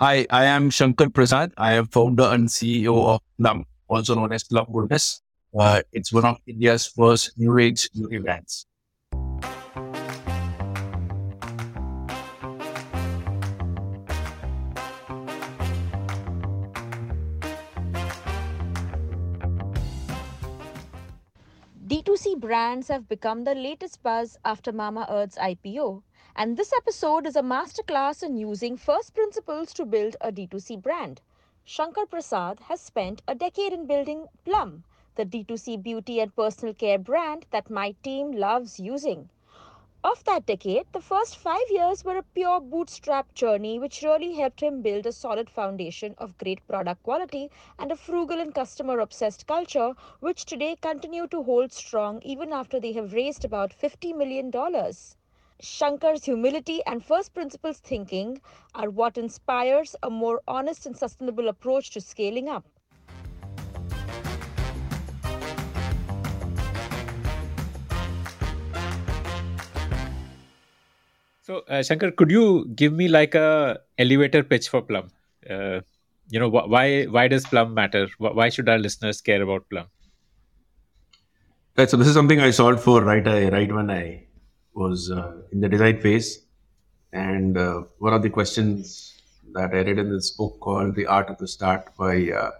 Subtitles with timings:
[0.00, 1.52] Hi, I am Shankar Prasad.
[1.58, 5.20] I am founder and CEO of Plum, also known as Plum Goodness.
[5.52, 8.64] Uh, it's one of India's first new age beauty brands.
[21.86, 26.02] D2C brands have become the latest buzz after Mamaearth's IPO.
[26.40, 31.20] And this episode is a masterclass in using first principles to build a D2C brand.
[31.66, 34.84] Shankar Prasad has spent a decade in building Plum,
[35.16, 39.28] the D2C beauty and personal care brand that my team loves using.
[40.02, 44.62] Of that decade, the first five years were a pure bootstrap journey which really helped
[44.62, 49.46] him build a solid foundation of great product quality and a frugal and customer obsessed
[49.46, 54.50] culture, which today continue to hold strong even after they have raised about $50 million.
[55.60, 58.40] Shankar's humility and first principles thinking
[58.74, 62.66] are what inspires a more honest and sustainable approach to scaling up.
[71.42, 75.10] So, uh, Shankar, could you give me like a elevator pitch for Plum?
[75.48, 75.80] Uh,
[76.28, 78.08] you know, wh- why why does Plum matter?
[78.18, 79.86] Why should our listeners care about Plum?
[81.76, 81.88] Right.
[81.88, 83.26] So this is something I solved for right.
[83.26, 84.26] I right when I
[84.80, 86.28] was uh, in the design phase.
[87.12, 89.20] And uh, one of the questions
[89.52, 92.50] that I read in this book called The Art of the Start by uh,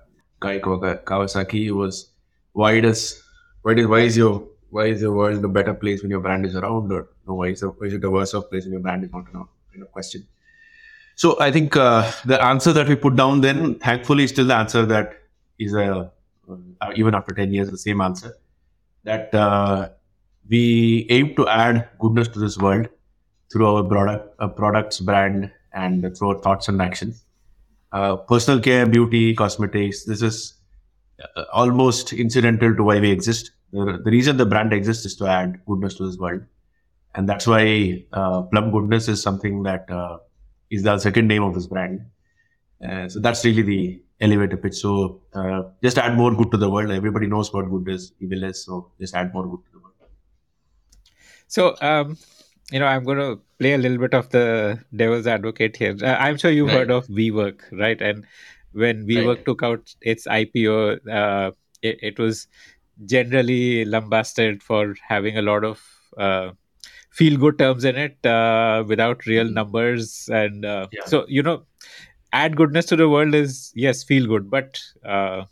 [0.41, 2.11] Guy Kawasaki was
[2.53, 3.23] why does
[3.63, 4.35] why does why is your
[4.71, 7.49] why is your world a better place when your brand is around or no, why
[7.49, 9.83] is, why is it a worse off place when your brand is not around kind
[9.83, 10.27] of question.
[11.17, 14.55] So I think uh, the answer that we put down then, thankfully, is still the
[14.55, 15.13] answer that
[15.59, 16.11] is a
[16.81, 18.35] uh, even after ten years the same answer
[19.05, 19.91] that uh,
[20.49, 22.89] we aim to add goodness to this world
[23.53, 27.25] through our product, uh, products, brand, and through our thoughts and actions.
[27.93, 30.05] Uh, personal care, beauty, cosmetics.
[30.05, 30.55] This is
[31.37, 33.51] uh, almost incidental to why we exist.
[33.73, 36.43] The, the, reason the brand exists is to add goodness to this world,
[37.15, 40.19] and that's why uh, Plum Goodness is something that uh,
[40.71, 42.05] is the second name of this brand.
[42.85, 44.75] Uh, so that's really the elevator pitch.
[44.75, 45.21] So
[45.83, 46.91] just add more good to the world.
[46.91, 48.65] Everybody knows what good is, evil is.
[48.65, 49.80] So just add more good to the world.
[51.51, 52.17] So, um,
[52.71, 55.97] you know, I'm going to play a little bit of the devil's advocate here.
[56.01, 56.79] Uh, I'm sure you've right.
[56.79, 58.01] heard of WeWork, right?
[58.01, 58.25] And
[58.73, 59.45] when WeWork right.
[59.45, 61.51] took out its IPO, uh,
[61.83, 62.47] it, it, was
[63.05, 65.83] generally lambasted for having a lot of
[66.17, 66.51] uh,
[67.11, 69.55] feel good terms in it uh, without real mm-hmm.
[69.55, 70.29] numbers.
[70.33, 71.05] And uh, yeah.
[71.07, 71.65] so, you know,
[72.33, 75.47] add goodness to the world is, yes, feel good, but uh,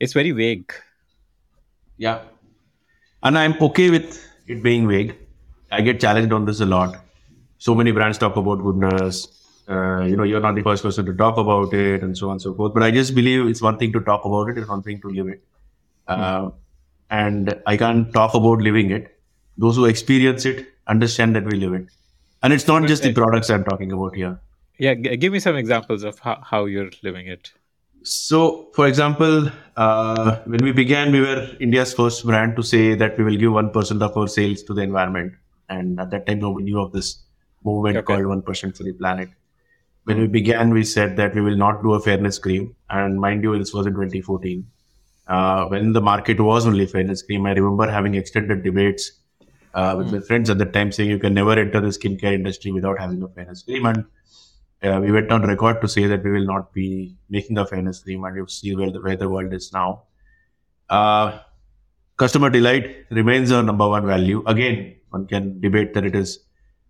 [0.00, 0.70] it's very vague.
[1.96, 2.20] Yeah.
[3.22, 5.16] And I'm okay with it being vague.
[5.70, 6.96] I get challenged on this a lot.
[7.58, 9.28] So many brands talk about goodness.
[9.68, 12.32] Uh, you know, you're not the first person to talk about it, and so on
[12.32, 12.74] and so forth.
[12.74, 15.08] But I just believe it's one thing to talk about it, it's one thing to
[15.08, 15.42] live it.
[16.06, 16.50] Uh,
[17.10, 19.18] and I can't talk about living it.
[19.56, 21.86] Those who experience it understand that we live it.
[22.42, 24.38] And it's not just the products I'm talking about here.
[24.78, 27.52] Yeah, g- give me some examples of how, how you're living it.
[28.04, 33.16] So, for example, uh, when we began, we were India's first brand to say that
[33.16, 35.32] we will give 1% of our sales to the environment.
[35.70, 37.22] And at that time, nobody knew of this
[37.64, 38.04] movement okay.
[38.04, 39.30] called 1% for the planet.
[40.04, 42.76] When we began, we said that we will not do a fairness cream.
[42.90, 44.66] And mind you, this was in 2014.
[45.26, 49.12] Uh, when the market was only fairness cream, I remember having extended debates
[49.72, 50.12] uh, with mm.
[50.12, 53.22] my friends at the time saying you can never enter the skincare industry without having
[53.22, 53.86] a fairness cream.
[53.86, 54.04] And
[54.84, 58.02] uh, we went on record to say that we will not be making a fairness
[58.06, 60.02] and you see where the, where the world is now.
[60.90, 61.38] Uh,
[62.16, 64.42] customer delight remains our number one value.
[64.46, 66.40] Again, one can debate that it is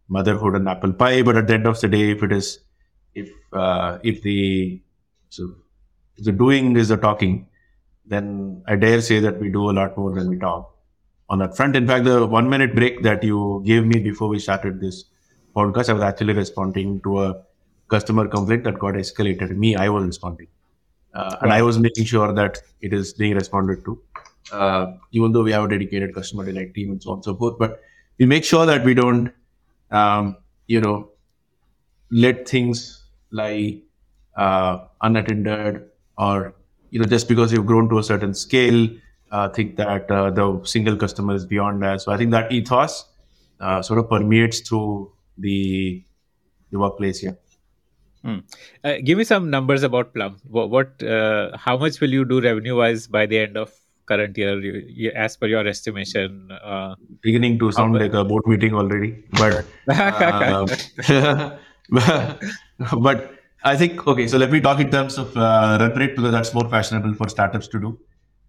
[0.08, 2.58] motherhood and apple pie, but at the end of the day, if it is,
[3.14, 4.82] if uh, if the
[5.28, 5.54] so
[6.16, 7.46] if the doing is the talking,
[8.04, 10.74] then I dare say that we do a lot more than we talk
[11.28, 11.76] on that front.
[11.76, 15.04] In fact, the one minute break that you gave me before we started this
[15.54, 17.42] podcast, I was actually responding to a
[17.94, 19.56] customer complaint that got escalated.
[19.64, 20.48] Me, I was responding.
[21.14, 23.92] Uh, and I was making sure that it is being responded to,
[24.60, 24.84] uh,
[25.18, 27.56] even though we have a dedicated customer delight team and so on and so forth.
[27.58, 27.76] But
[28.18, 29.30] we make sure that we don't,
[30.00, 30.36] um,
[30.66, 30.96] you know,
[32.24, 32.80] let things
[33.30, 33.82] lie
[34.36, 35.84] uh, unattended
[36.18, 36.54] or,
[36.90, 38.88] you know, just because you've grown to a certain scale,
[39.30, 42.00] uh, think that uh, the single customer is beyond that.
[42.00, 43.04] So I think that ethos
[43.60, 46.04] uh, sort of permeates through the,
[46.72, 47.38] the workplace here.
[48.24, 48.38] Hmm.
[48.82, 50.36] Uh, give me some numbers about Plum.
[50.48, 53.70] What, what uh, how much will you do revenue wise by the end of
[54.06, 56.50] current year, you, you, as per your estimation?
[56.50, 60.66] Uh, Beginning to sound like a board meeting already, but uh,
[62.98, 64.26] but I think okay.
[64.26, 67.28] So let me talk in terms of uh, run rate because that's more fashionable for
[67.28, 67.98] startups to do.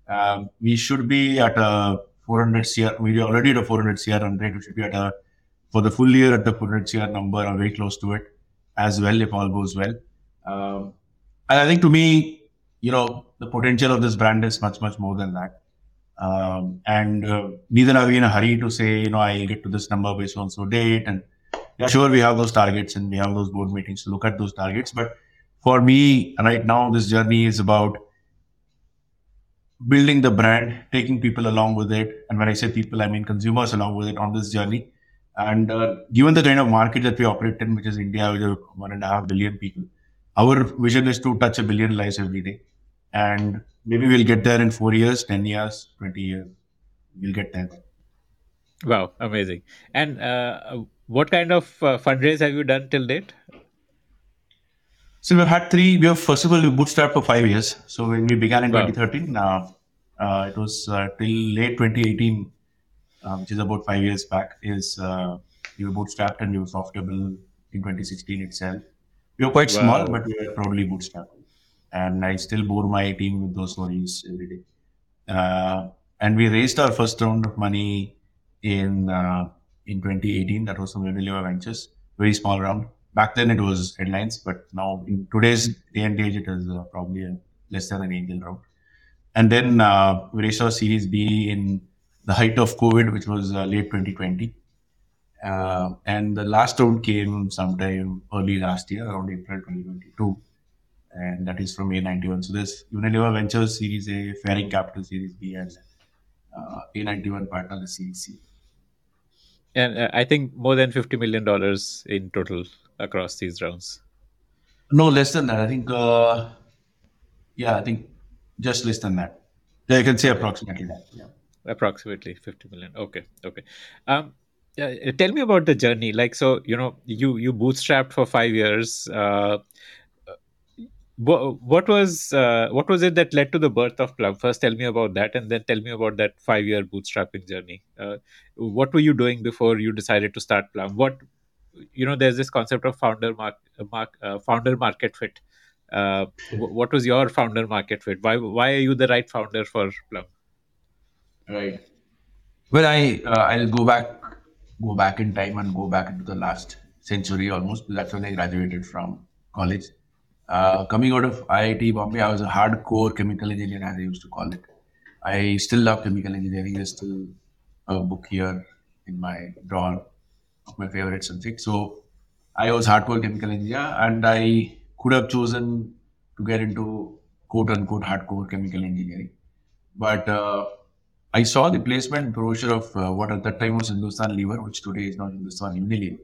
[0.07, 3.03] Um, we should be at a 400 CR.
[3.03, 4.55] We are already at a 400 CR run rate.
[4.55, 5.13] We should be at a
[5.73, 8.34] for the full year at the 400 CR number or very close to it
[8.77, 9.93] as well if all goes well.
[10.45, 10.93] Um,
[11.49, 12.41] and I think to me,
[12.81, 15.61] you know, the potential of this brand is much much more than that.
[16.17, 19.63] Um, and uh, neither are we in a hurry to say, you know, I'll get
[19.63, 21.03] to this number based on so date.
[21.07, 21.23] And
[21.77, 24.37] yeah, sure, we have those targets and we have those board meetings to look at
[24.37, 24.91] those targets.
[24.91, 25.17] But
[25.61, 27.97] for me, right now, this journey is about
[29.87, 32.25] building the brand, taking people along with it.
[32.29, 34.91] And when I say people, I mean consumers along with it on this journey.
[35.37, 38.57] And uh, given the kind of market that we operate in, which is India, with
[38.75, 39.83] one and a half billion people,
[40.37, 42.61] our vision is to touch a billion lives every day.
[43.13, 46.47] And maybe we'll get there in four years, 10 years, 20 years.
[47.19, 47.69] We'll get there.
[48.85, 49.63] Wow, amazing.
[49.93, 53.33] And uh, what kind of uh, fundraise have you done till date?
[55.21, 55.97] So we've had three.
[55.97, 57.77] We have first of all we bootstrapped for five years.
[57.87, 58.85] So when we began in wow.
[58.85, 59.67] 2013, uh,
[60.19, 62.51] uh, it was uh, till late 2018,
[63.25, 64.53] uh, which is about five years back.
[64.61, 65.37] Is uh,
[65.77, 67.35] we were bootstrapped and we were profitable
[67.73, 68.81] in 2016 itself.
[69.37, 69.81] We were quite wow.
[69.81, 71.35] small, but we were proudly bootstrapped
[71.95, 74.61] and I still bore my team with those stories every day.
[75.27, 75.87] Uh,
[76.19, 78.15] and we raised our first round of money
[78.61, 79.49] in uh,
[79.87, 80.65] in 2018.
[80.65, 82.87] That was from Unilever Ventures, very small round.
[83.13, 86.83] Back then it was headlines, but now in today's day and age, it is uh,
[86.91, 87.37] probably a,
[87.71, 88.59] less than an angel round.
[89.35, 91.81] And then uh, we raised our Series B in
[92.25, 94.53] the height of COVID, which was uh, late 2020.
[95.43, 100.37] Uh, and the last round came sometime early last year, around April 2022
[101.15, 102.45] and that is from A91.
[102.45, 105.71] So there's Unilever Ventures Series A, Faering Capital Series B, and
[106.55, 108.37] uh, A91 partner the Series C.
[109.75, 112.63] And uh, I think more than fifty million dollars in total
[112.99, 114.01] across these rounds.
[114.91, 115.59] No, less than that.
[115.59, 115.89] I think.
[115.89, 116.49] Uh,
[117.55, 118.07] yeah, I think
[118.59, 119.41] just less than that.
[119.87, 121.05] Yeah, you can say approximately that.
[121.11, 121.25] Yeah.
[121.65, 122.91] Approximately fifty million.
[122.95, 123.25] Okay.
[123.43, 123.63] Okay.
[124.07, 124.33] Um,
[124.77, 126.11] yeah, tell me about the journey.
[126.11, 129.07] Like, so you know, you you bootstrapped for five years.
[129.07, 129.59] Uh,
[131.17, 134.35] what, was uh, what was it that led to the birth of Plum?
[134.35, 137.83] First, tell me about that, and then tell me about that five year bootstrapping journey.
[137.97, 138.17] Uh,
[138.55, 140.95] what were you doing before you decided to start Plum?
[140.95, 141.19] What
[141.93, 143.55] you know, there's this concept of founder mark,
[143.91, 145.39] mark uh, founder market fit.
[145.91, 148.17] Uh, what was your founder market fit?
[148.21, 150.25] Why why are you the right founder for Plum?
[151.49, 151.79] Right.
[152.71, 154.21] Well, I uh, I'll go back
[154.81, 157.85] go back in time and go back into the last century almost.
[157.87, 159.85] That's when I graduated from college
[160.47, 164.21] uh, coming out of IIT Bombay, I was a hardcore chemical engineer, as I used
[164.23, 164.63] to call it.
[165.23, 166.73] I still love chemical engineering.
[166.73, 167.27] There's still
[167.87, 168.65] a book here
[169.07, 170.05] in my drawer
[170.67, 171.61] of my favorite subject.
[171.61, 172.03] So
[172.55, 175.95] I was hardcore chemical engineer, and I could have chosen
[176.37, 179.31] to get into quote unquote hardcore chemical engineering.
[179.95, 180.65] But uh,
[181.37, 184.81] I saw the placement brochure of uh, what at that time was Hindustan Lever, which
[184.81, 186.19] today is not Hindustan Unilever.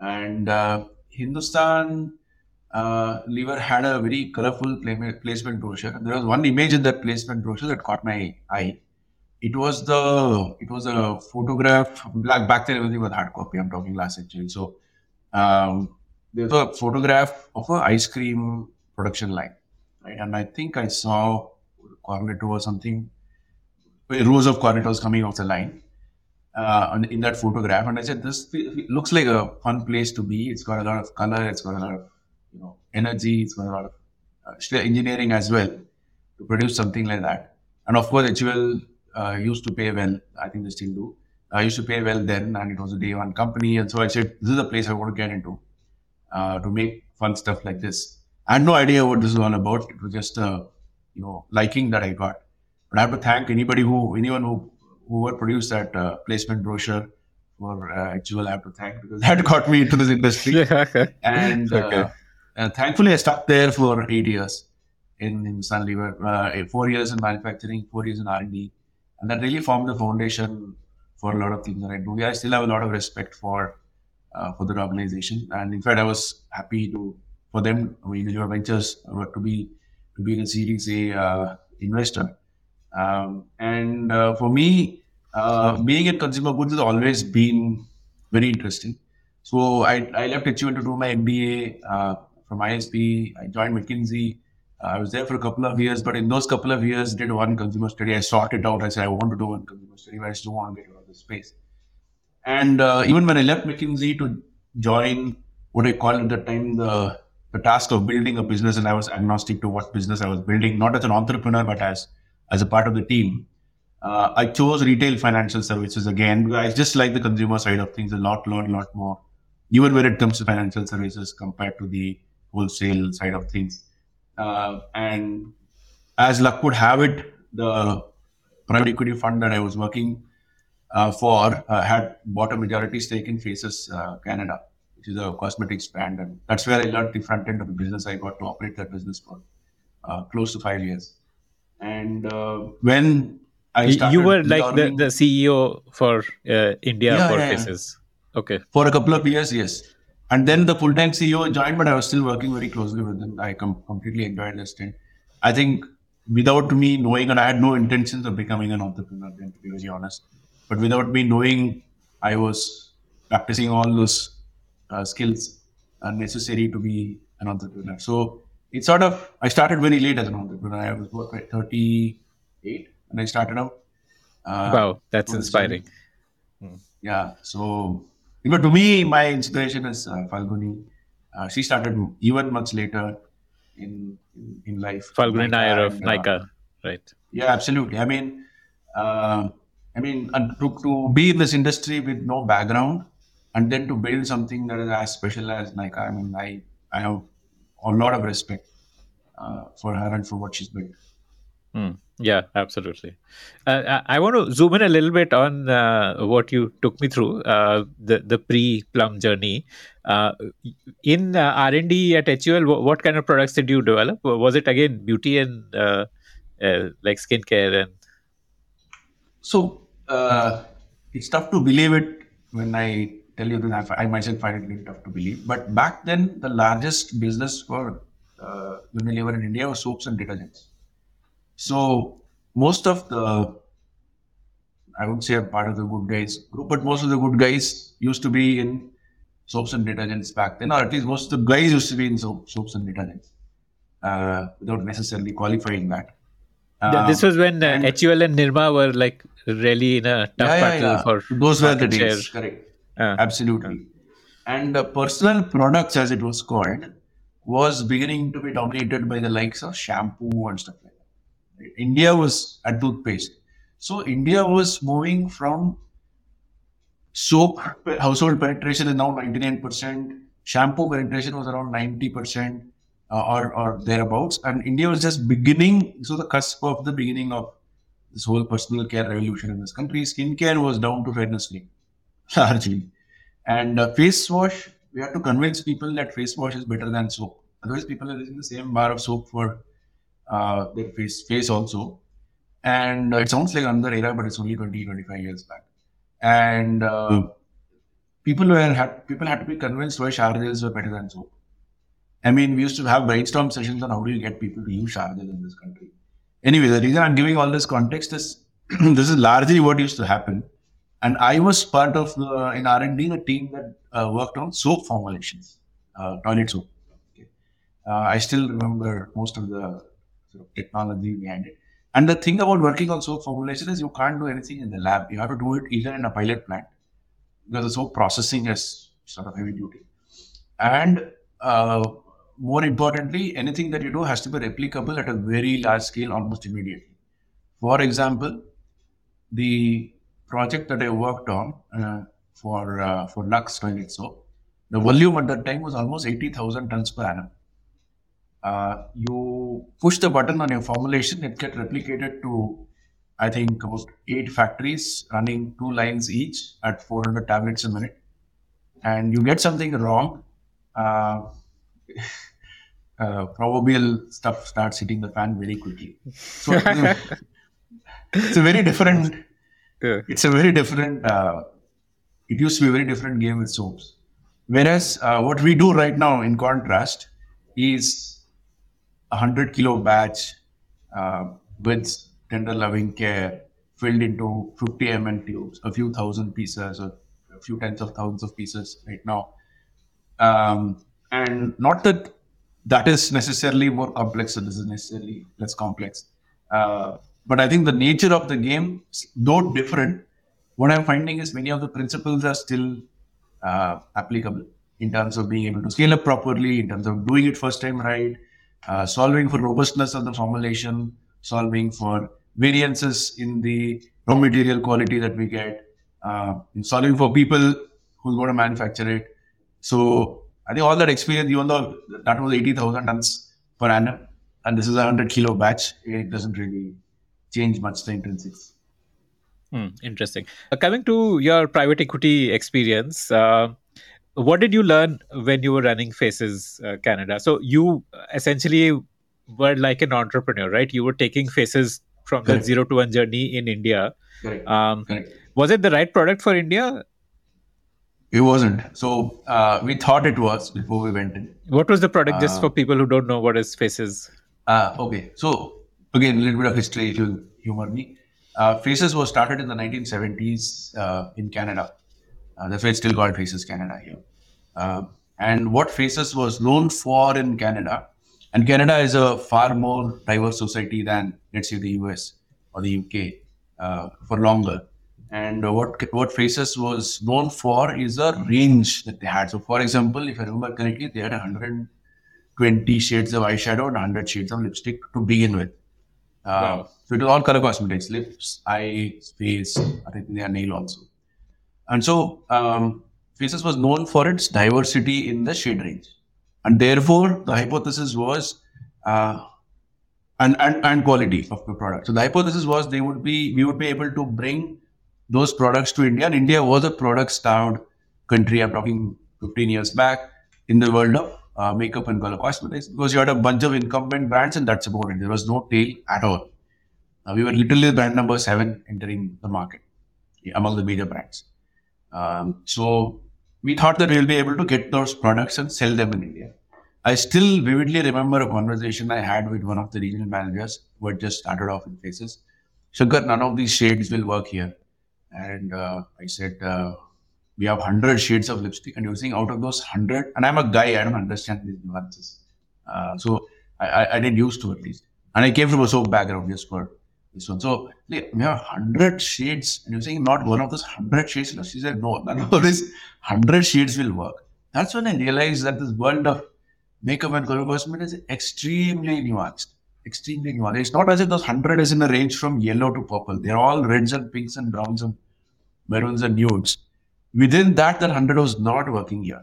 [0.00, 2.12] And uh, Hindustan
[2.70, 5.98] uh, Lever had a very colorful placement brochure.
[6.00, 8.78] There was one image in that placement brochure that caught my eye.
[9.42, 12.06] It was the it was a photograph.
[12.14, 13.58] Back back then everything was hard copy.
[13.58, 14.48] I'm talking last century.
[14.48, 14.76] So
[15.32, 15.96] um,
[16.32, 19.56] there was a photograph of an ice cream production line,
[20.04, 20.18] right?
[20.20, 21.48] And I think I saw
[22.04, 23.10] Cornetto or something.
[24.08, 25.82] Rows of Cornettos coming off the line.
[26.54, 28.48] Uh, in that photograph, and I said, "This
[28.88, 30.48] looks like a fun place to be.
[30.48, 31.46] It's got a lot of color.
[31.50, 32.08] It's got a lot of
[32.56, 33.92] you know, energy, it's got a lot of
[34.46, 35.68] uh, engineering as well
[36.38, 37.56] to produce something like that.
[37.86, 38.80] And of course, HUL
[39.14, 40.18] uh, used to pay well.
[40.40, 41.16] I think they still do.
[41.52, 43.76] I used to pay well then, and it was a day one company.
[43.76, 45.58] And so I said, this is a place I want to get into
[46.32, 48.18] uh, to make fun stuff like this.
[48.46, 49.88] I had no idea what this was all about.
[49.90, 50.66] It was just a,
[51.14, 52.42] you know, liking that I got.
[52.96, 54.72] But I have to thank anybody who, anyone who,
[55.06, 57.10] who produced that uh, placement brochure
[57.58, 58.48] for uh, HUL.
[58.48, 60.62] I have to thank because that got me into this industry.
[61.22, 62.04] and uh, okay.
[62.56, 64.64] Uh, thankfully, I stuck there for eight years
[65.20, 68.72] in, in uh, four years in manufacturing, four years in R&D.
[69.20, 70.74] And that really formed the foundation
[71.18, 72.24] for a lot of things that I do.
[72.24, 73.76] I still have a lot of respect for
[74.34, 75.46] uh, for the organization.
[75.50, 77.14] And in fact, I was happy to
[77.52, 79.68] for them, I mean, your ventures, uh, to be
[80.16, 82.38] to be a Series A uh, investor.
[82.96, 85.02] Um, and uh, for me,
[85.34, 87.84] uh, being in consumer goods has always been
[88.32, 88.98] very interesting.
[89.42, 91.80] So I, I left HUL to do my MBA
[92.48, 93.34] from ISB.
[93.40, 94.38] I joined McKinsey.
[94.82, 97.14] Uh, I was there for a couple of years, but in those couple of years,
[97.14, 98.14] did one consumer study.
[98.14, 98.82] I sorted out.
[98.82, 100.90] I said I want to do one consumer study, but I still want to get
[100.90, 101.54] out of the space.
[102.44, 104.42] And uh, even when I left McKinsey to
[104.78, 105.36] join
[105.72, 107.20] what I called at the time the
[107.52, 110.40] the task of building a business, and I was agnostic to what business I was
[110.40, 112.08] building, not as an entrepreneur, but as
[112.50, 113.46] as a part of the team.
[114.02, 116.44] Uh, I chose retail financial services again.
[116.44, 119.18] because I just like the consumer side of things a lot, a lot more,
[119.70, 122.18] even when it comes to financial services compared to the
[122.52, 123.84] wholesale side of things.
[124.38, 125.52] Uh, and
[126.18, 128.04] as luck would have it, the
[128.66, 130.22] private equity fund that I was working
[130.94, 134.60] uh, for uh, had bought a majority stake in Faces uh, Canada,
[134.96, 137.72] which is a cosmetics brand, and that's where I learned the front end of the
[137.72, 138.06] business.
[138.06, 139.40] I got to operate that business for
[140.04, 141.14] uh, close to five years.
[141.80, 143.40] And uh, when
[143.74, 147.98] I started, you were like the, the CEO for uh, India yeah, for yeah, Faces.
[148.34, 148.38] Yeah.
[148.40, 148.60] Okay.
[148.70, 149.82] For a couple of years, yes.
[150.30, 153.38] And then the full-time CEO joined, but I was still working very closely with him.
[153.38, 154.94] I com- completely enjoyed the stint.
[155.42, 155.84] I think
[156.32, 159.70] without me knowing, and I had no intentions of becoming an entrepreneur, then, to be
[159.70, 160.22] very honest.
[160.68, 161.82] But without me knowing,
[162.22, 162.92] I was
[163.28, 164.36] practicing all those
[164.90, 165.60] uh, skills
[166.02, 167.98] necessary to be an entrepreneur.
[167.98, 168.42] So
[168.76, 170.78] it sort of, I started very late as an entrepreneur.
[170.78, 173.78] I was what, 38 when I started out.
[174.44, 175.84] Uh, wow, that's inspiring.
[177.02, 177.32] Yeah.
[177.42, 178.04] So,
[178.44, 180.82] but to me, my inspiration is uh, Falguni.
[181.36, 183.16] Uh, she started even much later
[183.76, 185.12] in in, in life.
[185.14, 186.46] Falguni Nayar of Nykaa, uh,
[186.84, 187.14] right?
[187.32, 187.98] Yeah, absolutely.
[187.98, 188.44] I mean,
[188.94, 189.48] uh,
[189.96, 190.30] I mean,
[190.60, 193.04] to, to be in this industry with no background
[193.54, 197.00] and then to build something that is as special as Nykaa, I mean, I, I
[197.00, 197.22] have
[197.84, 198.66] a lot of respect
[199.38, 200.90] uh, for her and for what she's built.
[201.74, 203.16] Mm, yeah, absolutely.
[203.66, 207.08] Uh, I want to zoom in a little bit on uh, what you took me
[207.08, 209.66] through uh, the the pre Plum journey.
[210.04, 210.32] Uh,
[211.02, 214.20] in uh, R and D at HUL, what, what, kind of products did you develop?
[214.24, 215.64] Was it again beauty and
[217.02, 217.92] like skincare and?
[219.42, 219.82] So
[221.12, 224.84] it's tough to believe it when I tell you this, I myself find it really
[224.84, 225.46] tough to believe.
[225.46, 228.00] But back then, the largest business for
[228.40, 230.64] uh, Unilever in India was soaps and detergents.
[231.56, 232.20] So
[232.54, 233.54] most of the,
[234.98, 237.38] I would say, a part of the good guys group, but most of the good
[237.38, 238.90] guys used to be in
[239.46, 242.06] soaps and detergents back then, or at least most of the guys used to be
[242.06, 243.28] in soap, soaps and detergents,
[244.02, 246.16] uh, without necessarily qualifying that.
[246.80, 250.34] Uh, this was when uh, and, HUL and Nirma were like really in a tough
[250.38, 251.02] yeah, yeah, battle yeah.
[251.02, 252.28] for those were the days.
[252.28, 252.62] Correct.
[252.98, 253.86] Uh, Absolutely.
[254.46, 256.92] And uh, personal products, as it was called,
[257.44, 260.92] was beginning to be dominated by the likes of shampoo and stuff like
[261.58, 261.72] that.
[261.78, 263.32] India was a toothpaste.
[263.78, 265.76] So India was moving from
[267.12, 267.58] soap
[267.98, 272.62] household penetration is now 99%, shampoo penetration was around 90%
[273.10, 274.38] uh, or, or thereabouts.
[274.44, 277.52] And India was just beginning, so the cusp of the beginning of
[278.12, 280.02] this whole personal care revolution in this country.
[280.02, 281.66] Skincare was down to fairness free,
[282.36, 282.86] largely.
[283.46, 287.10] And uh, face wash, we have to convince people that face wash is better than
[287.10, 287.42] soap.
[287.62, 289.58] Otherwise, people are using the same bar of soap for
[290.28, 291.98] uh, their face, face also.
[292.64, 295.64] And uh, it sounds like another era, but it's only 20, 25 years back.
[296.22, 297.28] And uh,
[298.24, 301.32] people were had, people had to be convinced why shower gels were better than soap.
[302.24, 304.72] I mean, we used to have brainstorm sessions on how do you get people to
[304.72, 305.92] use shower in this country.
[306.42, 308.40] Anyway, the reason I'm giving all this context is
[308.80, 310.42] this is largely what used to happen.
[311.02, 314.86] And I was part of the, in R&D, the team that uh, worked on soap
[314.86, 315.58] formulations,
[315.98, 316.68] uh, toilet soap.
[317.14, 317.28] Okay.
[317.86, 319.82] Uh, I still remember most of the
[320.32, 321.58] sort of technology behind it.
[321.94, 324.78] And the thing about working on soap formulation is you can't do anything in the
[324.78, 325.10] lab.
[325.10, 326.66] You have to do it either in a pilot plant
[327.48, 329.80] because the soap processing is sort of heavy duty.
[330.58, 331.10] And
[331.40, 331.88] uh,
[332.38, 336.12] more importantly, anything that you do has to be replicable at a very large scale
[336.12, 336.94] almost immediately.
[337.60, 338.42] For example,
[339.32, 339.92] the
[340.28, 342.02] project that I worked on uh,
[342.34, 344.26] for uh, for Lux toilet soap,
[344.70, 347.30] the volume at that time was almost 80,000 tons per annum.
[348.42, 352.58] Uh, you push the button on your formulation, it gets replicated to,
[353.18, 357.98] I think, about eight factories running two lines each at 400 tablets a minute.
[358.84, 360.22] And you get something wrong,
[360.76, 361.22] uh,
[362.98, 365.96] uh, proverbial stuff starts hitting the fan very quickly.
[366.12, 366.52] So
[368.12, 369.25] it's a very different.
[369.82, 370.00] Yeah.
[370.08, 371.04] It's a very different.
[371.04, 371.44] Uh,
[372.28, 373.94] it used to be a very different game with soaps.
[374.46, 377.08] Whereas uh, what we do right now, in contrast,
[377.56, 378.20] is
[379.12, 380.34] a hundred kilo batch
[380.96, 381.24] uh,
[381.62, 381.94] with
[382.30, 383.42] tender loving care
[383.76, 386.92] filled into 50 ml tubes, a few thousand pieces or
[387.36, 389.34] a few tens of thousands of pieces right now.
[390.18, 392.14] Um, and not that
[392.66, 396.06] that is necessarily more complex or this is necessarily less complex.
[396.50, 398.82] Uh, but I think the nature of the game,
[399.14, 400.04] though different,
[400.56, 402.76] what I'm finding is many of the principles are still
[403.42, 404.44] uh, applicable.
[404.80, 407.60] in terms of being able to scale up properly, in terms of doing it first
[407.60, 408.16] time right,
[408.68, 414.98] uh, solving for robustness of the formulation, solving for variances in the raw material quality
[414.98, 415.64] that we get,
[416.02, 417.54] uh, solving for people
[417.96, 419.16] who's going to manufacture it.
[419.60, 424.00] So I think all that experience, even though that was 80,000 tons per annum,
[424.44, 426.74] and this is a 100 kilo batch, it doesn't really
[427.38, 428.52] change much the intrinsics.
[429.52, 430.26] Hmm, interesting.
[430.52, 433.48] Uh, coming to your private equity experience, uh,
[434.14, 437.20] what did you learn when you were running Faces uh, Canada?
[437.20, 438.72] So you essentially
[439.38, 440.72] were like an entrepreneur, right?
[440.72, 442.40] You were taking Faces from Correct.
[442.40, 443.94] the zero to one journey in India.
[444.22, 444.48] Correct.
[444.48, 445.12] Um, Correct.
[445.34, 446.84] Was it the right product for India?
[448.12, 448.62] It wasn't.
[448.76, 451.34] So uh, we thought it was before we went in.
[451.48, 454.10] What was the product, just uh, for people who don't know what is Faces?
[454.46, 455.10] Uh, okay.
[455.14, 455.55] So
[455.96, 457.96] again, a little bit of history, if you humor me.
[458.36, 461.72] Uh, Faces was started in the 1970s uh, in Canada.
[462.36, 463.96] Uh, that's why it's still called Faces Canada here.
[464.54, 464.82] Uh,
[465.18, 467.88] and what Faces was known for in Canada,
[468.34, 472.14] and Canada is a far more diverse society than, let's say, the US
[472.52, 473.14] or the UK
[473.58, 474.60] uh, for longer.
[475.10, 479.30] And what what Faces was known for is a range that they had.
[479.30, 484.08] So, for example, if I remember correctly, they had 120 shades of eyeshadow and 100
[484.08, 485.52] shades of lipstick to begin with.
[486.26, 486.68] Uh, wow.
[486.84, 489.56] So it was all color cosmetics, lips, eyes, face,
[489.86, 490.80] I think they are nail also.
[491.68, 492.82] And so um,
[493.16, 495.88] Faces was known for its diversity in the shade range.
[496.44, 498.42] And therefore, the hypothesis was
[498.84, 499.24] uh,
[500.20, 501.86] and, and, and quality of the product.
[501.86, 504.58] So the hypothesis was they would be we would be able to bring
[505.08, 506.06] those products to India.
[506.06, 507.60] And India was a product starved
[508.06, 508.42] country.
[508.42, 510.10] I'm talking 15 years back
[510.48, 513.54] in the world of uh, makeup and color cosmetics because you had a bunch of
[513.54, 515.00] incumbent brands and that's about it.
[515.00, 516.30] There was no tail at all.
[517.04, 519.60] Uh, we were literally brand number seven entering the market
[520.34, 521.24] among the major brands.
[521.92, 523.00] Um, so
[523.42, 526.32] we thought that we'll be able to get those products and sell them in India.
[526.84, 530.88] I still vividly remember a conversation I had with one of the regional managers who
[530.88, 532.18] had just started off in Faces.
[532.72, 534.54] Shankar, none of these shades will work here.
[535.10, 536.76] And uh, I said, uh,
[537.38, 540.38] we have 100 shades of lipstick and you're saying out of those 100, and I'm
[540.38, 542.20] a guy, I don't understand these nuances.
[542.66, 543.26] Uh, so
[543.60, 544.84] I, I, didn't used to at least.
[545.14, 546.72] And I came from a soap background just for
[547.14, 547.40] this one.
[547.40, 551.30] So we have 100 shades, and you're saying not one of those 100 shades.
[551.48, 552.62] She said, no, none of these
[553.06, 554.26] 100 shades will work.
[554.52, 556.24] That's when I realized that this world of
[556.82, 559.48] makeup and color cosmetics is extremely nuanced.
[559.84, 560.60] Extremely nuanced.
[560.60, 563.18] It's not as if those 100 is in a range from yellow to purple.
[563.20, 564.96] They're all reds and pinks and browns and
[565.68, 566.58] maroons and nudes.
[567.16, 569.22] Within that, that 100 was not working here.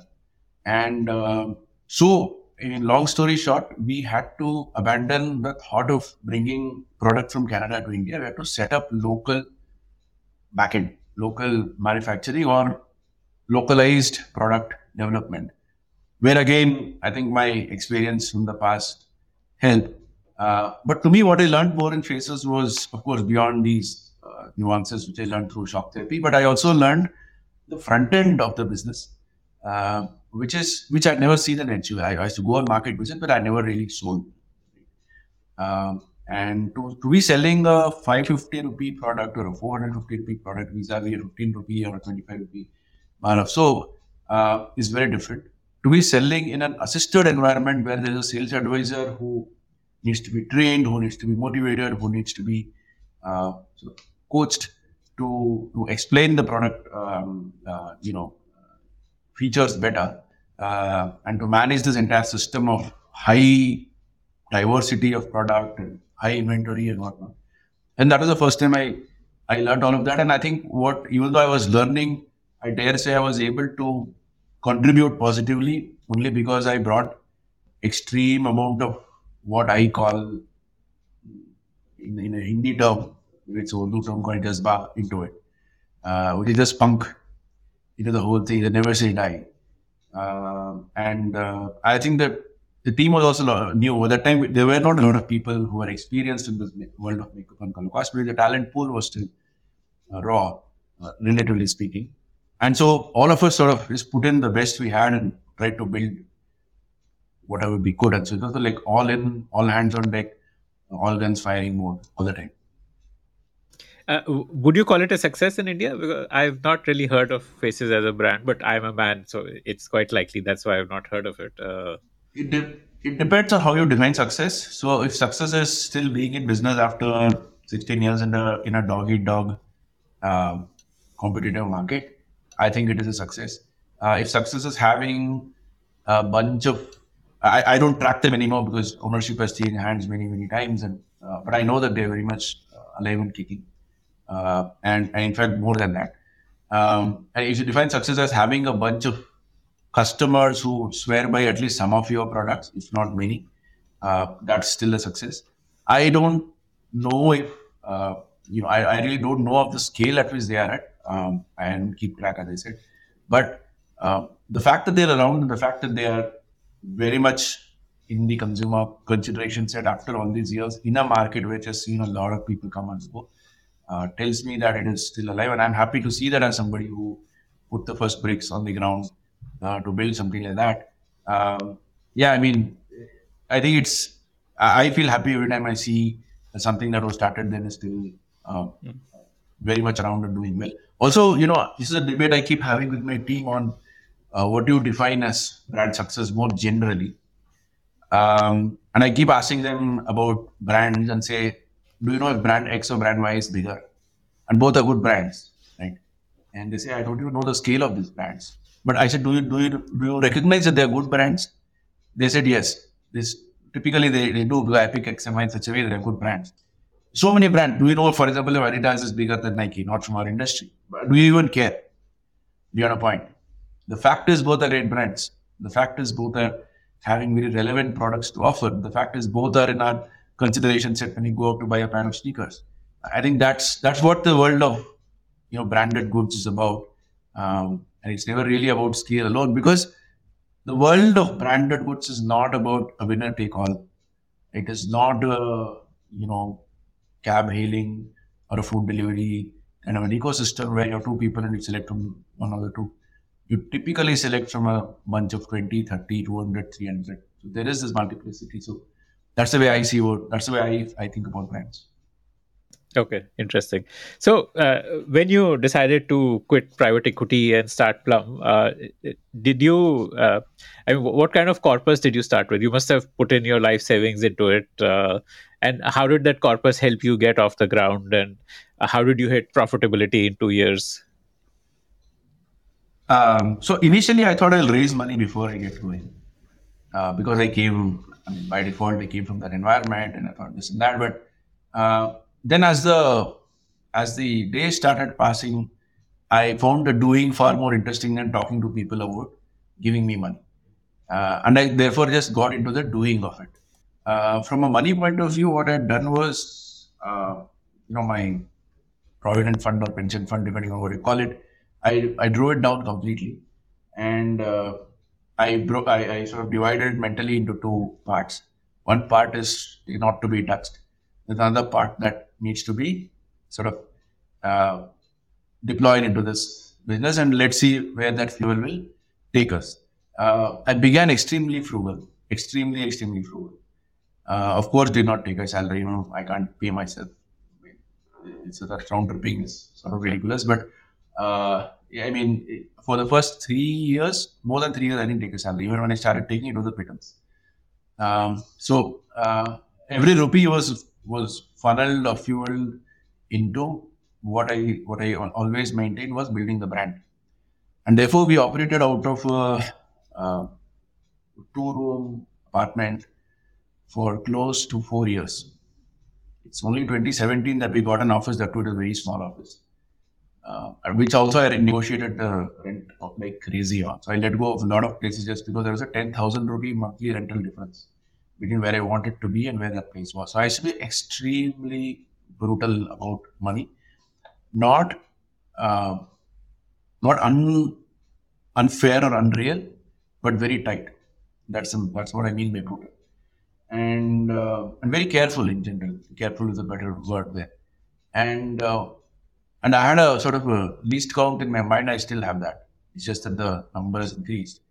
[0.66, 1.54] And uh,
[1.88, 7.48] so in long story short, we had to abandon the thought of bringing product from
[7.48, 8.18] Canada to India.
[8.18, 9.44] We had to set up local
[10.58, 12.82] backend, local manufacturing or
[13.50, 15.52] localized product development.
[16.20, 19.06] Where again, I think my experience from the past
[19.58, 19.90] helped.
[20.40, 24.12] Uh, but to me, what I learned more in Faces was, of course, beyond these
[24.24, 27.10] uh, nuances which I learned through shock therapy, but I also learned
[27.76, 29.10] the front end of the business.
[29.64, 32.00] Uh, which is which I'd never seen in HU.
[32.00, 34.26] I, used to go on market visit, but I never really sold.
[35.58, 40.72] Um, and to, to be selling a 550 rupee product or a 450 rupee product
[40.74, 42.68] vis-a-vis a 15 rupee or a 25 rupee
[43.24, 43.48] Manav.
[43.48, 43.96] So
[44.30, 45.44] uh, is very different.
[45.84, 49.48] To be selling in an assisted environment where there's a sales advisor who
[50.04, 52.70] needs to be trained, who needs to be motivated, who needs to be
[53.24, 53.54] uh,
[54.32, 54.72] coached
[55.18, 58.34] to to explain the product, um, uh, you know,
[59.36, 60.20] features better
[60.60, 63.86] uh, and to manage this entire system of high
[64.52, 67.32] diversity of product and high inventory and whatnot.
[67.98, 68.98] And that was the first time I,
[69.50, 70.20] I learned all of that.
[70.20, 72.26] And I think what, even though I was learning,
[72.62, 74.14] I dare say I was able to
[74.64, 77.18] contribute positively only because I brought
[77.84, 79.04] extreme amount of
[79.44, 80.40] what I call
[82.00, 83.12] in, in a Hindi term,
[83.46, 85.34] which Urdu term called jazba into it,
[86.04, 87.08] uh, which just spunk
[87.98, 88.62] into the whole thing.
[88.62, 89.46] They never say die.
[90.14, 92.40] Uh, and uh, I think that
[92.84, 94.04] the team was also new.
[94.04, 96.72] At that time, there were not a lot of people who were experienced in this
[96.98, 98.26] world of makeup and color cosplay.
[98.26, 99.28] The talent pool was still
[100.14, 100.60] uh, raw,
[101.02, 102.14] uh, relatively speaking.
[102.62, 105.34] And so all of us sort of just put in the best we had and
[105.58, 106.12] tried to build
[107.48, 108.14] whatever we could.
[108.14, 110.34] And so it was like all in, all hands on deck,
[110.92, 112.52] all guns firing mode all the time.
[114.08, 115.96] Uh, would you call it a success in India?
[115.96, 119.48] Because I've not really heard of Faces as a brand, but I'm a man, so
[119.66, 121.54] it's quite likely that's why I've not heard of it.
[121.60, 121.98] Uh,
[122.34, 124.76] it, de- it depends on how you define success.
[124.76, 127.30] So if success is still being in business after
[127.68, 129.58] 16 years in a in a dog eat dog
[130.22, 130.58] uh,
[131.20, 132.20] competitive market,
[132.60, 133.60] I think it is a success.
[134.02, 135.54] Uh, if success is having
[136.06, 137.00] a bunch of,
[137.42, 140.84] I, I don't track them anymore because ownership has changed hands many, many times.
[140.84, 143.66] And uh, but I know that they're very much uh, alive and kicking,
[144.30, 146.16] uh, and, and in fact more than that.
[146.72, 149.26] Um, and if you define success as having a bunch of
[149.94, 153.46] customers who swear by at least some of your products, if not many,
[154.02, 155.44] uh, that's still a success.
[155.88, 156.48] I don't
[156.92, 157.52] know if
[157.84, 158.16] uh,
[158.50, 158.68] you know.
[158.68, 160.96] I, I, really don't know of the scale at which they are at.
[161.06, 162.80] Um, and keep track, as I said.
[163.28, 163.68] But
[164.00, 166.32] uh, the fact that they're around and the fact that they are
[166.82, 167.74] very much
[168.10, 172.02] in the consumer consideration set after all these years in a market which has seen
[172.02, 173.28] a lot of people come and go
[173.90, 175.52] uh, tells me that it is still alive.
[175.52, 177.20] And I'm happy to see that as somebody who
[177.70, 179.10] put the first bricks on the ground
[179.62, 180.94] uh, to build something like that.
[181.28, 181.78] Um,
[182.14, 182.78] yeah, I mean,
[183.50, 184.18] I think it's,
[184.58, 186.20] I feel happy every time I see
[186.58, 188.12] something that was started then is still
[188.46, 188.96] uh, mm.
[189.62, 190.72] very much around and doing well.
[191.00, 193.74] Also, you know, this is a debate I keep having with my team on
[194.32, 197.16] uh, what do you define as brand success more generally.
[198.12, 201.58] Um, and I keep asking them about brands and say,
[202.04, 203.84] do you know if brand X or brand Y is bigger?
[204.50, 205.98] And both are good brands, right?
[206.54, 208.58] And they say, I don't even know the scale of these brands.
[208.86, 211.50] But I said, do you do you do you recognize that they are good brands?
[212.16, 212.88] They said yes.
[213.12, 213.38] This
[213.74, 216.54] typically they, they do because Epic XMI in such a way that they're good brands.
[217.14, 217.80] So many brands.
[217.80, 220.72] Do you know, for example, if Adidas is bigger than Nike, not from our industry?
[220.90, 221.82] But do you even care?
[222.74, 223.24] Beyond a point.
[223.88, 225.32] The fact is both are great brands.
[225.60, 226.60] The fact is both are
[227.02, 228.70] having very relevant products to offer.
[228.70, 231.80] The fact is both are in our consideration set when you go out to buy
[231.80, 232.64] a pair of sneakers.
[233.14, 234.86] I think that's that's what the world of
[235.50, 236.90] you know branded goods is about.
[237.36, 239.94] Um, and it's never really about scale alone because
[240.66, 243.88] the world of branded goods is not about a winner take all.
[244.54, 245.78] It is not a,
[246.16, 246.62] you know,
[247.24, 248.10] cab hailing
[248.50, 249.52] or a food delivery
[249.84, 252.62] kind of an ecosystem where you have two people and you select from one of
[252.62, 252.92] the two.
[253.48, 257.22] You typically select from a bunch of 20, 30, 200, 300.
[257.42, 258.62] So there is this multiplicity.
[258.62, 258.82] So
[259.36, 260.30] that's the way I see it.
[260.30, 261.86] That's the way I, I think about brands.
[262.96, 263.86] Okay, interesting.
[264.20, 268.72] So, uh, when you decided to quit private equity and start Plum, uh,
[269.42, 270.12] did you?
[270.16, 270.42] Uh,
[270.88, 272.62] I mean, what kind of corpus did you start with?
[272.62, 274.68] You must have put in your life savings into it.
[274.80, 275.20] Uh,
[275.64, 278.14] and how did that corpus help you get off the ground?
[278.14, 278.38] And
[278.80, 281.04] how did you hit profitability in two years?
[283.10, 286.14] Um, so initially, I thought I'll raise money before I get going,
[286.94, 288.96] uh, because I came I mean, by default.
[288.96, 291.28] I came from that environment, and I thought this and that, but
[291.74, 293.36] uh, then as the
[293.94, 295.70] as the days started passing,
[296.32, 299.32] I found the doing far more interesting than talking to people about
[299.82, 300.40] giving me money.
[301.10, 303.50] Uh, and I therefore just got into the doing of it.
[304.06, 307.44] Uh, from a money point of view, what I had done was, uh,
[307.88, 308.40] you know, my
[309.20, 311.44] provident fund or pension fund, depending on what you call it,
[311.84, 313.40] I, I drew it down completely.
[313.96, 314.78] And uh,
[315.38, 318.44] I, broke, I, I sort of divided mentally into two parts.
[318.84, 320.80] One part is not to be touched.
[321.28, 323.10] There's another part that needs to be
[323.50, 323.78] sort of
[324.44, 324.88] uh,
[325.64, 328.84] deployed into this business and let's see where that fuel will
[329.34, 329.78] take us.
[330.20, 333.54] Uh, I began extremely frugal, extremely, extremely frugal.
[334.28, 335.80] Uh, of course, did not take a salary.
[335.80, 337.10] You know, I can't pay myself.
[338.46, 340.44] It's a round tripping is sort of ridiculous.
[340.44, 340.70] But
[341.18, 341.70] uh,
[342.02, 345.40] I mean, for the first three years, more than three years, I didn't take a
[345.40, 345.66] salary.
[345.66, 347.16] Even when I started taking it, was a pittance.
[348.00, 349.58] Um, so uh,
[349.90, 352.80] every rupee was was funneled or fueled
[353.30, 353.88] into
[354.22, 357.00] what I what I always maintained was building the brand,
[357.86, 359.74] and therefore we operated out of a,
[360.16, 360.48] a
[361.54, 363.06] two-room apartment
[363.88, 365.52] for close to four years.
[366.46, 369.60] It's only 2017 that we got an office that was a very small office,
[370.46, 374.02] uh, which also I negotiated the rent of like crazy on.
[374.02, 376.48] So I let go of a lot of places just because there was a 10,000
[376.48, 377.88] rupee monthly rental difference
[378.40, 380.34] between where I wanted to be and where that place was.
[380.34, 382.02] So I used to be extremely
[382.38, 383.70] brutal about money,
[384.54, 385.00] not
[385.58, 386.00] uh,
[387.02, 387.76] not un,
[388.56, 389.64] unfair or unreal,
[390.22, 390.88] but very tight.
[391.50, 392.90] That's that's what I mean by brutal,
[393.70, 395.98] and uh, and very careful in general.
[396.18, 397.52] Careful is a better word there,
[398.14, 398.90] and uh,
[399.64, 401.90] and I had a sort of a least count in my mind.
[401.90, 402.68] I still have that.
[402.96, 404.62] It's just that the number has increased.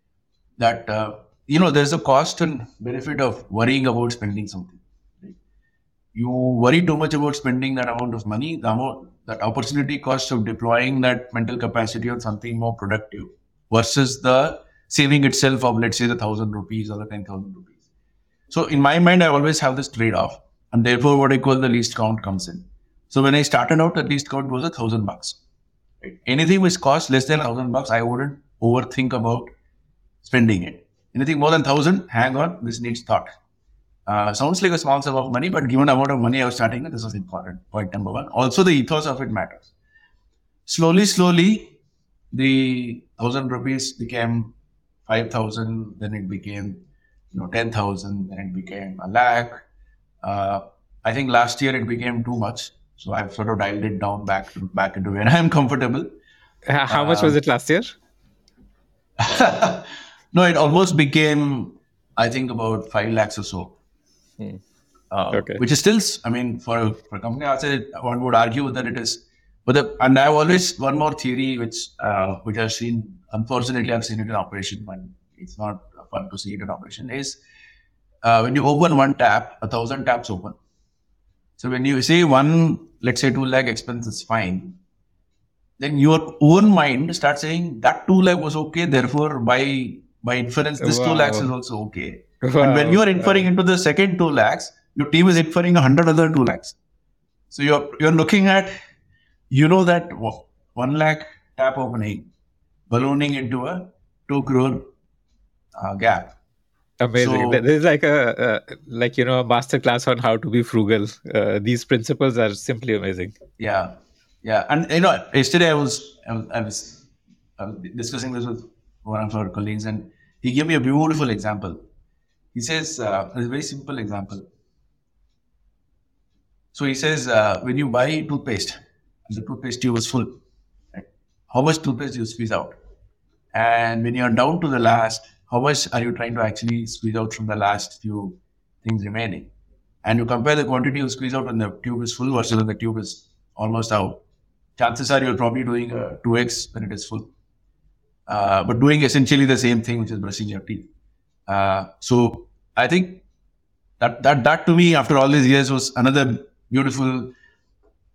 [0.58, 4.78] That uh, you know, there's a cost and benefit of worrying about spending something.
[5.22, 5.34] Right?
[6.12, 10.30] You worry too much about spending that amount of money, the amount, that opportunity cost
[10.30, 13.24] of deploying that mental capacity on something more productive
[13.72, 17.88] versus the saving itself of, let's say, the thousand rupees or the 10,000 rupees.
[18.50, 20.38] So in my mind, I always have this trade off.
[20.72, 22.64] And therefore, what I call the least count comes in.
[23.12, 25.34] So when I started out, the least count was a thousand bucks.
[26.02, 26.18] Right?
[26.26, 29.50] Anything which cost less than a thousand bucks, I wouldn't overthink about
[30.22, 30.86] spending it.
[31.14, 33.28] Anything more than thousand, hang on, this needs thought.
[34.06, 36.46] Uh, sounds like a small sum of money, but given the amount of money I
[36.46, 37.60] was starting this was important.
[37.70, 38.28] Point number one.
[38.28, 39.72] Also, the ethos of it matters.
[40.64, 41.78] Slowly, slowly,
[42.32, 44.54] the thousand rupees became
[45.06, 45.96] five thousand.
[45.98, 46.82] Then it became,
[47.30, 48.30] you know, ten thousand.
[48.30, 49.52] Then it became a lakh.
[50.22, 50.60] Uh,
[51.04, 52.70] I think last year it became too much,
[53.02, 56.08] so I've sort of dialed it down back to, back into where I'm comfortable.
[56.66, 57.82] How much was it last year?
[60.32, 61.72] no, it almost became,
[62.16, 63.76] I think, about five lakhs or so.
[64.36, 64.56] Hmm.
[65.10, 65.56] Uh, Okay.
[65.58, 68.70] Which is still, I mean, for a, for a company, I say one would argue
[68.70, 69.26] that it is.
[69.64, 73.18] But the, and I've always one more theory which uh, which I've seen.
[73.32, 74.98] Unfortunately, I've seen it in operation, but
[75.36, 77.10] it's not fun to see it in operation.
[77.10, 77.38] Is
[78.22, 80.54] uh, when you open one tap, a thousand taps open.
[81.58, 84.74] So when you see one, let's say two lakh expense is fine,
[85.78, 88.84] then your own mind starts saying that two lakh was okay.
[88.86, 89.62] Therefore, by
[90.24, 92.10] by inference, this two lakhs is also okay.
[92.62, 95.80] And when you are inferring into the second two lakhs, your team is inferring a
[95.80, 96.74] hundred other two lakhs.
[97.48, 98.70] So you're you're looking at,
[99.48, 100.42] you know that wa-
[100.74, 102.30] one lakh tap opening,
[102.88, 103.88] ballooning into a
[104.28, 104.82] two crore
[105.82, 106.38] uh, gap.
[107.04, 107.42] Amazing.
[107.42, 110.36] So- Th- This is like a, a like you know a master class on how
[110.36, 111.06] to be frugal.
[111.34, 113.34] Uh, these principles are simply amazing.
[113.58, 113.94] Yeah,
[114.42, 114.64] yeah.
[114.70, 115.94] And you know, yesterday I was
[116.28, 117.04] I was, I was,
[117.58, 118.64] I was discussing this with
[119.02, 120.10] one of our colleagues, and
[120.40, 121.78] he gave me a beautiful example.
[122.54, 124.40] He says uh, a very simple example.
[126.72, 128.78] So he says uh, when you buy toothpaste,
[129.28, 130.26] and the toothpaste tube is full,
[130.94, 131.04] right?
[131.52, 132.74] how much toothpaste do you squeeze out?
[133.54, 137.14] And when you're down to the last, how much are you trying to actually squeeze
[137.14, 138.36] out from the last few
[138.82, 139.50] things remaining?
[140.04, 142.66] And you compare the quantity you squeeze out when the tube is full versus when
[142.66, 144.22] the tube is almost out.
[144.78, 147.28] Chances are you're probably doing a 2x when it is full.
[148.26, 150.88] Uh, but doing essentially the same thing, which is brushing your teeth.
[151.46, 153.22] Uh, so I think
[153.98, 157.32] that, that that to me, after all these years, was another beautiful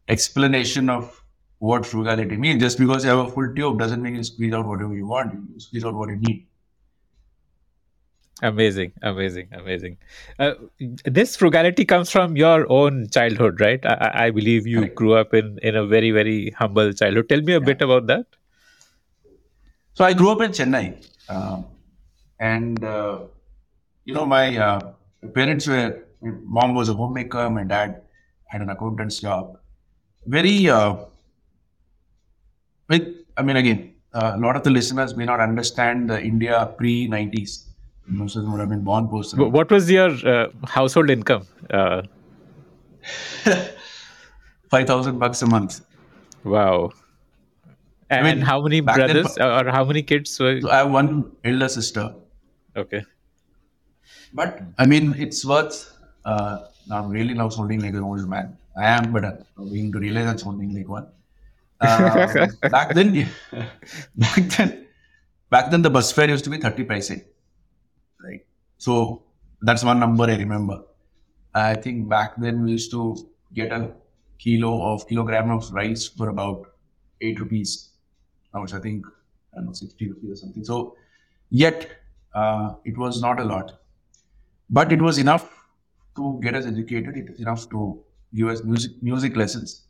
[0.08, 1.23] explanation of
[1.60, 2.62] what frugality means.
[2.62, 5.34] Just because you have a full tube doesn't mean you squeeze out whatever you want.
[5.34, 6.46] You squeeze out what you need.
[8.43, 9.97] Amazing, amazing, amazing.
[10.38, 10.54] Uh,
[11.06, 13.84] this frugality comes from your own childhood, right?
[13.86, 14.95] I, I- believe you Correct.
[14.95, 17.30] grew up in in a very very humble childhood.
[17.30, 18.28] Tell me a bit about that.
[19.95, 21.65] So I grew up in Chennai, um,
[22.39, 23.21] and uh,
[24.06, 24.93] you know my uh,
[25.34, 26.04] parents were.
[26.21, 27.50] My mom was a homemaker.
[27.50, 28.02] My dad
[28.45, 29.60] had an accountant's job.
[30.26, 30.95] Very, uh,
[32.89, 36.73] with I mean, again, uh, a lot of the listeners may not understand the India
[36.78, 37.66] pre '90s.
[38.07, 39.37] Most of them would have been born post.
[39.37, 41.45] What was your uh, household income?
[41.69, 42.03] Uh,
[44.69, 45.81] Five thousand bucks a month.
[46.43, 46.91] wow.
[48.09, 50.61] And mean, how many back then- brothers or how many kids were?
[50.61, 52.13] So I have one elder sister.
[52.75, 53.03] Okay.
[54.33, 55.93] But I mean, it's worth.
[56.23, 56.59] Uh,
[56.91, 58.57] I'm really now sounding like an old man.
[58.77, 61.07] I am, but I'm beginning to realize I'm sounding like one.
[61.81, 63.27] Uh, back then,
[64.15, 64.87] back then,
[65.49, 67.11] back then the bus fare used to be thirty paise?
[68.77, 69.23] So
[69.61, 70.83] that's one number I remember.
[71.53, 73.17] I think back then we used to
[73.53, 73.91] get a
[74.39, 76.73] kilo of kilogram of rice for about
[77.21, 77.89] eight rupees.
[78.55, 79.05] It's I think
[79.53, 80.63] I don't know sixty rupees or something.
[80.63, 80.95] So
[81.49, 81.89] yet
[82.33, 83.79] uh, it was not a lot
[84.69, 85.67] but it was enough
[86.15, 87.15] to get us educated.
[87.17, 88.03] It was enough to
[88.35, 89.83] give us music music lessons.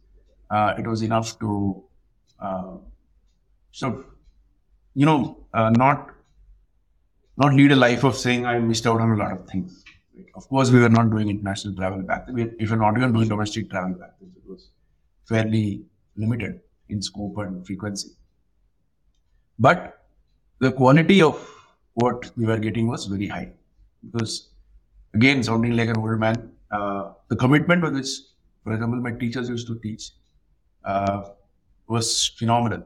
[0.49, 1.83] Uh, it was enough to
[2.39, 2.77] uh,
[3.71, 4.05] so
[4.93, 6.11] you know uh, not
[7.37, 9.83] not lead a life of saying I missed out on a lot of things.
[10.35, 12.35] Of course, we were not doing international travel back then.
[12.35, 14.69] We, if we're not even doing domestic travel back then, it was
[15.25, 15.83] fairly
[16.15, 18.09] limited in scope and frequency.
[19.59, 20.05] But
[20.59, 21.35] the quality of
[21.93, 23.49] what we were getting was very high
[24.05, 24.49] because
[25.13, 28.11] again sounding like an old man uh, the commitment with which
[28.63, 30.11] for example my teachers used to teach
[30.85, 31.21] uh,
[31.87, 32.83] was phenomenal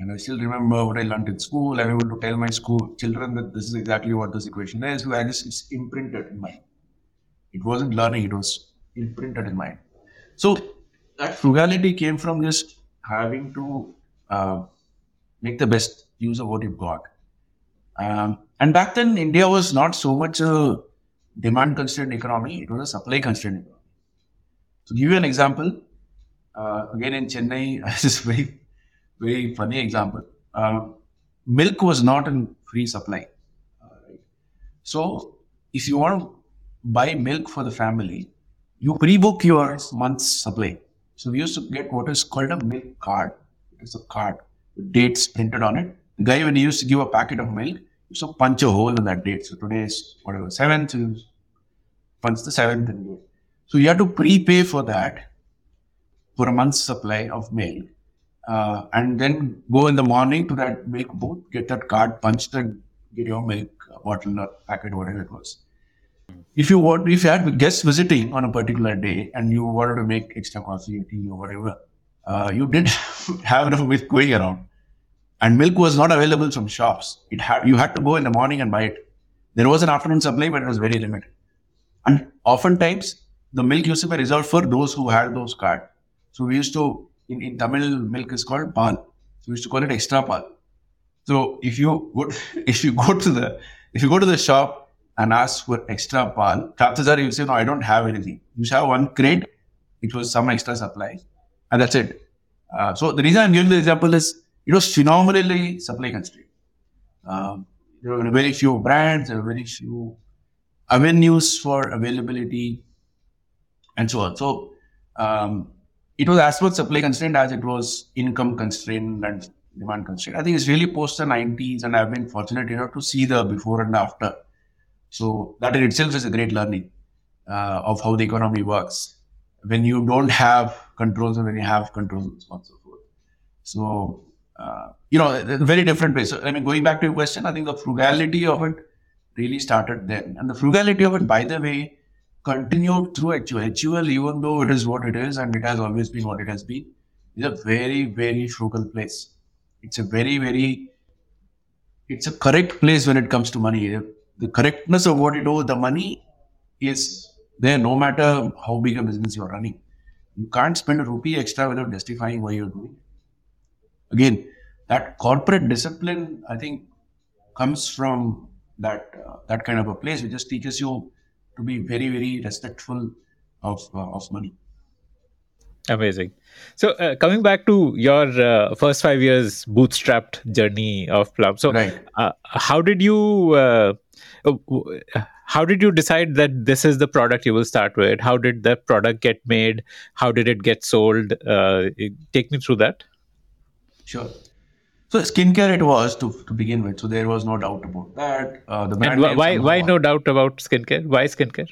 [0.00, 1.80] and i still remember what i learned in school.
[1.80, 5.02] I'm able to tell my school children that this is exactly what this equation is.
[5.02, 6.60] So i just it's imprinted in mind
[7.52, 9.78] it wasn't learning it was imprinted in mind
[10.36, 10.56] so
[11.18, 13.94] that frugality came from just having to
[14.30, 14.62] uh,
[15.42, 17.02] make the best use of what you've got.
[17.98, 20.78] Um, and back then, India was not so much a
[21.38, 23.80] demand constrained economy, it was a supply constrained economy.
[24.86, 25.80] To give you an example,
[26.54, 28.58] uh, again in Chennai, this is very,
[29.20, 30.22] very funny example.
[30.54, 30.94] Um,
[31.46, 33.26] milk was not in free supply.
[33.82, 34.14] Uh?
[34.82, 35.36] So,
[35.72, 36.34] if you want to
[36.84, 38.28] buy milk for the family,
[38.78, 40.78] you pre book your month's supply.
[41.16, 43.32] So, we used to get what is called a milk card.
[43.80, 44.36] It's a card
[44.76, 45.96] with dates printed on it.
[46.18, 47.78] The guy, when he used to give a packet of milk,
[48.08, 49.46] used to punch a hole in that date.
[49.46, 50.94] So today is whatever, seventh,
[52.20, 53.18] punch the seventh and
[53.66, 55.30] So you have to prepay for that
[56.36, 57.86] for a month's supply of milk.
[58.54, 62.54] Uh, and then go in the morning to that milk booth, get that card punched
[62.54, 62.82] and
[63.14, 63.70] get your milk
[64.04, 65.58] bottle or packet, whatever it was.
[66.56, 69.96] If you want, if you had guests visiting on a particular day and you wanted
[69.96, 71.76] to make extra coffee or tea or whatever,
[72.26, 72.88] uh, you didn't
[73.44, 74.66] have enough milk going around,
[75.40, 77.18] and milk was not available from shops.
[77.30, 79.06] It had you had to go in the morning and buy it.
[79.54, 81.30] There was an afternoon supply, but it was very limited.
[82.06, 85.84] And oftentimes, the milk used to be reserved for those who had those cards.
[86.32, 88.96] So we used to in, in Tamil, milk is called pal.
[89.40, 90.48] So we used to call it extra pal.
[91.24, 92.30] So if you go,
[92.66, 93.60] if you go to the
[93.94, 97.44] if you go to the shop and ask for extra pal, chances are you say,
[97.44, 98.40] no, I don't have anything.
[98.56, 99.44] You have one crate,
[100.02, 101.18] it was some extra supply,
[101.70, 102.22] and that's it.
[102.76, 106.48] Uh, so the reason I'm giving the example is it was phenomenally supply constrained.
[107.26, 107.66] Um,
[108.02, 110.16] there were very few brands, there were very few
[110.88, 112.82] avenues for availability,
[113.96, 114.36] and so on.
[114.36, 114.72] So
[115.16, 115.68] um,
[116.20, 120.38] it was as much supply constrained as it was income constrained and demand constraint.
[120.38, 123.42] I think it's really post the 90s, and I've been fortunate enough to see the
[123.42, 124.34] before and after.
[125.08, 126.90] So that in itself is a great learning
[127.48, 129.16] uh, of how the economy works
[129.62, 132.74] when you don't have controls and when you have controls and so on and so
[132.84, 133.00] forth.
[133.62, 134.24] So,
[134.56, 136.26] uh, you know, very different way.
[136.26, 138.76] So, I mean, going back to your question, I think the frugality of it
[139.36, 140.36] really started then.
[140.38, 141.96] And the frugality of it, by the way,
[142.44, 144.08] continued through HUL.
[144.08, 146.62] Even though it is what it is and it has always been what it has
[146.62, 146.86] been,
[147.36, 149.30] is a very, very frugal place.
[149.82, 150.90] It's a very very
[152.08, 153.98] it's a correct place when it comes to money.
[154.38, 156.24] The correctness of what you do the money
[156.80, 159.78] is there no matter how big a business you're running.
[160.36, 164.14] You can't spend a rupee extra without justifying why you're doing it.
[164.14, 164.46] Again
[164.90, 166.82] that corporate discipline i think
[167.60, 168.48] comes from
[168.86, 170.90] that uh, that kind of a place which just teaches you
[171.60, 173.10] to be very very respectful
[173.62, 174.54] of uh, of money
[175.88, 176.32] Amazing.
[176.76, 181.56] So, uh, coming back to your uh, first five years bootstrapped journey of Plum.
[181.56, 181.98] So, right.
[182.16, 183.94] uh, how did you uh,
[184.44, 188.20] uh, how did you decide that this is the product you will start with?
[188.20, 189.82] How did the product get made?
[190.14, 191.32] How did it get sold?
[191.44, 191.90] Uh,
[192.32, 193.02] take me through that.
[194.04, 194.28] Sure.
[195.10, 197.00] So skincare it was to, to begin with.
[197.00, 198.62] So there was no doubt about that.
[198.86, 201.04] the brand and why why no doubt about skincare?
[201.04, 201.68] Why skincare?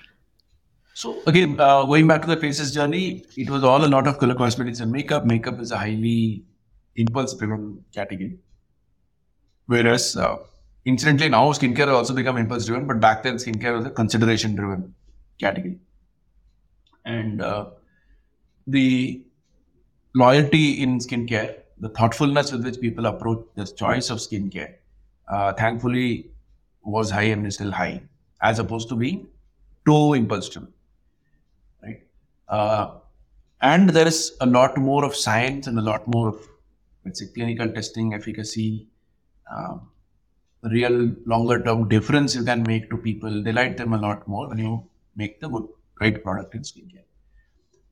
[0.95, 4.19] So again, uh, going back to the Faces journey, it was all a lot of
[4.19, 5.25] color cosmetics and makeup.
[5.25, 6.43] Makeup is a highly
[6.97, 8.39] impulse-driven category,
[9.67, 10.39] whereas uh,
[10.85, 14.93] incidentally now skincare has also become impulse-driven, but back then skincare was a consideration-driven
[15.39, 15.79] category,
[17.05, 17.67] and uh,
[18.67, 19.23] the
[20.17, 24.75] loyalty in skincare, the thoughtfulness with which people approach the choice of skincare,
[25.29, 26.31] uh, thankfully
[26.83, 28.01] was high and is still high,
[28.41, 29.29] as opposed to being
[29.87, 30.67] too impulsive.
[31.83, 32.03] Right?
[32.49, 32.95] Uh,
[33.61, 36.49] and there is a lot more of science and a lot more of,
[37.05, 38.87] let's say, clinical testing, efficacy,
[39.53, 39.79] uh,
[40.63, 43.43] real longer term difference you can make to people.
[43.43, 44.85] Delight them a lot more when you
[45.17, 45.69] make the good,
[46.01, 47.05] right product in skincare.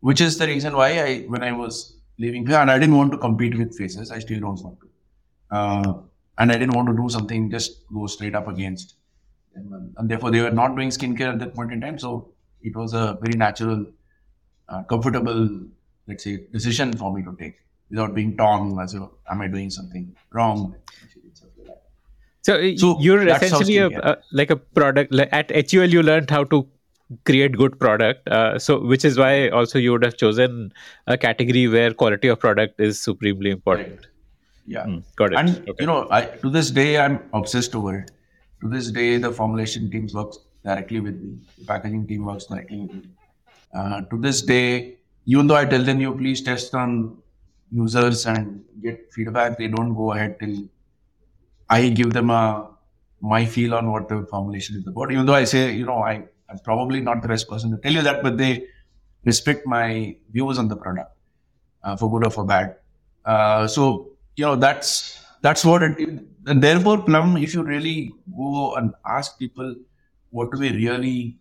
[0.01, 3.19] Which is the reason why I, when I was leaving and I didn't want to
[3.19, 4.89] compete with faces, I still don't want to.
[5.51, 5.95] Uh,
[6.39, 8.97] and I didn't want to do something just go straight up against.
[9.55, 11.99] And, and therefore, they were not doing skincare at that point in time.
[11.99, 13.87] So it was a very natural
[14.69, 15.61] uh, comfortable,
[16.07, 17.57] let's say, decision for me to take
[17.91, 20.75] without being torn as a, am I doing something wrong?
[22.43, 25.87] So, so you're essentially a, a, like a product like at HUL.
[25.87, 26.69] You learned how to
[27.25, 28.29] create good product.
[28.29, 30.73] Uh, so, which is why also you would have chosen
[31.07, 33.89] a category where quality of product is supremely important.
[33.89, 34.07] Right.
[34.67, 35.39] Yeah, mm, got it.
[35.39, 35.75] And okay.
[35.81, 38.11] you know, I, to this day, I'm obsessed over it.
[38.63, 41.39] To this day, the formulation teams works directly with me.
[41.59, 43.03] The packaging team works directly with me.
[43.73, 47.17] Uh, to this day, even though I tell them you please test on
[47.71, 50.69] users and get feedback, they don't go ahead till
[51.69, 52.71] I give them a
[53.21, 55.11] my feel on what the formulation is about.
[55.13, 57.93] Even though I say, you know, I, I'm probably not the best person to tell
[57.93, 58.67] you that, but they
[59.25, 61.13] respect my views on the product,
[61.83, 62.77] uh, for good or for bad.
[63.25, 65.99] Uh, so you know that's that's what it.
[66.47, 69.75] And therefore, Plum, if you really go and ask people
[70.31, 71.37] what do we really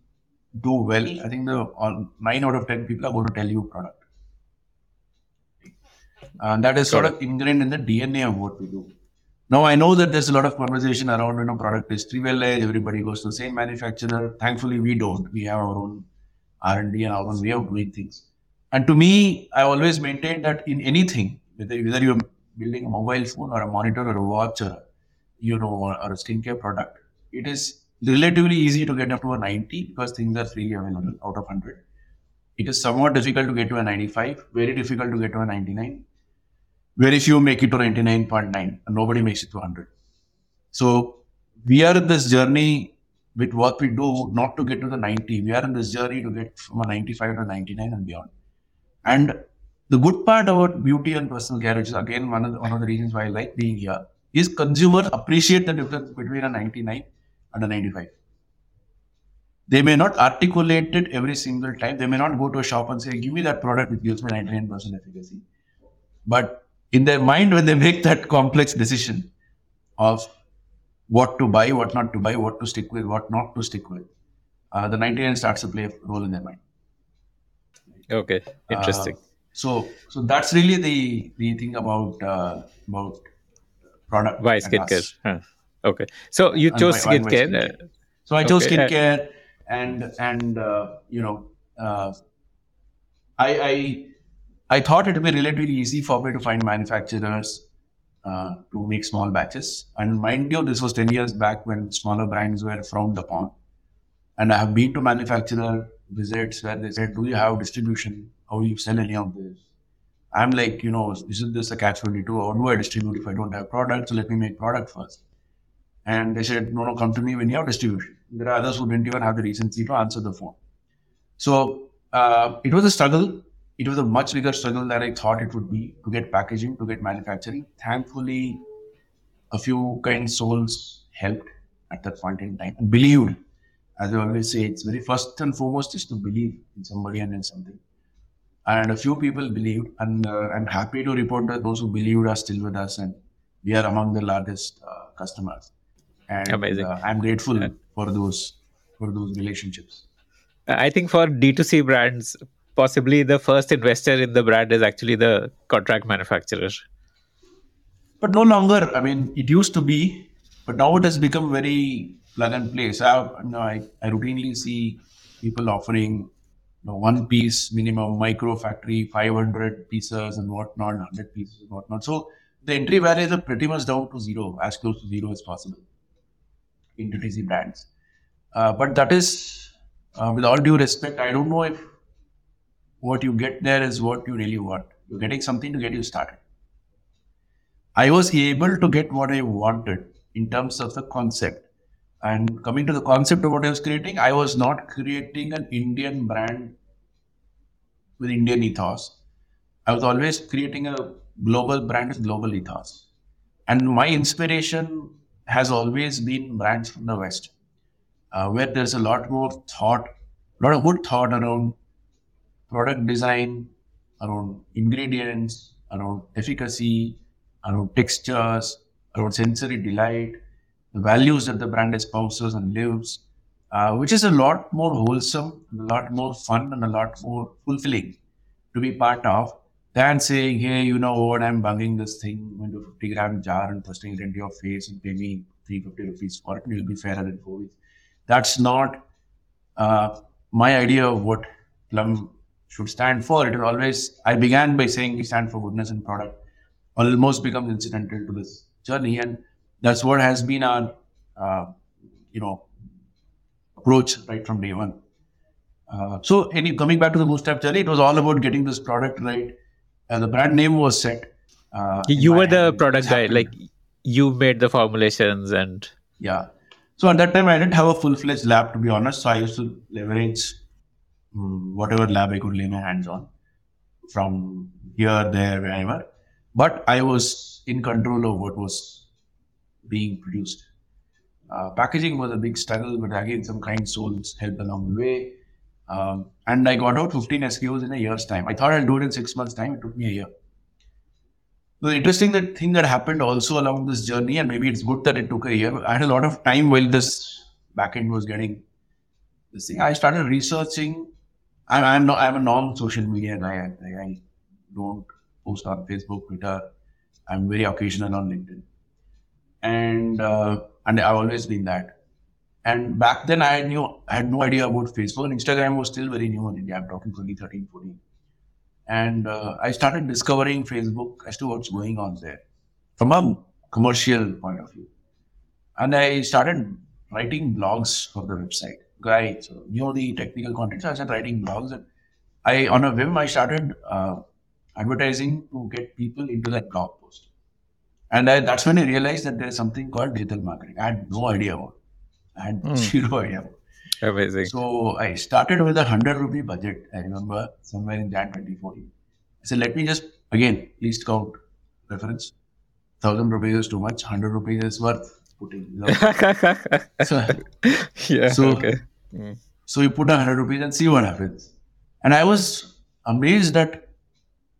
[0.60, 3.48] do well, I think the all, nine out of ten people are going to tell
[3.48, 4.02] you product.
[6.40, 8.90] And that is sort of ingrained in the DNA of what we do.
[9.48, 12.20] Now I know that there's a lot of conversation around you know product history.
[12.20, 14.36] Well, eh, everybody goes to the same manufacturer.
[14.40, 15.32] Thankfully, we don't.
[15.32, 16.04] We have our own
[16.62, 18.24] R and D and our own way of doing things.
[18.72, 22.18] And to me, I always maintain that in anything, whether, whether you're
[22.58, 24.82] building a mobile phone or a monitor or a watch or
[25.38, 26.98] you know, or, or a skincare product,
[27.32, 31.12] it is relatively easy to get up to a 90 because things are freely available
[31.24, 31.84] out of 100.
[32.58, 35.46] It is somewhat difficult to get to a 95, very difficult to get to a
[35.46, 36.04] 99.
[36.96, 39.88] Very few make it to 99.9 and nobody makes it to 100.
[40.70, 41.16] So
[41.64, 42.94] we are in this journey
[43.36, 45.42] with what we do, not to get to the 90.
[45.42, 48.30] We are in this journey to get from a 95 to 99 and beyond.
[49.04, 49.38] And
[49.88, 52.72] the good part about beauty and personal care, which is again one of the, one
[52.72, 56.48] of the reasons why I like being here, is consumers appreciate the difference between a
[56.48, 57.04] 99
[57.54, 58.08] and a 95.
[59.68, 61.98] They may not articulate it every single time.
[61.98, 64.22] They may not go to a shop and say, "Give me that product which gives
[64.22, 65.40] me 99% efficacy."
[66.26, 66.65] But
[66.96, 69.30] in their mind, when they make that complex decision
[69.98, 70.26] of
[71.08, 73.90] what to buy, what not to buy, what to stick with, what not to stick
[73.90, 74.06] with,
[74.72, 76.58] uh, the 99 starts to play a role in their mind.
[78.10, 78.40] Okay,
[78.70, 79.16] interesting.
[79.16, 79.20] Uh,
[79.52, 83.20] so, so that's really the the thing about uh, about
[84.08, 84.42] product.
[84.42, 85.06] Why skincare?
[85.22, 85.38] Huh.
[85.84, 87.52] Okay, so you chose why, skincare.
[87.52, 87.88] Why skincare.
[88.24, 88.76] So I chose okay.
[88.76, 89.28] Uh, skincare,
[89.68, 91.36] and and uh, you know,
[91.78, 92.12] uh,
[93.38, 94.06] I I
[94.68, 97.66] I thought it would be relatively easy for me to find manufacturers
[98.24, 99.86] uh, to make small batches.
[99.96, 103.52] And mind you, this was 10 years back when smaller brands were frowned upon.
[104.38, 108.30] And I have been to manufacturer visits where they said, Do you have distribution?
[108.50, 109.56] How do you sell any of this?
[110.32, 112.36] I'm like, you know, isn't this a catch 22?
[112.36, 114.08] How do I distribute if I don't have product?
[114.08, 115.20] So let me make product first.
[116.04, 118.16] And they said, No, no, come to me when you have distribution.
[118.32, 120.54] There are others who didn't even have the recency to answer the phone.
[121.36, 123.42] So uh, it was a struggle
[123.78, 126.76] it was a much bigger struggle than I thought it would be to get packaging,
[126.78, 127.66] to get manufacturing.
[127.82, 128.58] Thankfully,
[129.52, 131.48] a few kind souls helped
[131.90, 133.36] at that point in time and believed.
[133.98, 137.34] As I always say, it's very first and foremost is to believe in somebody and
[137.34, 137.78] in something.
[138.66, 142.26] And a few people believed, and uh, I'm happy to report that those who believed
[142.26, 143.14] are still with us, and
[143.64, 145.70] we are among the largest uh, customers.
[146.28, 146.84] And Amazing.
[146.84, 147.68] Uh, I'm grateful yeah.
[147.94, 148.54] for those
[148.98, 150.06] for those relationships.
[150.66, 152.36] I think for D2C brands,
[152.76, 156.68] possibly the first investor in the brand is actually the contract manufacturer.
[158.20, 158.90] But no longer.
[158.94, 160.30] I mean, it used to be,
[160.66, 162.92] but now it has become very plug and play.
[162.92, 165.00] So I, you know, I, I routinely see
[165.40, 171.62] people offering you know, one piece minimum micro factory, 500 pieces and whatnot, 100 pieces
[171.62, 172.04] and whatnot.
[172.04, 172.30] So
[172.64, 175.78] the entry barriers are pretty much down to zero, as close to zero as possible
[176.98, 177.86] in DTC brands.
[178.54, 179.70] Uh, but that is,
[180.14, 181.80] uh, with all due respect, I don't know if
[183.06, 184.84] what you get there is what you really want.
[185.08, 186.38] You're getting something to get you started.
[187.94, 191.62] I was able to get what I wanted in terms of the concept.
[192.22, 195.68] And coming to the concept of what I was creating, I was not creating an
[195.70, 196.74] Indian brand
[198.18, 199.16] with Indian ethos.
[199.86, 200.96] I was always creating a
[201.44, 203.06] global brand with global ethos.
[203.68, 205.10] And my inspiration
[205.44, 207.50] has always been brands from the West,
[208.32, 210.08] uh, where there's a lot more thought,
[210.60, 211.74] a lot of good thought around
[212.70, 213.68] product design,
[214.20, 217.16] around ingredients, around efficacy,
[217.64, 218.78] around textures,
[219.16, 220.34] around sensory delight,
[220.94, 223.20] the values that the brand espouses and lives,
[223.72, 227.52] uh, which is a lot more wholesome, a lot more fun, and a lot more
[227.64, 228.16] fulfilling
[228.74, 229.52] to be part of
[229.94, 233.70] than saying, hey, you know what, I'm bunging this thing into a 50 gram jar
[233.72, 236.86] and thrusting it into your face and pay me 350 rupees for it, and you'll
[236.86, 237.74] be fairer than four weeks.
[238.26, 239.06] That's not
[239.76, 240.20] uh,
[240.52, 241.44] my idea of what
[241.90, 242.30] Plum
[242.68, 243.46] should stand for.
[243.46, 246.36] It is always, I began by saying we stand for goodness and product,
[246.96, 249.18] almost becomes incidental to this journey.
[249.18, 249.38] And
[249.80, 250.94] that's what has been our,
[251.36, 251.66] uh,
[252.32, 252.64] you know,
[253.76, 254.94] approach right from day one.
[255.88, 258.80] Uh, so, any, coming back to the bootstrap journey, it was all about getting this
[258.80, 259.54] product right.
[260.08, 261.32] And the brand name was set.
[261.72, 263.48] Uh, you were the product guy, like
[264.02, 265.88] you made the formulations and.
[266.18, 266.46] Yeah.
[266.96, 269.22] So at that time, I didn't have a full fledged lab, to be honest.
[269.22, 270.54] So I used to leverage
[271.36, 273.28] whatever lab I could lay my hands on
[274.10, 276.06] from here, there, wherever.
[276.54, 279.06] But I was in control of what was
[279.88, 280.64] being produced.
[281.50, 285.32] Uh, packaging was a big struggle, but again, some kind souls helped along the way.
[285.88, 288.48] Um, and I got out 15 SKUs in a year's time.
[288.48, 289.74] I thought I'll do it in six months' time.
[289.74, 290.26] It took me a year.
[291.82, 295.16] The interesting that thing that happened also along this journey, and maybe it's good that
[295.16, 295.84] it took a year.
[295.84, 297.44] I had a lot of time while this
[297.76, 298.62] backend was getting
[299.52, 299.80] this thing.
[299.80, 301.06] I started researching
[301.68, 302.18] I'm, I'm not.
[302.18, 303.70] I'm a non-social media guy.
[303.84, 304.20] I, I
[304.74, 305.04] don't
[305.44, 306.60] post on Facebook, Twitter.
[307.28, 308.62] I'm very occasional on LinkedIn,
[309.62, 311.98] and uh, and I've always been that.
[312.64, 315.24] And back then, I knew I had no idea about Facebook.
[315.24, 316.76] And Instagram was still very new in India.
[316.76, 318.00] I'm talking 2013, 14.
[318.88, 322.40] And uh, I started discovering Facebook as to what's going on there
[322.96, 323.36] from a
[323.70, 324.86] commercial point of view.
[325.78, 326.76] and I started
[327.12, 328.80] writing blogs for the website.
[329.04, 331.72] I so knew the technical content, so I started writing blogs.
[331.72, 331.84] And
[332.44, 334.16] I, on a whim, I started uh,
[334.76, 337.28] advertising to get people into that blog post.
[338.10, 340.76] And I, that's when I realized that there's something called digital marketing.
[340.78, 341.74] I had no idea about.
[341.74, 342.40] It.
[342.40, 342.74] I had Hmm.
[342.76, 343.40] zero idea.
[343.40, 343.50] About.
[343.50, 344.08] it.
[344.08, 344.46] Amazing.
[344.46, 346.84] So I started with a hundred rupee budget.
[346.94, 348.90] I remember somewhere in Jan 2014.
[349.42, 351.32] I said, let me just again please count
[351.90, 352.32] reference.
[353.00, 354.02] Thousand rupees is too much.
[354.02, 355.66] Hundred rupees is worth putting.
[355.78, 355.86] know.
[357.04, 357.26] so,
[358.08, 358.28] yeah.
[358.28, 358.74] So- okay.
[359.64, 361.52] so you put a hundred rupees and see what happens.
[362.04, 362.74] And I was
[363.04, 363.88] amazed that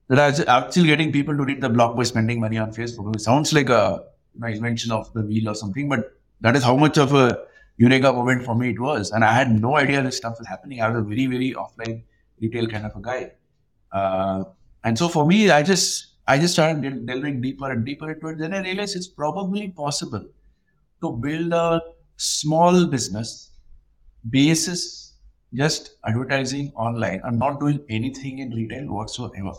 [0.08, 3.14] that I was actually getting people to read the blog by spending money on Facebook.
[3.14, 4.04] It sounds like a
[4.34, 7.40] you know, invention of the wheel or something, but that is how much of a
[7.76, 9.10] eureka moment for me it was.
[9.10, 10.80] And I had no idea this stuff was happening.
[10.80, 12.02] I was a very, very offline
[12.40, 13.32] retail kind of a guy.
[13.92, 14.44] Uh,
[14.84, 18.38] and so for me, I just I just started delving deeper and deeper into it.
[18.38, 20.24] Then I realized it's probably possible
[21.02, 21.80] to build a
[22.16, 23.50] small business
[24.30, 25.14] basis
[25.54, 29.52] just advertising online and not doing anything in retail whatsoever.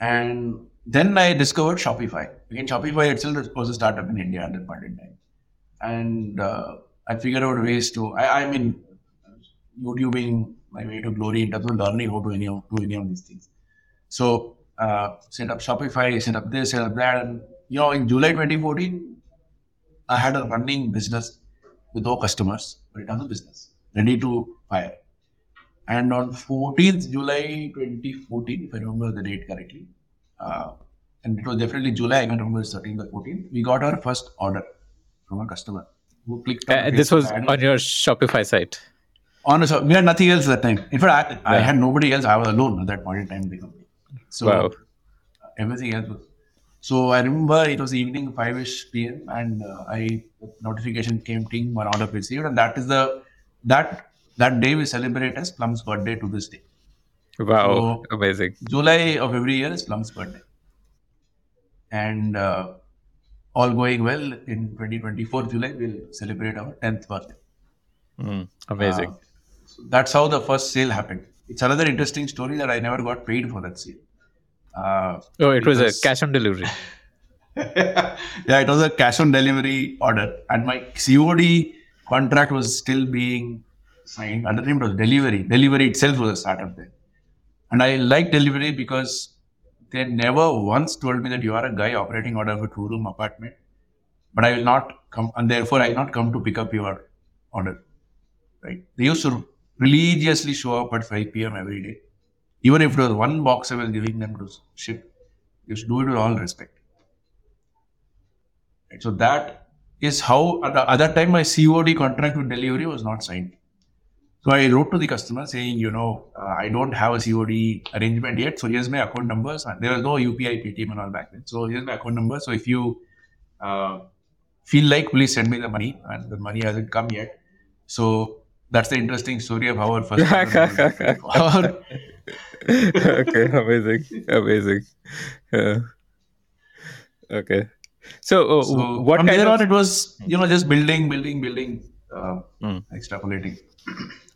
[0.00, 2.30] And then I discovered Shopify.
[2.50, 5.16] Again, Shopify itself was a startup in India at that point in time.
[5.80, 6.76] And uh,
[7.08, 8.82] I figured out ways to, I, I mean,
[9.82, 12.94] YouTubing my way to glory in terms of learning how to any of, do any
[12.94, 13.48] of these things.
[14.08, 17.24] So, uh, set up Shopify, set up this, set up that.
[17.24, 19.16] And, you know, in July 2014,
[20.08, 21.38] I had a running business
[21.94, 24.92] with no customers, but it was a business ready to fire.
[25.88, 29.86] And on 14th July 2014, if I remember the date correctly,
[30.40, 30.72] uh,
[31.24, 34.00] and it was definitely July, I can't remember the 13th or 14th, we got our
[34.00, 34.62] first order
[35.28, 35.86] from a customer
[36.26, 38.80] who clicked on Uh, this was on your Shopify site.
[39.46, 40.84] On a, we had nothing else at that time.
[40.90, 42.24] In fact, I, I had nobody else.
[42.24, 43.84] I was alone at that point in time in the company.
[44.30, 44.70] So Wow.
[45.58, 46.22] everything else was.
[46.86, 50.22] So I remember it was evening 5 ish PM and uh, I
[50.66, 53.02] notification came ting one order received and that is the
[53.72, 54.10] that
[54.42, 56.60] that day we celebrate as Plum's birthday to this day.
[57.38, 57.68] Wow.
[57.78, 58.56] So- Amazing.
[58.74, 60.42] July of every year is Plum's birthday.
[61.90, 62.74] And uh,
[63.54, 67.38] all going well in 2024 July we'll celebrate our 10th birthday.
[68.20, 69.10] Mm, amazing.
[69.10, 69.14] Uh,
[69.64, 71.24] so that's how the first sale happened.
[71.48, 74.02] It's another interesting story that I never got paid for that sale.
[74.76, 76.66] Uh, oh, it was a cash on delivery.
[77.56, 78.16] yeah,
[78.46, 81.74] it was a cash on delivery order, and my COD
[82.08, 83.62] contract was still being
[84.04, 84.46] signed.
[84.46, 85.44] At the was Delhivery.
[85.44, 86.90] Delhivery itself was a startup then,
[87.70, 89.34] and I like Delhivery because
[89.90, 93.06] they never once told me that you are a guy operating out of a two-room
[93.06, 93.54] apartment,
[94.34, 97.08] but I will not come, and therefore I will not come to pick up your
[97.52, 97.84] order.
[98.62, 98.82] Right?
[98.96, 99.46] They used to
[99.78, 101.56] religiously show up at 5 p.m.
[101.56, 101.98] every day,
[102.64, 105.10] even if it was one box I was giving them to ship.
[105.66, 106.78] You should do it with all respect.
[108.90, 109.02] Right?
[109.02, 109.68] So that
[110.00, 113.52] is how at the other time my COD contract with Delhivery was not signed.
[114.44, 117.82] So I wrote to the customer saying, you know, uh, I don't have a COD
[117.94, 118.58] arrangement yet.
[118.58, 119.64] So here's my account numbers.
[119.80, 121.46] There was no UPI, Paytm and all back then.
[121.46, 122.38] So here's my account number.
[122.40, 123.00] So if you
[123.58, 124.00] uh,
[124.64, 125.98] feel like, please send me the money.
[126.10, 127.40] And the money hasn't come yet.
[127.86, 130.30] So that's the interesting story of how our first.
[131.24, 131.78] our,
[132.68, 134.82] okay, amazing, amazing.
[135.52, 135.78] Uh,
[137.30, 137.68] okay,
[138.20, 141.08] so, uh, so what from kind there of on, it was, you know, just building,
[141.08, 141.82] building, building,
[142.14, 142.78] uh, Hmm.
[142.94, 143.58] extrapolating.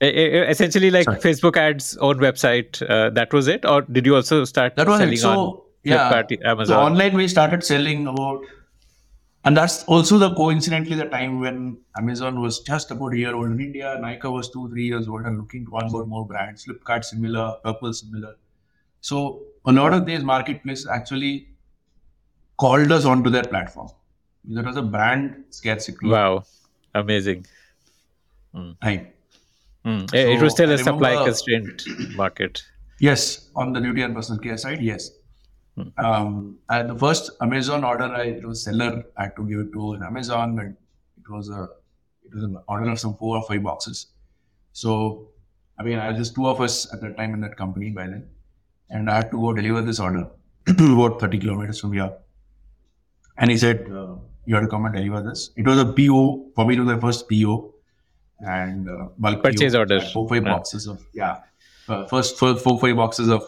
[0.00, 1.18] essentially like Sorry.
[1.18, 2.82] Facebook ads own website?
[2.88, 5.18] Uh, that was it, or did you also start That was selling it.
[5.18, 6.92] So on yeah, Flipkart, so Amazon?
[6.92, 8.42] online we started selling about,
[9.44, 13.50] and that's also the coincidentally the time when Amazon was just about a year old
[13.50, 16.64] in India, Nykaa was two three years old and looking to onboard more brands.
[16.66, 18.36] Flipkart similar, Purplle similar.
[19.00, 21.48] So a lot of these marketplaces actually
[22.56, 23.88] called us onto their platform.
[24.44, 26.44] There was a brand scarcity wow,
[26.94, 27.46] amazing.
[28.82, 29.06] time.
[29.84, 30.12] Mm.
[30.14, 31.82] It- it was still a supply constrained
[32.16, 32.62] market.
[33.00, 35.10] Yes, on the beauty and personal care side, yes.
[35.96, 39.72] Um, and the first Amazon order, I it was seller I had to give it
[39.72, 40.76] to in Amazon, and
[41.22, 41.62] it was a
[42.26, 44.06] it was an order of some four or five boxes.
[44.72, 45.28] So,
[45.78, 48.06] I mean, I was just two of us at that time in that company by
[48.06, 48.28] then,
[48.90, 50.24] and I had to go deliver this order
[50.68, 52.12] about thirty kilometers from here.
[53.36, 54.16] And he said, uh,
[54.46, 56.76] "You have to come and deliver this." It was a PO for me.
[56.76, 57.74] It was the first PO
[58.40, 59.78] and uh, bulk Purchase PO.
[59.80, 60.00] order.
[60.00, 60.52] Four five Yeah.
[60.54, 61.38] boxes of yeah,
[61.88, 63.42] uh, first four, four five boxes of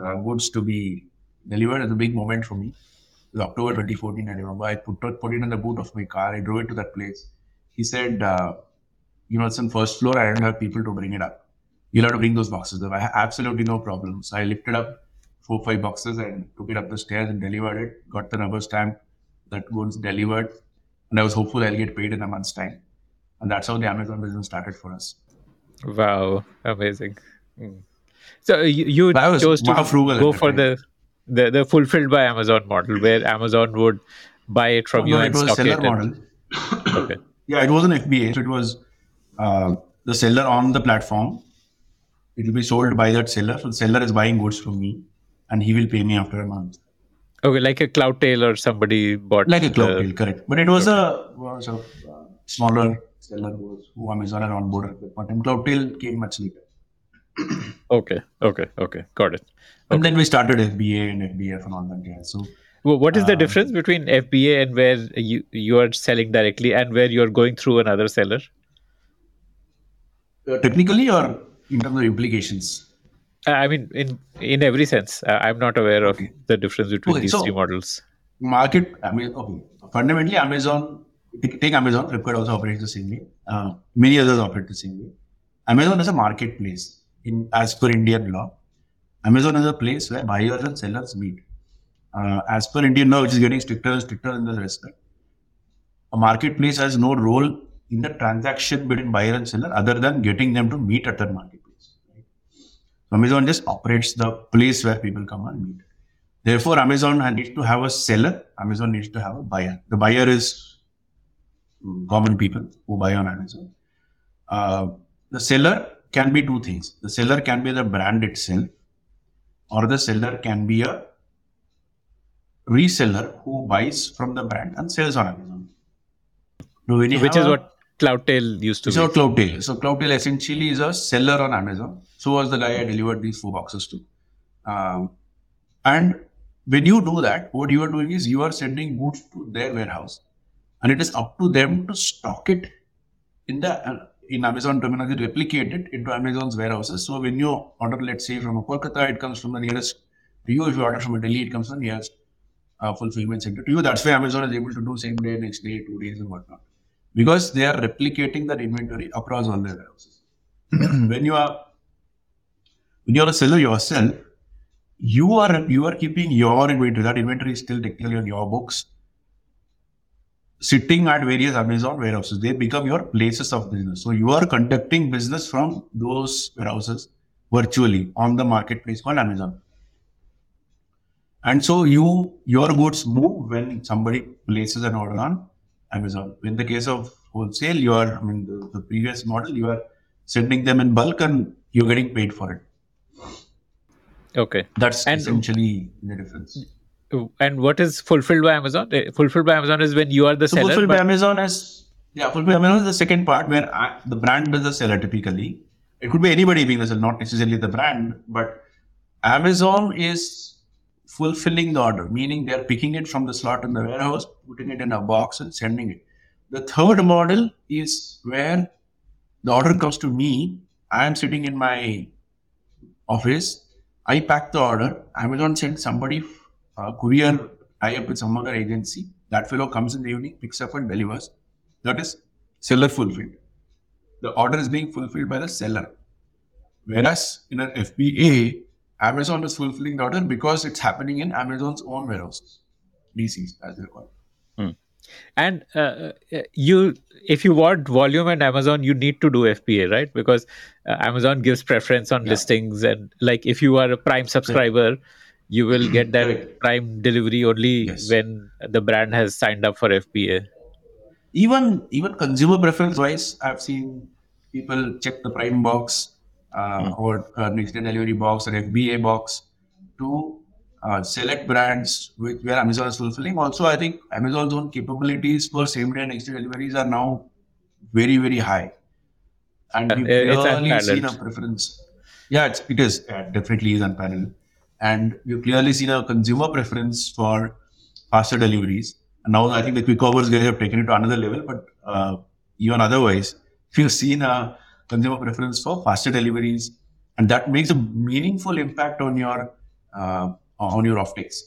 [0.00, 1.06] uh, goods to be
[1.48, 1.82] delivered.
[1.82, 2.68] It's a big moment for me.
[2.68, 4.28] It was October 2014.
[4.28, 6.34] I remember I put put it in the boot of my car.
[6.34, 7.26] I drove it to that place.
[7.72, 8.54] He said, uh,
[9.28, 10.18] "You know, it's on first floor.
[10.18, 11.46] I don't have people to bring it up.
[11.92, 14.22] You'll have to bring those boxes up." I have absolutely no problem.
[14.22, 15.04] So I lifted up
[15.42, 18.10] four five boxes and took it up the stairs and delivered it.
[18.10, 18.98] Got the rubber stamp
[19.50, 20.52] that goods delivered.
[21.10, 22.80] and I was hopeful I'll get paid in a month's time.
[23.40, 25.16] And that's how the Amazon business started for us.
[25.84, 27.18] Wow, amazing.
[27.60, 27.82] Mm.
[28.40, 30.78] So you, you chose to go for the,
[31.26, 34.00] the the fulfilled by Amazon model, where Amazon would
[34.48, 35.82] buy it from oh, you no, and it was stock seller it.
[35.82, 36.14] model.
[37.04, 37.16] okay.
[37.48, 38.34] Yeah, it was an FBA.
[38.34, 38.76] So it was
[39.36, 41.42] uh, the seller on the platform.
[42.36, 43.58] It will be sold by that seller.
[43.58, 45.02] So the seller is buying goods from me,
[45.50, 46.78] and he will pay me after a month.
[47.44, 49.48] Okay, like a Cloudtail or somebody bought.
[49.48, 50.42] Like a Cloudtail, correct.
[50.48, 55.14] But it was a, was a uh, smaller seller who, who Amazon had onboarded with.
[55.14, 56.61] But Cloudtail came much later.
[57.90, 59.42] Okay, okay, okay, got it.
[59.42, 59.96] Okay.
[59.96, 62.02] And then we started FBA and FBF and all that.
[62.04, 62.22] Yeah.
[62.22, 62.44] So
[62.84, 66.72] well, what is the uh, difference between FBA and where you you are selling directly
[66.74, 68.40] and where you are going through another seller?
[70.48, 71.38] Uh, technically, or
[71.70, 72.86] in terms of implications?
[73.46, 76.32] Uh, I mean, in in every sense, I'm not aware of okay.
[76.46, 78.02] the difference between okay, these so, three models.
[78.40, 79.62] Market, I mean, okay.
[79.92, 81.04] Fundamentally, Amazon,
[81.60, 83.22] take Amazon, Flipkart also operates the same way.
[83.46, 85.10] Uh, many others operate the same way.
[85.68, 88.52] Amazon is a marketplace in as per Indian law.
[89.24, 91.40] Amazon is a place where buyers and sellers meet
[92.14, 94.96] uh, as per Indian law, which is getting stricter and stricter in this respect,
[96.12, 97.58] a marketplace has no role
[97.90, 101.32] in the transaction between buyer and seller other than getting them to meet at that
[101.32, 101.94] marketplace.
[102.14, 102.24] Right?
[103.08, 105.76] So Amazon just operates the place where people come and meet.
[106.44, 108.44] Therefore, Amazon needs to have a seller.
[108.60, 109.80] Amazon needs to have a buyer.
[109.88, 110.78] The buyer is
[112.08, 113.70] common people who buy on Amazon.
[114.48, 114.88] Uh,
[115.30, 116.96] the seller can be two things.
[117.02, 118.68] The seller can be the brand itself,
[119.70, 121.04] or the seller can be a
[122.68, 125.68] reseller who buys from the brand and sells on Amazon.
[126.86, 128.94] Which is a, what Cloudtail used to be.
[128.94, 129.62] So Cloudtail.
[129.62, 132.02] So Cloudtail essentially is a seller on Amazon.
[132.18, 134.00] So was the guy I delivered these four boxes to.
[134.64, 135.10] Um,
[135.84, 136.20] and
[136.66, 139.72] when you do that, what you are doing is you are sending goods to their
[139.74, 140.20] warehouse,
[140.82, 142.70] and it is up to them to stock it
[143.48, 147.06] in the uh, in Amazon terminology, replicate it into Amazon's warehouses.
[147.06, 149.96] So when you order, let's say from a Kolkata, it comes from the nearest
[150.46, 150.66] to you.
[150.66, 152.12] If you order from a Delhi, it comes from the nearest
[152.80, 153.82] uh, fulfillment center to you.
[153.82, 156.60] That's why Amazon is able to do same day, next day, two days, and whatnot.
[157.14, 160.22] Because they are replicating that inventory across all their warehouses.
[160.70, 161.66] when you are
[163.04, 164.14] when you're a seller yourself,
[164.98, 167.02] you are you are keeping your inventory.
[167.02, 168.86] That inventory is still technically on your books,
[170.62, 172.40] sitting at various Amazon warehouses.
[172.40, 174.02] They become your places of business.
[174.02, 177.08] So you are conducting business from those warehouses
[177.52, 179.60] virtually on the marketplace called Amazon.
[181.44, 185.46] And so you your goods move when somebody places an order on
[185.92, 186.36] Amazon.
[186.44, 189.82] In the case of wholesale, you are I mean the, the previous model, you are
[190.26, 192.62] sending them in bulk and you're getting paid for it.
[194.36, 194.66] Okay.
[194.78, 196.64] That's and, essentially the difference.
[197.40, 198.88] And what is fulfilled by Amazon?
[198.92, 200.68] Eh, fulfilled by Amazon is when you are the so seller.
[200.68, 201.84] Fulfilled by Amazon is
[202.14, 204.98] yeah, fulfilled by Amazon is the second part where I, the brand is the seller
[204.98, 205.58] typically.
[206.00, 208.64] It could be anybody being the seller, not necessarily the brand, but
[209.22, 210.56] Amazon is
[211.06, 214.80] fulfilling the order, meaning they're picking it from the slot in the warehouse, putting it
[214.80, 216.04] in a box and sending it.
[216.50, 218.70] The third model is where
[219.44, 220.58] the order comes to me.
[220.90, 222.08] I am sitting in my
[223.08, 223.64] office.
[224.06, 225.02] I pack the order.
[225.16, 226.22] Amazon sends somebody,
[226.76, 227.50] a courier
[227.82, 229.06] tie up with some other agency.
[229.30, 231.30] That fellow comes in the evening, picks up and delivers.
[231.82, 232.16] That is
[232.60, 233.32] seller fulfilled.
[234.20, 235.90] The order is being fulfilled by the seller.
[236.84, 238.62] Whereas in an FBA,
[239.00, 242.60] Amazon is fulfilling the order because it's happening in Amazon's own warehouses,
[243.18, 244.10] DCs as they call.
[244.56, 244.70] Hmm.
[245.36, 246.94] And uh, uh, you,
[247.28, 250.12] if you want volume and Amazon, you need to do FBA, right?
[250.12, 250.46] Because
[250.88, 252.30] uh, Amazon gives preference on yeah.
[252.30, 254.96] listings, and like if you are a Prime subscriber,
[255.48, 258.10] you will get that Prime delivery only yes.
[258.10, 260.46] when the brand has signed up for FBA.
[261.32, 264.08] Even even consumer preference wise, I've seen
[264.52, 266.12] people check the Prime box
[266.52, 266.98] uh, mm.
[266.98, 269.42] or uh, next day delivery box or FBA box
[269.98, 270.38] to
[270.82, 273.38] uh, select brands which, where Amazon is fulfilling.
[273.38, 277.24] Also, I think Amazon's own capabilities for same day and next day deliveries are now
[277.92, 278.72] very, very high.
[279.74, 281.82] And we've clearly seen a preference.
[282.28, 283.00] Yeah, it's, it is.
[283.00, 284.32] Definitely is unparalleled.
[284.82, 287.56] And we've clearly seen a consumer preference for
[288.10, 288.96] faster deliveries.
[289.24, 291.66] And now I think the quick commerce guys have taken it to another level, but
[291.84, 292.16] uh,
[292.58, 293.36] even otherwise,
[293.76, 294.58] we've seen a
[294.88, 296.72] consumer preference for faster deliveries,
[297.16, 299.52] and that makes a meaningful impact on your
[299.94, 301.42] uh, on your offtakes.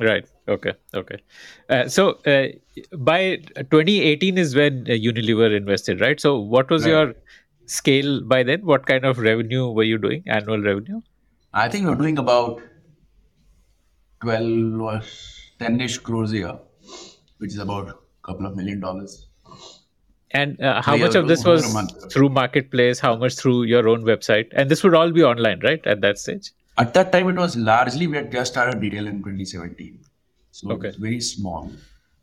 [0.00, 0.26] Right.
[0.48, 0.72] Okay.
[0.94, 1.18] Okay.
[1.68, 2.46] Uh, so uh,
[2.96, 6.18] by 2018 is when Unilever invested, right?
[6.20, 6.90] So what was right.
[6.90, 7.14] your
[7.66, 8.64] scale by then?
[8.64, 10.22] What kind of revenue were you doing?
[10.26, 11.00] Annual revenue?
[11.52, 12.62] I think we are doing about
[14.22, 15.00] 12 or
[15.60, 16.58] 10ish crores a year.
[17.40, 19.26] which is about a couple of million dollars.
[20.32, 21.74] And uh, how much of this was
[22.12, 23.00] through marketplace?
[23.00, 24.48] How much through your own website?
[24.52, 25.84] And this would all be online, right?
[25.86, 26.52] At that stage.
[26.78, 29.98] At that time, it was largely we had just started retail in 2017,
[30.50, 30.88] so okay.
[30.88, 31.70] it was very small.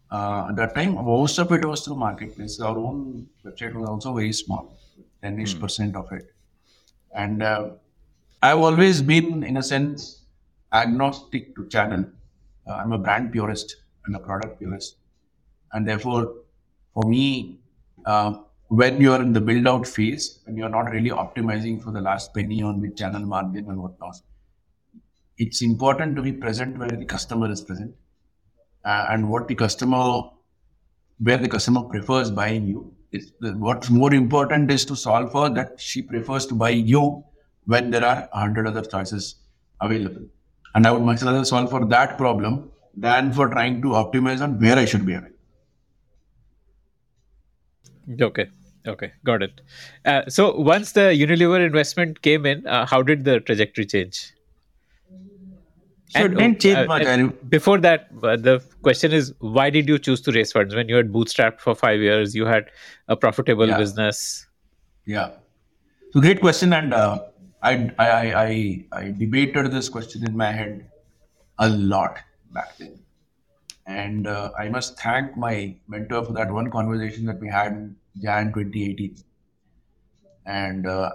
[0.09, 2.59] Uh, at that time, most of it was through marketplace.
[2.59, 4.77] Our own website was also very small,
[5.21, 5.59] 10 hmm.
[5.59, 6.33] percent of it.
[7.13, 7.71] And uh,
[8.41, 10.21] I've always been, in a sense,
[10.71, 12.05] agnostic to channel.
[12.67, 14.97] Uh, I'm a brand purist and a product purist.
[15.73, 16.35] And therefore,
[16.93, 17.59] for me,
[18.05, 18.35] uh,
[18.67, 22.33] when you're in the build out phase and you're not really optimizing for the last
[22.33, 24.17] penny on the channel margin and whatnot,
[25.37, 27.95] it's important to be present where the customer is present
[28.85, 30.21] uh, and what the customer,
[31.19, 32.93] where the customer prefers buying you.
[33.41, 37.23] What's more important is to solve for that she prefers to buy you
[37.67, 39.35] when there are a hundred other choices
[39.79, 40.25] available.
[40.73, 44.59] And I would much rather solve for that problem than for trying to optimize on
[44.59, 45.35] where I should be available.
[48.21, 48.47] Okay.
[48.87, 49.59] Okay, got it.
[50.05, 54.31] Uh, so once the Unilever investment came in, uh, how did the trajectory change?
[56.09, 57.49] So and, it didn't change uh, much.
[57.49, 60.95] Before that, uh, the question is, why did you choose to raise funds when you
[60.95, 62.33] had bootstrapped for five years?
[62.33, 62.71] You had
[63.09, 63.77] a profitable yeah.
[63.77, 64.47] business.
[65.05, 65.31] Yeah.
[66.13, 67.19] So great question, and uh,
[67.61, 68.09] I, I
[68.45, 70.89] I I debated this question in my head
[71.59, 72.19] a lot
[72.51, 72.99] back then.
[73.85, 77.95] And uh, I must thank my mentor for that one conversation that we had in
[78.21, 79.15] Jan 2018.
[80.45, 81.11] And uh,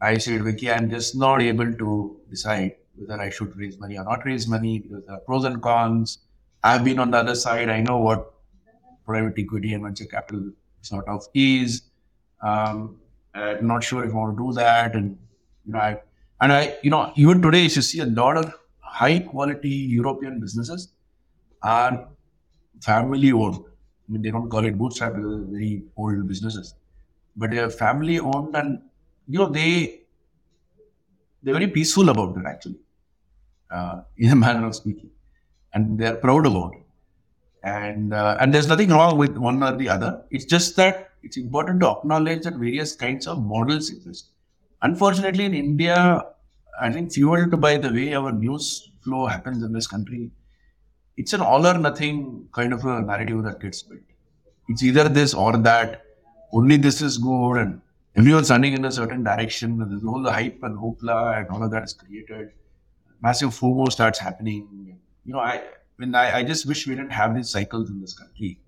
[0.00, 4.04] I said, Vicky, I'm just not able to decide whether I should raise money or
[4.04, 6.18] not raise money because there are pros and cons.
[6.62, 7.68] I've been on the other side.
[7.68, 8.32] I know what
[9.04, 11.82] private equity and venture capital sort of is.
[12.42, 13.00] Um,
[13.34, 14.94] I'm not sure if I want to do that.
[14.94, 15.18] And,
[15.66, 16.00] you know, I,
[16.40, 20.88] and I, you know, even today, you see a lot of high quality European businesses
[21.62, 22.08] are
[22.82, 23.56] family owned.
[24.08, 26.74] I mean, they don't call it bootstrap they're very old businesses,
[27.36, 28.80] but they are family owned, and
[29.28, 30.00] you know they
[31.42, 32.78] they're very peaceful about it actually,
[33.70, 35.10] uh, in a manner of speaking,
[35.72, 36.80] and they're proud about it.
[37.62, 40.24] And uh, and there's nothing wrong with one or the other.
[40.30, 44.30] It's just that it's important to acknowledge that various kinds of models exist.
[44.84, 46.22] Unfortunately, in India,
[46.78, 50.30] I think fueled by the way our news flow happens in this country,
[51.16, 54.02] it's an all or nothing kind of a narrative that gets built.
[54.68, 56.02] It's either this or that.
[56.52, 57.80] Only this is good, and
[58.14, 59.80] everyone's running in a certain direction.
[59.80, 62.52] And there's all the hype and hoopla and all of that is created.
[63.22, 64.98] Massive FOMO starts happening.
[65.24, 65.62] You know, I
[65.96, 68.60] when I, I just wish we didn't have these cycles in this country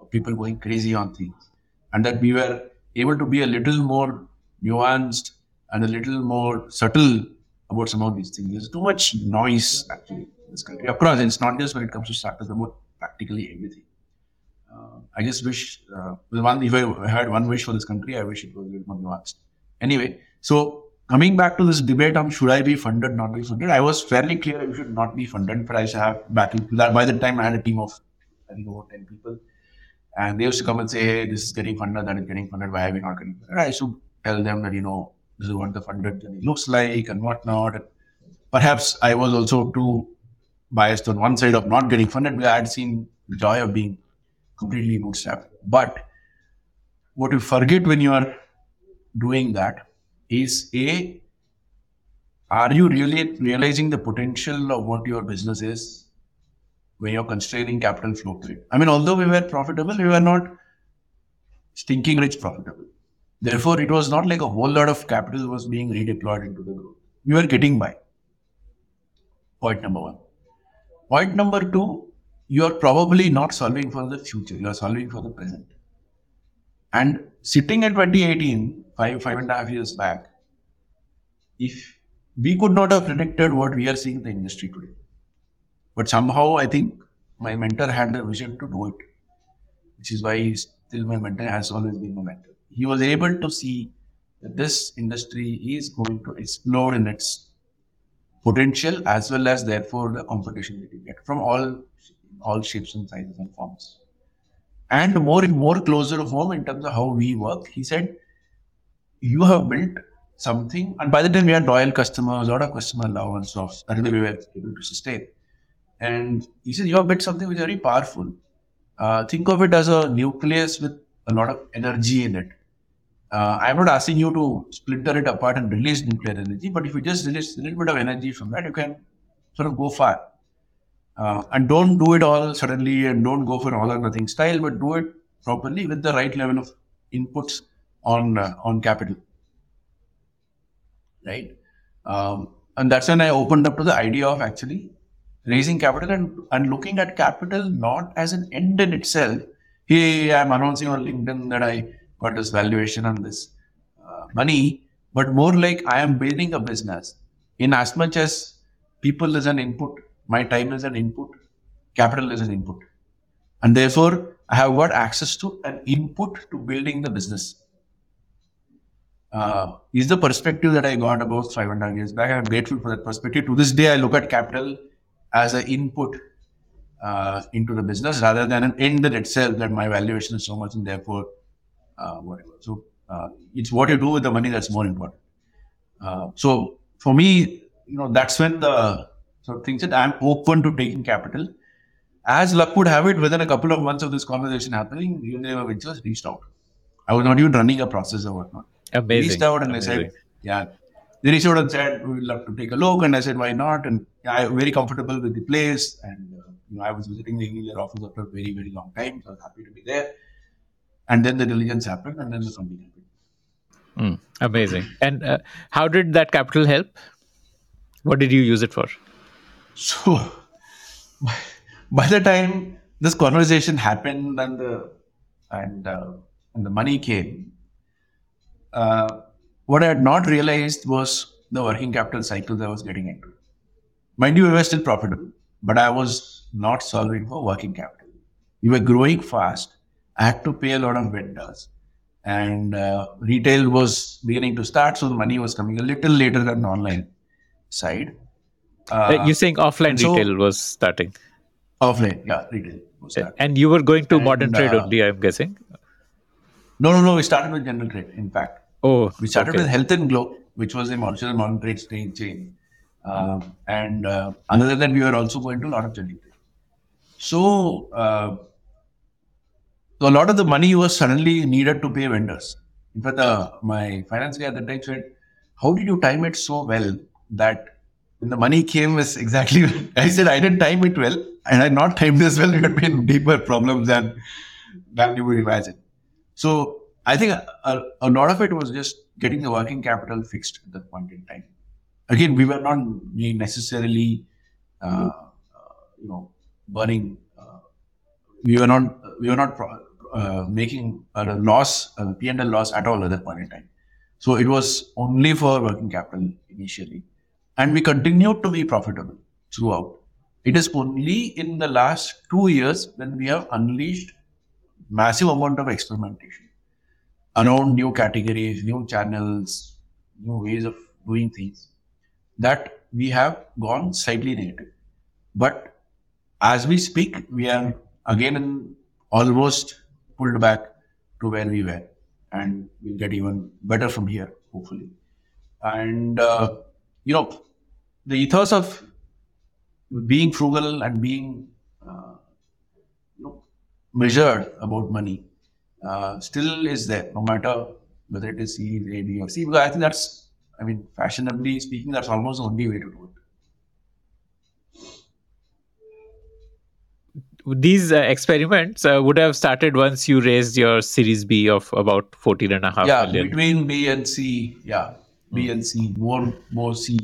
[0.00, 1.50] of people going crazy on things,
[1.92, 4.26] and that we were able to be a little more
[4.62, 5.32] nuanced
[5.74, 7.24] and a little more subtle
[7.68, 8.52] about some of these things.
[8.52, 10.86] There's too much noise actually in this country.
[10.86, 13.82] Of course, it's not just when it comes to startups, about practically everything.
[14.72, 18.22] Uh, I just wish, uh, one, if I had one wish for this country, I
[18.22, 19.34] wish it was a little more nuanced.
[19.80, 23.70] Anyway, so coming back to this debate on should I be funded, not be funded,
[23.70, 26.60] I was fairly clear I should not be funded, but I have battle.
[26.92, 27.92] By the time I had a team of,
[28.48, 29.38] I think, about 10 people.
[30.16, 32.48] And they used to come and say, hey, this is getting funded, that is getting
[32.48, 33.58] funded, why are we not getting funded?
[33.58, 36.68] I used to tell them that, you know, this is what the funded journey looks
[36.68, 37.74] like and whatnot.
[37.74, 37.84] And
[38.50, 40.08] perhaps I was also too
[40.70, 43.72] biased on one side of not getting funded because I had seen the joy of
[43.72, 43.98] being
[44.58, 45.46] completely bootstrapped.
[45.66, 46.06] But
[47.14, 48.34] what you forget when you are
[49.18, 49.86] doing that
[50.28, 51.20] is A,
[52.50, 56.04] are you really realizing the potential of what your business is
[56.98, 58.62] when you're constraining capital flow through?
[58.70, 60.48] I mean, although we were profitable, we were not
[61.74, 62.84] stinking rich profitable.
[63.44, 66.72] Therefore, it was not like a whole lot of capital was being redeployed into the
[66.72, 66.96] growth.
[67.26, 67.94] You were getting by.
[69.60, 70.16] Point number one.
[71.10, 72.06] Point number two,
[72.48, 75.66] you are probably not solving for the future, you are solving for the present.
[76.94, 80.30] And sitting at 2018, five, five and a half years back,
[81.58, 81.98] if
[82.40, 84.94] we could not have predicted what we are seeing in the industry today.
[85.94, 86.94] But somehow I think
[87.38, 88.94] my mentor had the vision to do it,
[89.98, 92.53] which is why still my mentor has always been my mentor.
[92.74, 93.92] He was able to see
[94.42, 97.50] that this industry is going to explode in its
[98.42, 101.78] potential as well as therefore the competition that you get from all
[102.42, 103.98] all shapes and sizes and forms.
[104.90, 108.16] And more and more closer to home in terms of how we work, he said,
[109.20, 109.98] you have built
[110.36, 113.72] something, and by the time we had loyal customers, a lot of customer allowance of
[113.88, 115.26] that is we were able to sustain.
[116.00, 118.30] And he said, you have built something which is very powerful.
[118.98, 122.48] Uh, think of it as a nucleus with a lot of energy in it
[123.36, 124.44] uh, I'm not asking you to
[124.78, 127.90] splinter it apart and release nuclear energy, but if you just release a little bit
[127.92, 128.90] of energy from that, you can
[129.56, 130.16] sort of go far.
[131.16, 134.58] uh, and don't do it all suddenly and don't go for all or nothing style,
[134.58, 135.06] but do it
[135.44, 136.70] properly with the right level of
[137.12, 137.62] inputs
[138.04, 139.16] on uh, on capital.
[141.26, 141.56] Right,
[142.04, 144.90] um, and that's when I opened up to the idea of actually
[145.46, 149.40] raising capital and, and looking at capital not as an end in itself.
[149.86, 151.94] Hey, I'm announcing on LinkedIn that I
[152.24, 153.48] got this valuation on this
[154.06, 157.14] uh, money, but more like I am building a business
[157.58, 158.54] in as much as
[159.00, 161.30] people is an input, my time is an input,
[161.94, 162.80] capital is an input.
[163.62, 164.14] And therefore,
[164.48, 167.56] I have got access to an input to building the business.
[169.32, 172.30] Uh, is the perspective that I got about five half years back.
[172.30, 173.46] I'm grateful for that perspective.
[173.46, 174.76] To this day, I look at capital
[175.32, 176.16] as an input
[177.02, 180.56] uh, into the business rather than an end in itself that my valuation is so
[180.56, 181.26] much and therefore
[181.98, 182.50] uh, whatever.
[182.60, 185.20] So uh, it's what you do with the money that's more important.
[186.00, 189.08] Uh, so for me, you know, that's when the
[189.42, 191.48] so things that I'm open to taking capital.
[192.26, 195.66] As luck would have it, within a couple of months of this conversation happening, Unilever
[195.68, 196.40] Ventures reached out.
[197.06, 198.64] I was not even running a process or whatnot.
[198.94, 199.30] Amazing.
[199.30, 199.98] Reached out and Amazing.
[199.98, 200.66] they said, yeah.
[201.22, 203.02] They reached out and said, we would love to take a look.
[203.02, 203.86] And I said, why not?
[203.86, 205.98] And I'm very comfortable with the place.
[206.02, 208.92] And uh, you know, I was visiting the Unilever office after a very, very long
[208.96, 209.22] time.
[209.22, 210.14] So I was happy to be there.
[211.08, 213.04] And then the diligence happened and then the funding happened.
[213.96, 214.84] Mm, amazing.
[215.00, 215.38] And uh,
[215.70, 216.86] how did that capital help?
[218.02, 218.86] What did you use it for?
[219.74, 220.32] So
[221.20, 221.36] by,
[221.90, 224.90] by the time this conversation happened and the
[225.50, 226.12] and uh,
[226.54, 227.52] and the money came,
[228.72, 229.20] uh,
[229.66, 233.32] what I had not realized was the working capital cycles I was getting into.
[234.16, 235.28] Mind you, we were still profitable,
[235.62, 238.08] but I was not solving for working capital.
[238.62, 239.73] We were growing fast.
[240.16, 241.68] I had to pay a lot of vendors,
[242.24, 246.42] and uh, retail was beginning to start, so the money was coming a little later
[246.44, 247.08] than the online
[247.70, 248.16] side.
[248.90, 251.14] Uh, You're saying offline so- retail was starting,
[251.80, 253.32] Offline, yeah, retail was starting.
[253.38, 255.02] and you were going to And, modern trade uh, only.
[255.02, 255.56] I'm guessing.
[256.80, 257.14] No, no, no.
[257.16, 258.10] We started with general trade.
[258.16, 259.58] In fact, Oh, we started okay.
[259.62, 262.12] with Health and Glow, which was a original modern trade chain.
[262.14, 262.54] chain.
[263.04, 266.16] Um, and uh, other than that, we were also going to a lot of general
[266.22, 266.32] trade.
[267.18, 268.36] So, uh,
[270.00, 272.56] so a lot of the money was suddenly needed to pay vendors.
[272.94, 275.04] In fact, uh, my finance guy at the time said,
[275.62, 276.96] "How did you time it so well
[277.30, 277.64] that
[278.18, 279.64] when the money came was exactly?"
[279.96, 281.16] I said, "I didn't time it well,
[281.50, 282.54] and I not timed this well.
[282.58, 284.14] It would been deeper problems than
[284.92, 285.78] than you would imagine."
[286.34, 290.22] So I think a, a, a lot of it was just getting the working capital
[290.22, 291.44] fixed at that point in time.
[292.08, 292.78] Again, we were not
[293.14, 294.24] necessarily,
[294.82, 295.10] uh, uh,
[296.02, 296.30] you know,
[296.68, 297.16] burning.
[297.38, 297.60] Uh,
[298.44, 299.20] we were not.
[299.20, 299.83] We were not pro-
[300.14, 303.48] uh, making a loss, a P and L loss at all at that point in
[303.48, 303.68] time.
[304.18, 307.02] So it was only for working capital initially,
[307.58, 309.16] and we continued to be profitable
[309.54, 310.00] throughout.
[310.44, 314.12] It is only in the last two years when we have unleashed
[314.90, 316.48] massive amount of experimentation
[317.36, 319.76] around new categories, new channels,
[320.22, 321.68] new ways of doing things
[322.38, 324.68] that we have gone slightly negative.
[325.34, 325.76] But
[326.40, 327.74] as we speak, we are
[328.06, 328.76] again in
[329.10, 329.80] almost
[330.16, 330.66] pulled back
[331.20, 331.82] to where we were,
[332.32, 334.88] and we'll get even better from here, hopefully.
[335.62, 336.56] And uh,
[337.04, 337.42] you know,
[338.06, 338.82] the ethos of
[340.06, 341.48] being frugal and being
[341.86, 342.14] uh,
[343.18, 343.42] you know,
[343.92, 345.24] measured about money
[345.86, 347.66] uh, still is there, no matter
[348.08, 349.44] whether it is C, A, B, or C.
[349.44, 350.28] Because I think that's,
[350.60, 353.13] I mean, fashionably speaking, that's almost the only way to do it.
[357.46, 362.14] These uh, experiments uh, would have started once you raised your Series B of about
[362.16, 363.28] 14 and a half yeah, million.
[363.28, 364.94] between B and C, yeah,
[365.32, 366.98] B and C, more, more C.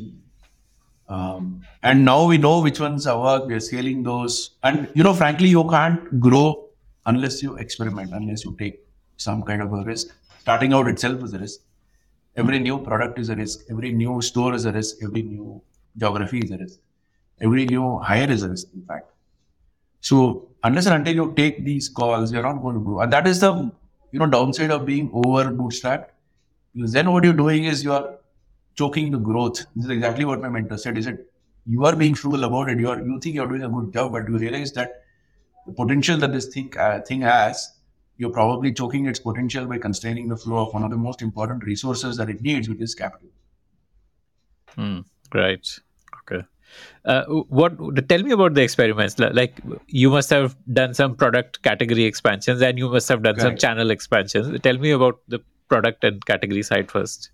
[1.07, 3.45] Um, and now we know which ones are work.
[3.45, 6.69] We are scaling those, and you know, frankly, you can't grow
[7.05, 8.79] unless you experiment, unless you take
[9.17, 10.07] some kind of a risk.
[10.39, 11.59] Starting out itself is a risk.
[12.35, 13.65] Every new product is a risk.
[13.69, 15.03] Every new store is a risk.
[15.03, 15.61] Every new
[15.97, 16.79] geography is a risk.
[17.39, 19.10] Every new hire is a risk, in fact.
[20.01, 22.99] So unless and until you take these calls, you're not going to grow.
[23.01, 23.71] And that is the
[24.11, 26.07] you know downside of being over bootstrapped.
[26.73, 28.17] Because then what you're doing is you are
[28.75, 29.65] choking the growth.
[29.75, 30.95] This is exactly what my mentor said.
[30.95, 31.19] He said,
[31.65, 32.79] you are being frugal about it.
[32.79, 35.03] You are you think you're doing a good job, but you realize that
[35.65, 37.73] the potential that this thing uh, thing has,
[38.17, 41.63] you're probably choking its potential by constraining the flow of one of the most important
[41.63, 43.29] resources that it needs, which is capital.
[44.75, 44.99] Hmm,
[45.33, 45.67] right.
[46.21, 46.45] Okay.
[47.05, 47.77] Uh, what?
[48.09, 49.17] Tell me about the experiments.
[49.19, 53.57] Like you must have done some product category expansions, and you must have done some
[53.57, 54.59] channel expansions.
[54.61, 57.31] Tell me about the product and category side first.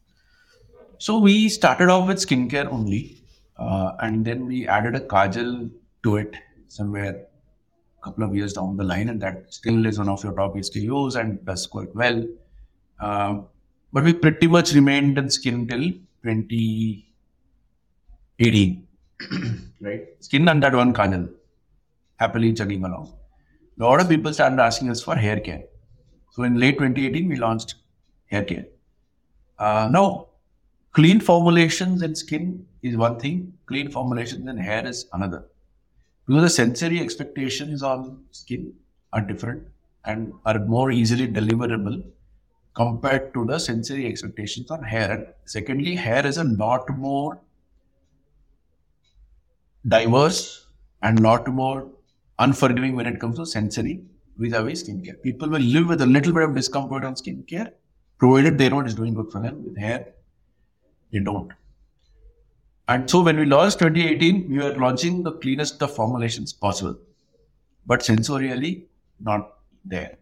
[0.99, 3.17] So we started off with skincare only,
[3.57, 5.69] uh, and then we added a kajal
[6.03, 6.35] to it
[6.69, 7.25] somewhere
[7.99, 10.55] a couple of years down the line, and that still is one of your top
[10.55, 12.25] SKUs and does quite well.
[12.99, 13.45] Um,
[13.93, 15.91] but we pretty much remained in skin till
[16.23, 18.86] 2018,
[19.81, 20.07] right?
[20.19, 21.29] Skin and that one kajal,
[22.17, 23.13] happily chugging along.
[23.79, 25.63] A lot of people started asking us for hair care.
[26.31, 27.75] So in late 2018, we launched
[28.25, 28.65] hair care.
[29.59, 30.27] Uh, now,
[30.93, 35.45] clean formulations in skin is one thing, clean formulations in hair is another.
[36.25, 38.73] Because the sensory expectations on skin
[39.13, 39.63] are different
[40.05, 42.03] and are more easily deliverable
[42.73, 45.11] compared to the sensory expectations on hair.
[45.11, 47.39] And secondly, hair is a lot more
[49.87, 50.67] diverse
[51.01, 51.87] and lot more
[52.39, 54.01] unforgiving when it comes to sensory
[54.37, 55.21] vis-a-vis skincare.
[55.21, 57.71] People will live with a little bit of discomfort on skincare,
[58.17, 59.63] provided they know it is doing good for them.
[59.63, 60.07] With hair,
[61.11, 61.51] they don't.
[62.87, 66.97] And so when we launched 2018, we were launching the cleanest of formulations possible,
[67.85, 68.83] but sensorially
[69.19, 70.17] not there.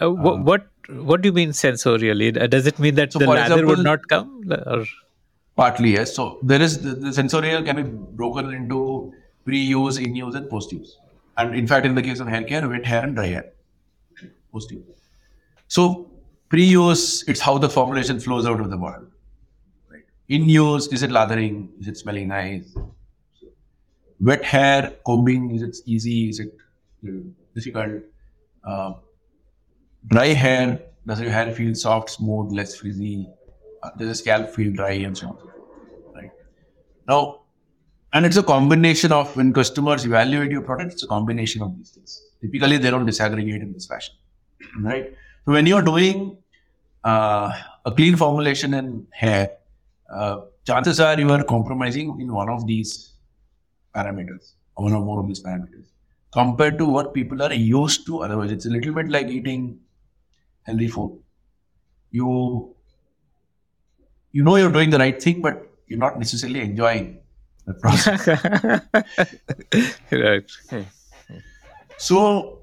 [0.00, 2.40] Uh, what, uh, what what do you mean sensorially?
[2.40, 4.42] Uh, does it mean that so the lather example, would not come?
[4.50, 4.84] Or?
[5.60, 6.14] Partly yes.
[6.16, 9.12] So there is the, the sensorial can be broken into
[9.44, 10.98] pre-use, in-use, and post-use.
[11.36, 13.52] And in fact, in the case of hair care, wet hair and dry hair,
[14.52, 14.84] post-use.
[15.68, 16.10] So
[16.48, 19.06] pre-use, it's how the formulation flows out of the bottle
[20.30, 21.68] in use, is it lathering?
[21.80, 22.74] Is it smelling nice?
[24.20, 26.28] Wet hair, combing, is it easy?
[26.28, 26.54] Is it
[27.54, 28.04] difficult?
[28.62, 28.92] Uh,
[30.06, 33.28] dry hair, does your hair feel soft, smooth, less frizzy?
[33.82, 35.49] Uh, does the scalp feel dry and so on?
[37.10, 37.20] Now,
[38.12, 41.90] and it's a combination of when customers evaluate your product, it's a combination of these
[41.90, 42.22] things.
[42.40, 44.14] Typically, they don't disaggregate in this fashion.
[44.80, 45.14] Right.
[45.44, 46.36] So when you're doing
[47.04, 47.52] uh,
[47.84, 49.50] a clean formulation in hair,
[50.12, 53.12] uh, chances are you are compromising in one of these
[53.94, 55.86] parameters, one or more of these parameters,
[56.32, 58.22] compared to what people are used to.
[58.22, 59.80] Otherwise, it's a little bit like eating
[60.62, 61.18] healthy food.
[62.10, 62.74] You
[64.32, 67.18] you know you're doing the right thing, but you're not necessarily enjoying
[67.66, 68.26] the process.
[70.10, 70.50] right.
[71.98, 72.60] So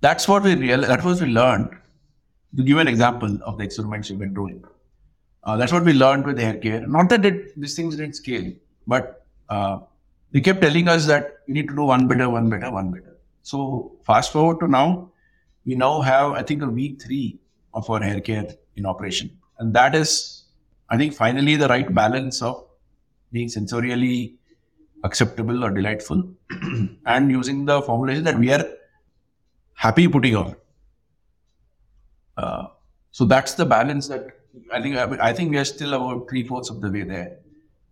[0.00, 0.80] that's what we real.
[0.82, 1.70] That was we learned.
[2.56, 4.64] To give an example of the experiments we've been doing.
[5.44, 6.84] Uh, that's what we learned with hair care.
[6.84, 8.52] Not that it, these things didn't scale,
[8.88, 9.78] but uh,
[10.32, 13.16] they kept telling us that we need to do one better, one better, one better.
[13.42, 15.12] So fast forward to now,
[15.64, 17.38] we now have, I think, a week three
[17.72, 19.30] of our hair care in operation.
[19.60, 20.39] And that is,
[20.90, 22.64] I think, finally the right balance of
[23.32, 24.34] being sensorially
[25.04, 26.22] acceptable or delightful
[27.06, 28.64] and using the formulation that we are
[29.74, 30.56] happy putting on.
[32.36, 32.66] Uh,
[33.10, 34.26] so that's the balance that
[34.72, 37.38] I think I think we are still about three fourths of the way there,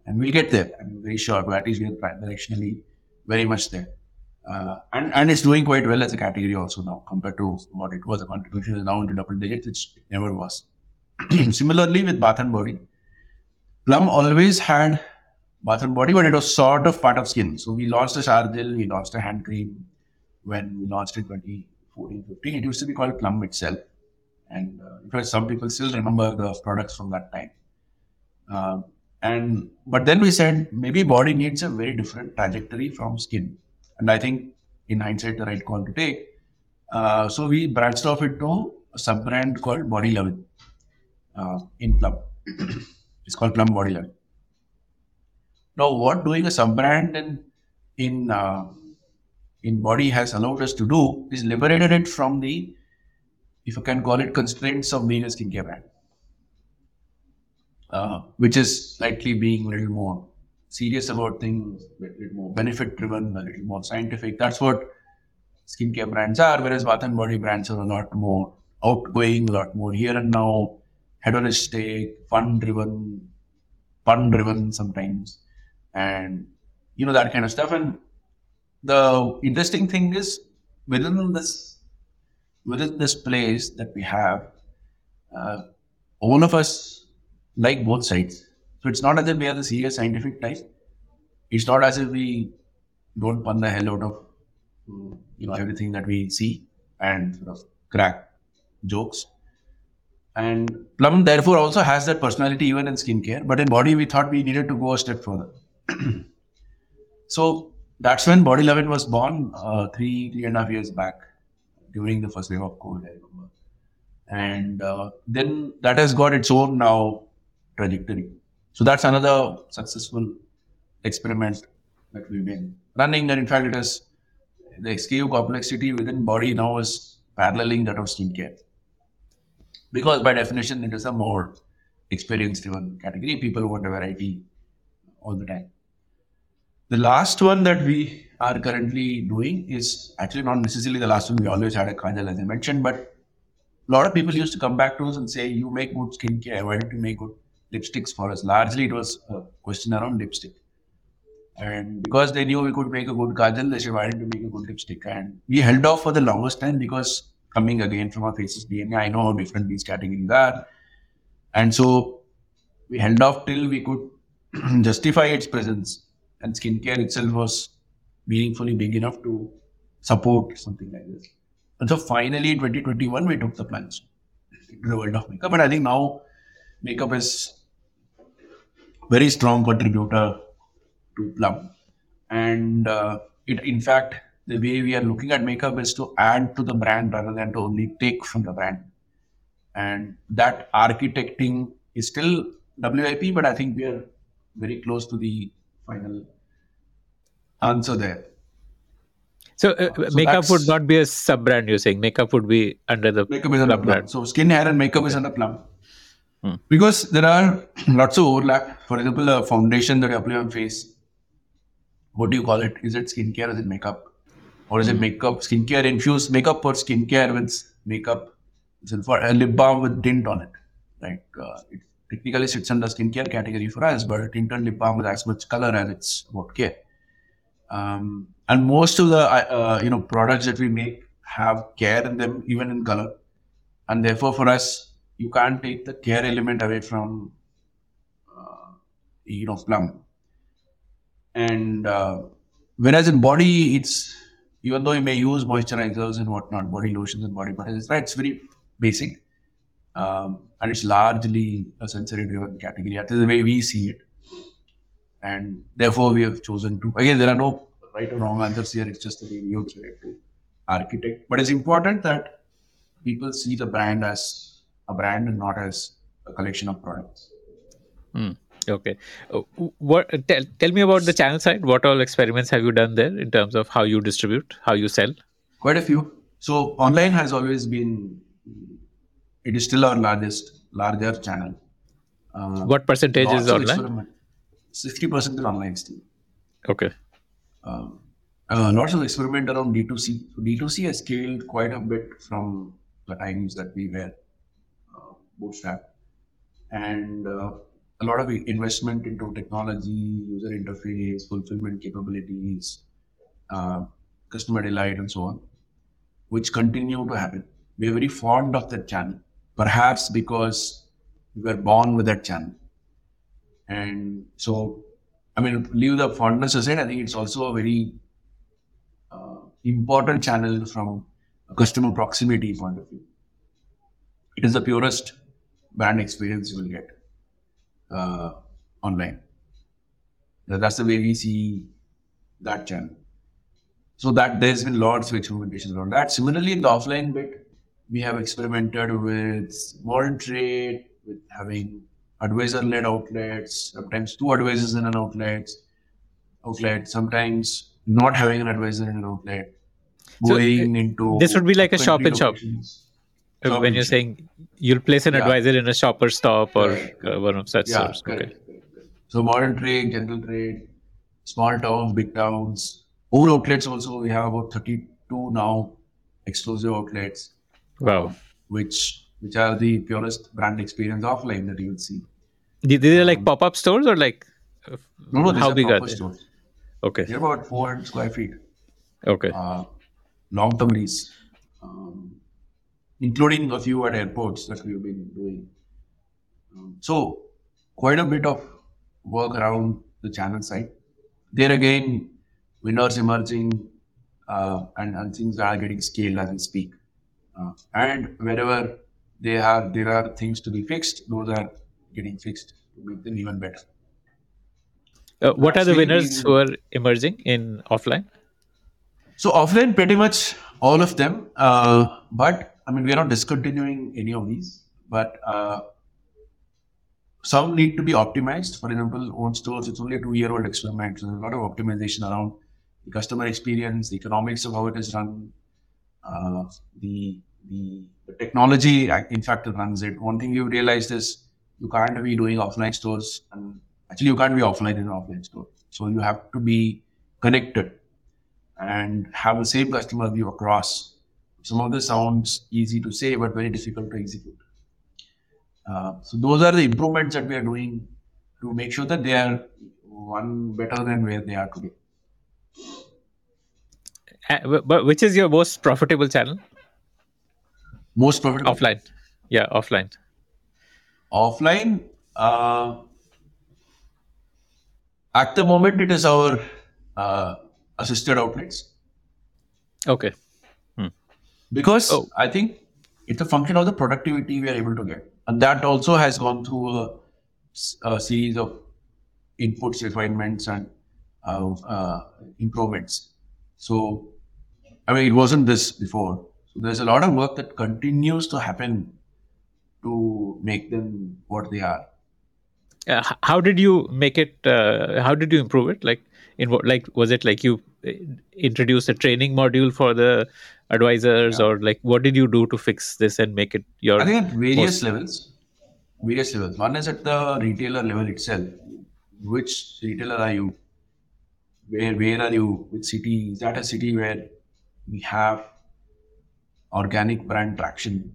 [0.06, 0.72] and we'll get there.
[0.80, 2.78] I'm very sure, but at least we are directionally
[3.26, 3.88] very much there.
[4.50, 7.92] Uh, and and it's doing quite well as a category also now compared to what
[7.92, 8.20] it was.
[8.20, 10.64] The contribution is now into double digits, which never was.
[11.50, 12.78] Similarly with Bath and Body,
[13.88, 15.00] Plum always had
[15.64, 17.56] Bath and Body, but it was sort of part of skin.
[17.56, 19.86] So we launched a shower gel, we launched a hand cream
[20.44, 22.54] when we launched in 2014, 15.
[22.56, 23.78] It used to be called Plum itself.
[24.50, 27.50] And uh, in fact, some people still remember the products from that time.
[28.52, 28.82] Uh,
[29.22, 33.56] and but then we said maybe body needs a very different trajectory from skin.
[34.00, 34.52] And I think
[34.90, 36.26] in hindsight, the right call to take.
[36.92, 40.44] Uh, so we branched off into a sub brand called Body Lovin
[41.34, 42.18] uh, in Plum.
[43.28, 43.94] It's called Plum Body
[45.76, 47.44] Now, what doing a sub brand in
[48.06, 48.64] in uh,
[49.62, 51.00] in body has allowed us to do
[51.30, 52.54] is liberated it from the
[53.68, 55.82] if you can call it, constraints of being a skincare brand,
[57.90, 60.26] uh, which is slightly being a little more
[60.70, 64.38] serious about things, a little more benefit driven, a little more scientific.
[64.38, 64.88] That's what
[65.66, 69.76] skincare brands are, whereas bath and body brands are a lot more outgoing, a lot
[69.76, 70.78] more here and now,
[71.24, 73.28] hedonistic, fun driven,
[74.04, 75.38] fun driven sometimes,
[75.94, 76.46] and
[76.96, 77.72] you know that kind of stuff.
[77.72, 77.98] And
[78.82, 80.40] the interesting thing is
[80.86, 81.78] within this
[82.64, 84.48] within this place that we have,
[85.36, 85.62] uh,
[86.20, 87.06] all of us
[87.56, 88.46] like both sides.
[88.82, 90.58] So it's not as if we are the serious scientific type.
[91.50, 92.52] It's not as if we
[93.18, 94.24] don't pun the hell out of
[95.38, 96.64] you know everything that we see
[97.00, 98.30] and sort of crack
[98.86, 99.26] jokes.
[100.38, 103.44] And Plum therefore also has that personality even in skincare.
[103.44, 105.48] But in body, we thought we needed to go a step further.
[107.26, 111.14] so that's when Body Lovin was born uh, three, three and a half years back
[111.92, 113.48] during the first wave of COVID, I remember.
[114.28, 117.24] And uh, then that has got its own now
[117.76, 118.28] trajectory.
[118.74, 120.34] So that's another successful
[121.02, 121.66] experiment
[122.12, 123.28] that we've been running.
[123.28, 124.02] And in fact, it has
[124.78, 128.56] the SKU complexity within body now is paralleling that of skincare.
[129.92, 131.54] Because by definition, it is a more
[132.10, 133.36] experience driven category.
[133.36, 134.42] People want a variety
[135.20, 135.70] all the time.
[136.90, 141.36] The last one that we are currently doing is actually not necessarily the last one.
[141.36, 143.14] We always had a kajal, as I mentioned, but
[143.88, 146.10] a lot of people used to come back to us and say, You make good
[146.10, 146.62] skincare.
[146.62, 147.34] Why don't you make good
[147.72, 148.44] lipsticks for us?
[148.44, 150.52] Largely, it was a question around lipstick.
[151.56, 154.28] And because they knew we could make a good kajal, they said, Why don't you
[154.32, 155.04] make a good lipstick?
[155.06, 157.24] And we held off for the longest time because
[157.58, 160.66] coming again from our faces DNA, I know how different these categories are.
[161.54, 162.20] And so
[162.88, 164.10] we held off till we could
[164.88, 166.04] justify its presence.
[166.40, 167.70] And skincare itself was
[168.28, 169.50] meaningfully big enough to
[170.02, 171.26] support something like this.
[171.80, 174.04] And so finally, in 2021, we took the plunge
[174.70, 175.52] into the world of makeup.
[175.52, 176.22] And I think now
[176.82, 177.54] makeup is
[179.10, 180.38] very strong contributor
[181.16, 181.70] to Plum.
[182.30, 184.14] And uh, it, in fact,
[184.48, 187.52] the way we are looking at makeup is to add to the brand rather than
[187.52, 188.78] to only take from the brand.
[189.74, 192.46] And that architecting is still
[192.78, 194.04] WIP, but I think we are
[194.56, 195.52] very close to the
[195.86, 196.24] final
[197.60, 198.24] answer there.
[199.56, 201.68] So, uh, so makeup would not be a sub brand.
[201.68, 203.86] You're saying makeup would be under the makeup is under plum.
[203.86, 204.10] Brand.
[204.10, 205.58] So skin, hair, and makeup is under plum.
[206.42, 206.54] Hmm.
[206.68, 208.80] Because there are lots of overlap.
[208.86, 210.94] For example, a foundation that you apply on face.
[212.12, 212.76] What do you call it?
[212.82, 214.07] Is it skincare or is it makeup?
[214.70, 215.00] Or is it hmm.
[215.00, 217.52] makeup, skincare infused makeup or skincare with
[217.86, 218.34] makeup?
[219.04, 220.50] For a lip balm with tint on it.
[221.00, 224.98] Like uh, it technically sits under skincare category for us, but a tinted lip balm
[224.98, 226.76] with as much color as it's about care.
[227.70, 232.16] Um, and most of the uh, you know products that we make have care in
[232.16, 233.14] them, even in color,
[233.88, 237.32] and therefore for us, you can't take the care element away from
[238.36, 238.72] uh,
[239.24, 240.00] you know plum.
[241.34, 242.22] And uh,
[242.76, 244.16] whereas in body, it's
[244.68, 248.02] even though you may use moisturizers and whatnot, body lotions and body butters, right?
[248.02, 248.42] It's very
[248.80, 249.22] basic.
[249.94, 252.96] Um, and it's largely a sensory driven category.
[252.96, 254.00] That is the way we see it
[255.22, 256.92] and therefore we have chosen to.
[256.96, 258.88] Again, there are no right or wrong answers here.
[258.88, 260.16] It's just the way we to
[260.68, 261.28] architect.
[261.28, 262.40] But it's important that
[263.04, 265.92] people see the brand as a brand and not as
[266.26, 267.30] a collection of products.
[268.14, 268.36] Mm,
[268.68, 268.96] okay.
[269.32, 269.40] Uh,
[269.78, 271.64] what tell, tell me about the channel side.
[271.64, 274.88] What all experiments have you done there in terms of how you distribute, how you
[274.88, 275.12] sell?
[275.60, 276.12] Quite a few.
[276.38, 278.20] So online has always been.
[279.44, 281.54] It is still our largest, larger channel.
[282.34, 284.06] Uh, what percentage is online?
[284.72, 285.96] 60% is online still.
[286.68, 286.90] Okay.
[287.64, 288.00] Um,
[288.50, 290.34] uh, lots of experiment around D2C.
[290.34, 292.74] So D2C has scaled quite a bit from
[293.06, 294.12] the times that we were
[294.96, 295.90] uh, bootstrap.
[296.70, 297.52] And uh,
[298.00, 302.80] a lot of investment into technology, user interface, fulfillment capabilities,
[303.50, 303.84] uh,
[304.28, 305.40] customer delight, and so on,
[306.28, 307.44] which continue to happen.
[307.76, 309.18] We're very fond of that channel,
[309.56, 310.84] perhaps because
[311.34, 312.52] we were born with that channel.
[313.68, 314.84] And so,
[315.36, 317.94] I mean, leave the fondness aside, I think it's also a very
[319.10, 321.04] uh, important channel from
[321.50, 323.02] a customer proximity point of view.
[324.36, 325.14] It is the purest
[325.74, 326.97] brand experience you will get
[327.90, 328.32] uh,
[328.82, 329.20] online.
[330.46, 331.64] That's the way we see
[332.40, 332.96] that channel.
[333.96, 336.12] So that there's been lots of experimentation around that.
[336.12, 337.46] Similarly, in the offline bit,
[337.90, 339.52] we have experimented with
[339.82, 341.82] modern trade, with having
[342.20, 345.50] advisor-led outlets, sometimes two advisors in an outlet,
[346.46, 349.52] outlet, sometimes not having an advisor in an outlet,
[350.26, 352.36] going so, into this would be like a shop in shop.
[353.42, 354.28] When you're saying
[354.58, 355.20] you'll place an yeah.
[355.20, 356.72] advisor in a Shoppers Stop or
[357.04, 358.02] uh, one of such yeah, stores.
[358.06, 358.34] Okay.
[359.08, 360.68] So modern trade, general trade,
[361.24, 364.00] small towns, big towns, own outlets also.
[364.00, 365.72] We have about 32 now
[366.26, 367.30] exclusive outlets.
[367.80, 368.14] Wow.
[368.48, 372.00] Which which are the purest brand experience offline that you would see.
[372.62, 374.26] These are like um, pop up stores or like
[375.12, 375.94] no, no, how big are they?
[375.94, 376.24] Stores.
[376.82, 378.34] Okay, they're about 400 square feet.
[379.06, 379.64] Okay, uh,
[380.30, 381.12] long term lease,
[381.62, 382.14] um,
[383.00, 385.48] including a few at airports that we've been doing.
[386.54, 387.22] Um, so,
[387.76, 388.42] quite a bit of
[389.04, 390.70] work around the channel side.
[391.32, 392.10] There again,
[392.62, 393.68] winners emerging
[394.28, 396.72] uh, and, and things are getting scaled as we speak.
[397.38, 398.78] Uh, and wherever
[399.20, 401.50] they have there are things to be fixed those are
[401.94, 403.62] getting fixed to make them even better
[405.22, 408.04] uh, what are the winners who are emerging in offline
[409.16, 413.80] so offline pretty much all of them uh, but i mean we are not discontinuing
[413.96, 414.50] any of these
[414.96, 415.60] but uh,
[417.22, 420.46] some need to be optimized for example own stores it's only a two year old
[420.46, 422.32] experiment so there's a lot of optimization around
[422.88, 425.32] the customer experience, the economics of how it is run,
[426.04, 426.44] uh,
[426.80, 427.18] the,
[427.50, 430.00] the, the technology, in fact, runs it.
[430.00, 431.18] One thing you realized is
[431.60, 435.24] you can't be doing offline stores, and actually you can't be offline in an offline
[435.24, 435.46] store.
[435.70, 436.82] So you have to be
[437.20, 437.72] connected
[438.58, 440.94] and have the same customer view across.
[441.48, 444.36] Some of this sounds easy to say, but very difficult to execute.
[445.70, 447.88] Uh, so those are the improvements that we are doing
[448.42, 449.40] to make sure that they are
[449.86, 451.70] one better than where they are today.
[454.28, 456.38] Uh, but which is your most profitable channel?
[457.96, 458.82] Most profitable offline.
[459.30, 459.90] Yeah, offline.
[461.10, 461.80] Offline.
[462.14, 462.76] Uh,
[465.14, 466.38] at the moment, it is our
[466.94, 467.36] uh,
[467.78, 468.64] assisted outlets.
[469.86, 470.12] Okay.
[471.52, 472.08] Because oh.
[472.16, 472.60] I think
[473.06, 476.18] it's a function of the productivity we are able to get, and that also has
[476.18, 476.94] gone through a,
[477.84, 478.58] a series of
[479.40, 480.68] inputs, refinements, and
[481.26, 482.00] uh, uh,
[482.38, 483.14] improvements.
[483.56, 484.08] So,
[484.86, 486.26] I mean, it wasn't this before.
[486.52, 488.92] So there's a lot of work that continues to happen
[489.82, 491.86] to make them what they are.
[492.86, 494.36] Uh, how did you make it?
[494.46, 495.84] Uh, how did you improve it?
[495.84, 496.02] Like,
[496.38, 496.66] in what?
[496.66, 497.92] Like, was it like you uh,
[498.36, 500.26] introduced a training module for the
[500.70, 501.46] advisors, yeah.
[501.46, 504.00] or like what did you do to fix this and make it your?
[504.00, 504.82] I think at various most...
[504.82, 505.32] levels.
[506.02, 506.58] Various levels.
[506.58, 508.48] One is at the retailer level itself
[509.22, 510.54] which retailer are you?
[511.68, 512.66] Where where are you?
[512.70, 513.32] Which city?
[513.32, 514.26] Is that a city where
[514.90, 515.44] we have
[516.72, 518.14] organic brand traction?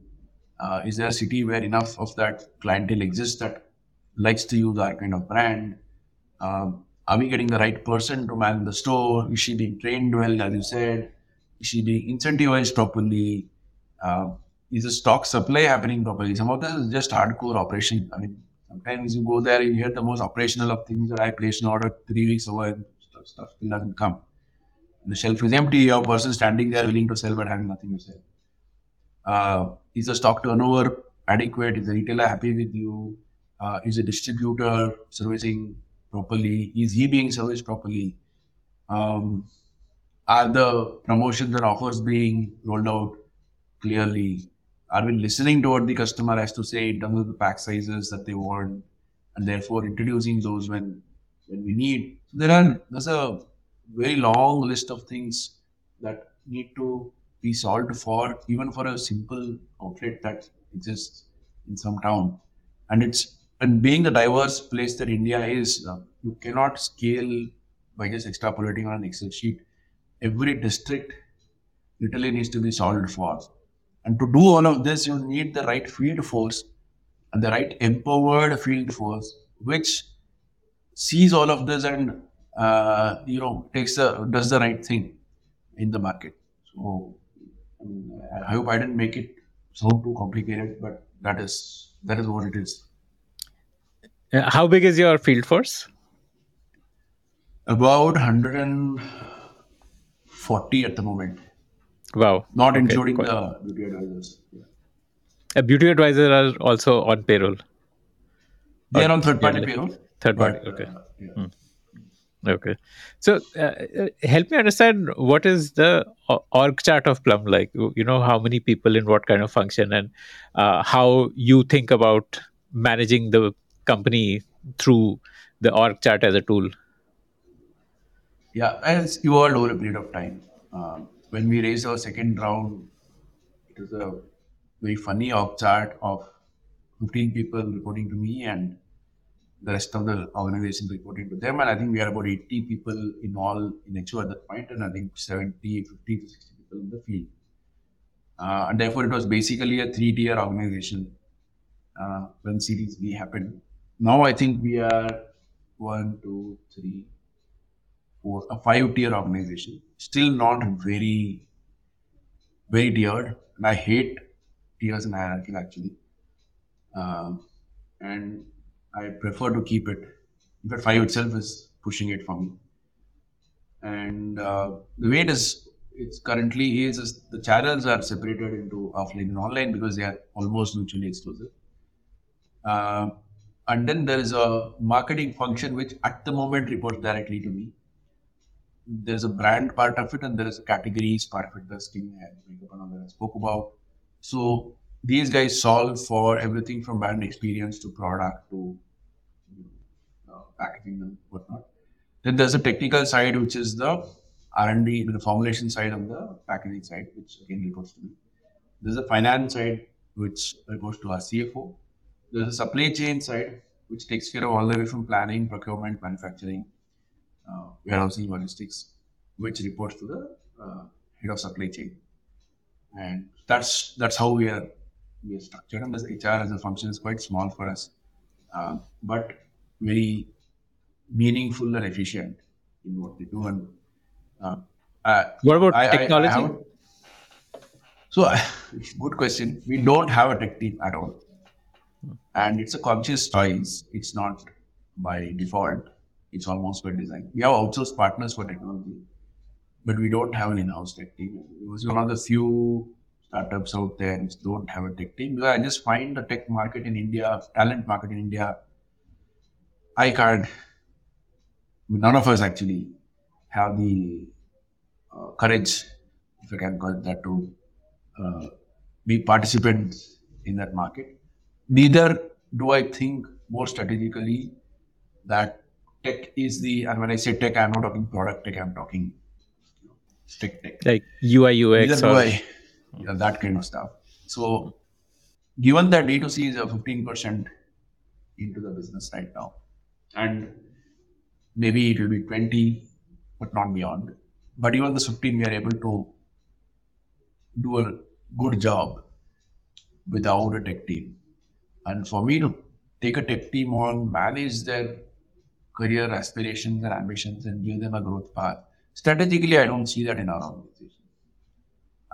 [0.60, 3.68] Uh, is there a city where enough of that clientele exists that
[4.15, 5.77] likes to use our kind of brand?
[6.40, 9.32] Um, are we getting the right person to man the store?
[9.32, 11.12] Is she being trained well, as you said?
[11.60, 13.48] Is she being incentivized properly?
[14.02, 14.32] Uh,
[14.72, 16.36] is the stock supply happening properly?
[16.36, 18.10] Some of this is just hardcore operation.
[18.14, 18.44] I mean,
[18.74, 21.68] Sometimes you go there, you hear the most operational of things that I placed an
[21.68, 24.18] order three weeks ago and stuff, stuff still doesn't come.
[25.06, 28.04] The shelf is empty, your person standing there willing to sell but having nothing to
[28.04, 28.22] sell.
[29.26, 31.78] Uh, is the stock turnover adequate?
[31.78, 33.16] Is the retailer happy with you?
[33.60, 35.76] Uh, is the distributor servicing
[36.14, 36.72] properly?
[36.85, 38.15] Is he being serviced properly?
[38.90, 39.49] Um,
[40.27, 40.69] are the
[41.06, 43.18] promotions and offers being rolled out
[43.81, 44.49] clearly?
[44.94, 47.57] are we listening to what the customer has to say in terms of the pack
[47.57, 48.84] sizes that they want
[49.35, 51.02] and therefore introducing those when
[51.48, 52.03] when we need
[52.41, 53.22] there are there's a
[54.02, 55.40] very long list of things
[56.06, 56.90] that need to
[57.41, 59.57] be solved for even for a simple
[59.88, 61.23] outlet that exists
[61.68, 62.40] in some town
[62.91, 63.23] and it's
[63.64, 67.34] and being the diverse place that india is uh, you cannot scale
[68.02, 69.60] by just extrapolating on an excel sheet
[70.30, 71.14] every district
[72.06, 73.34] literally needs to be solved for
[74.06, 76.64] and to do all of this, you need the right field force
[77.31, 80.03] and the right empowered field force, which
[80.94, 82.22] sees all of this and
[82.57, 85.15] uh, you know takes the does the right thing
[85.77, 86.35] in the market.
[86.73, 87.15] So
[87.81, 89.35] I, mean, I hope I didn't make it
[89.73, 92.83] sound too complicated, but that is that is what it is.
[94.34, 95.88] Uh, how big is your field force?
[97.68, 101.40] About 140 at the moment.
[102.16, 102.46] Wow.
[102.56, 102.80] Not okay.
[102.80, 103.28] including Quite.
[103.28, 104.40] the beauty advisors.
[104.52, 104.64] Yeah.
[105.56, 107.56] A beauty advisors are also on payroll.
[108.92, 109.96] They are on third party payroll.
[110.20, 110.86] Third party, but, okay.
[110.86, 111.28] Uh, yeah.
[111.36, 111.46] hmm.
[112.46, 112.76] Okay.
[113.20, 116.06] So uh, uh, help me understand what is the
[116.52, 117.72] org chart of Plum like?
[117.74, 120.10] You know, how many people in what kind of function and
[120.56, 122.42] uh, how you think about
[122.74, 123.54] managing the
[123.86, 124.42] company
[124.78, 125.20] through
[125.62, 126.70] the org chart as a tool?
[128.54, 130.42] Yeah, as evolved over a period of time.
[130.72, 132.88] Um, when we raised our second round,
[133.76, 134.14] it was a
[134.82, 136.28] very funny org chart of
[137.00, 138.78] 15 people reporting to me and
[139.64, 141.60] the rest of the organization reporting to them.
[141.60, 144.70] And I think we are about 80 people in all in HO at that point,
[144.72, 147.28] and I think 70, 50 to 60 people in the field.
[148.38, 151.16] Uh, and therefore, it was basically a three tier organization
[152.00, 153.62] uh, when Series B happened.
[153.99, 155.24] Now, I think we are
[155.78, 157.06] one, two, three,
[158.22, 161.41] four, a five tier organization still not very,
[162.70, 163.36] very tiered.
[163.57, 164.18] And I hate
[164.80, 165.91] tiers and hierarchy actually.
[166.95, 167.45] Um,
[168.02, 168.45] and
[168.95, 169.99] I prefer to keep it.
[170.64, 172.52] In fact, five itself is pushing it for me.
[173.82, 178.91] And uh, the way it is, it's currently is, is the channels are separated into
[178.95, 181.49] offline and online because they are almost mutually exclusive.
[182.64, 183.10] Uh,
[183.68, 187.72] and then there is a marketing function which at the moment reports directly to me
[188.88, 191.80] there's a brand part of it and there is a categories part of it, the
[191.80, 193.72] skin and makeup and all that I spoke about.
[194.22, 198.77] So these guys solve for everything from brand experience to product to
[199.57, 199.65] you
[200.27, 201.65] know, uh, packaging and whatnot.
[202.23, 204.07] Then there's a technical side, which is the
[204.56, 208.10] R&D, the formulation side on the packaging side, which again reports to me.
[208.81, 211.73] There's a finance side, which reports to our CFO.
[212.34, 216.02] There's a supply chain side, which takes care of all the way from planning, procurement,
[216.02, 216.66] manufacturing,
[217.48, 218.88] uh, warehousing, logistics,
[219.38, 220.82] which reports to the uh,
[221.22, 221.96] head of supply chain.
[223.00, 224.68] And that's that's how we are
[225.24, 225.84] we are structured.
[225.84, 227.92] And this HR as a function is quite small for us,
[228.56, 229.38] uh, but
[229.80, 230.26] very
[231.12, 232.40] meaningful and efficient
[232.84, 233.46] in what we do.
[233.46, 233.68] And
[234.42, 234.56] uh,
[235.06, 236.34] uh, what about I, technology?
[236.34, 237.60] I, I
[238.10, 238.32] so,
[239.00, 239.62] good question.
[239.68, 241.16] We don't have a tech team at all,
[242.36, 243.86] and it's a conscious choice.
[243.94, 244.44] It's not
[244.98, 245.90] by default.
[246.32, 247.30] It's almost by design.
[247.34, 248.98] We have outsourced partners for technology,
[249.86, 251.44] but we don't have an in-house tech team.
[251.62, 252.88] It was one of the few
[253.28, 255.36] startups out there which don't have a tech team.
[255.36, 258.58] Because I just find the tech market in India, talent market in India,
[259.98, 260.48] I can't.
[261.90, 262.88] None of us actually
[263.50, 264.28] have the
[265.16, 265.84] uh, courage,
[266.42, 267.52] if I can call it that, to
[268.24, 268.48] uh,
[269.06, 271.20] be participants in that market.
[271.69, 274.52] Neither do I think more strategically
[275.26, 275.64] that
[276.03, 279.14] tech is the, and when I say tech, I'm not talking product tech, I'm talking
[279.88, 279.95] know,
[280.40, 280.85] tech tech.
[280.85, 282.02] Like UI, UX.
[282.02, 282.18] Neither or...
[282.18, 282.44] I,
[282.98, 283.90] you know, that kind of stuff.
[284.27, 284.76] So,
[285.61, 287.48] given that D2C is a 15%
[288.40, 289.53] into the business right now,
[290.15, 290.53] and
[291.56, 292.84] maybe it will be 20
[293.40, 294.15] but not beyond
[294.57, 296.07] but even the 15 we are able to
[297.61, 297.94] do a
[298.38, 299.03] good job
[300.10, 301.15] without a tech team
[301.86, 302.54] and for me to
[303.02, 304.96] take a tech team on manage their
[305.78, 308.58] career aspirations and ambitions and give them a growth path
[308.94, 311.00] strategically i don't see that in our organization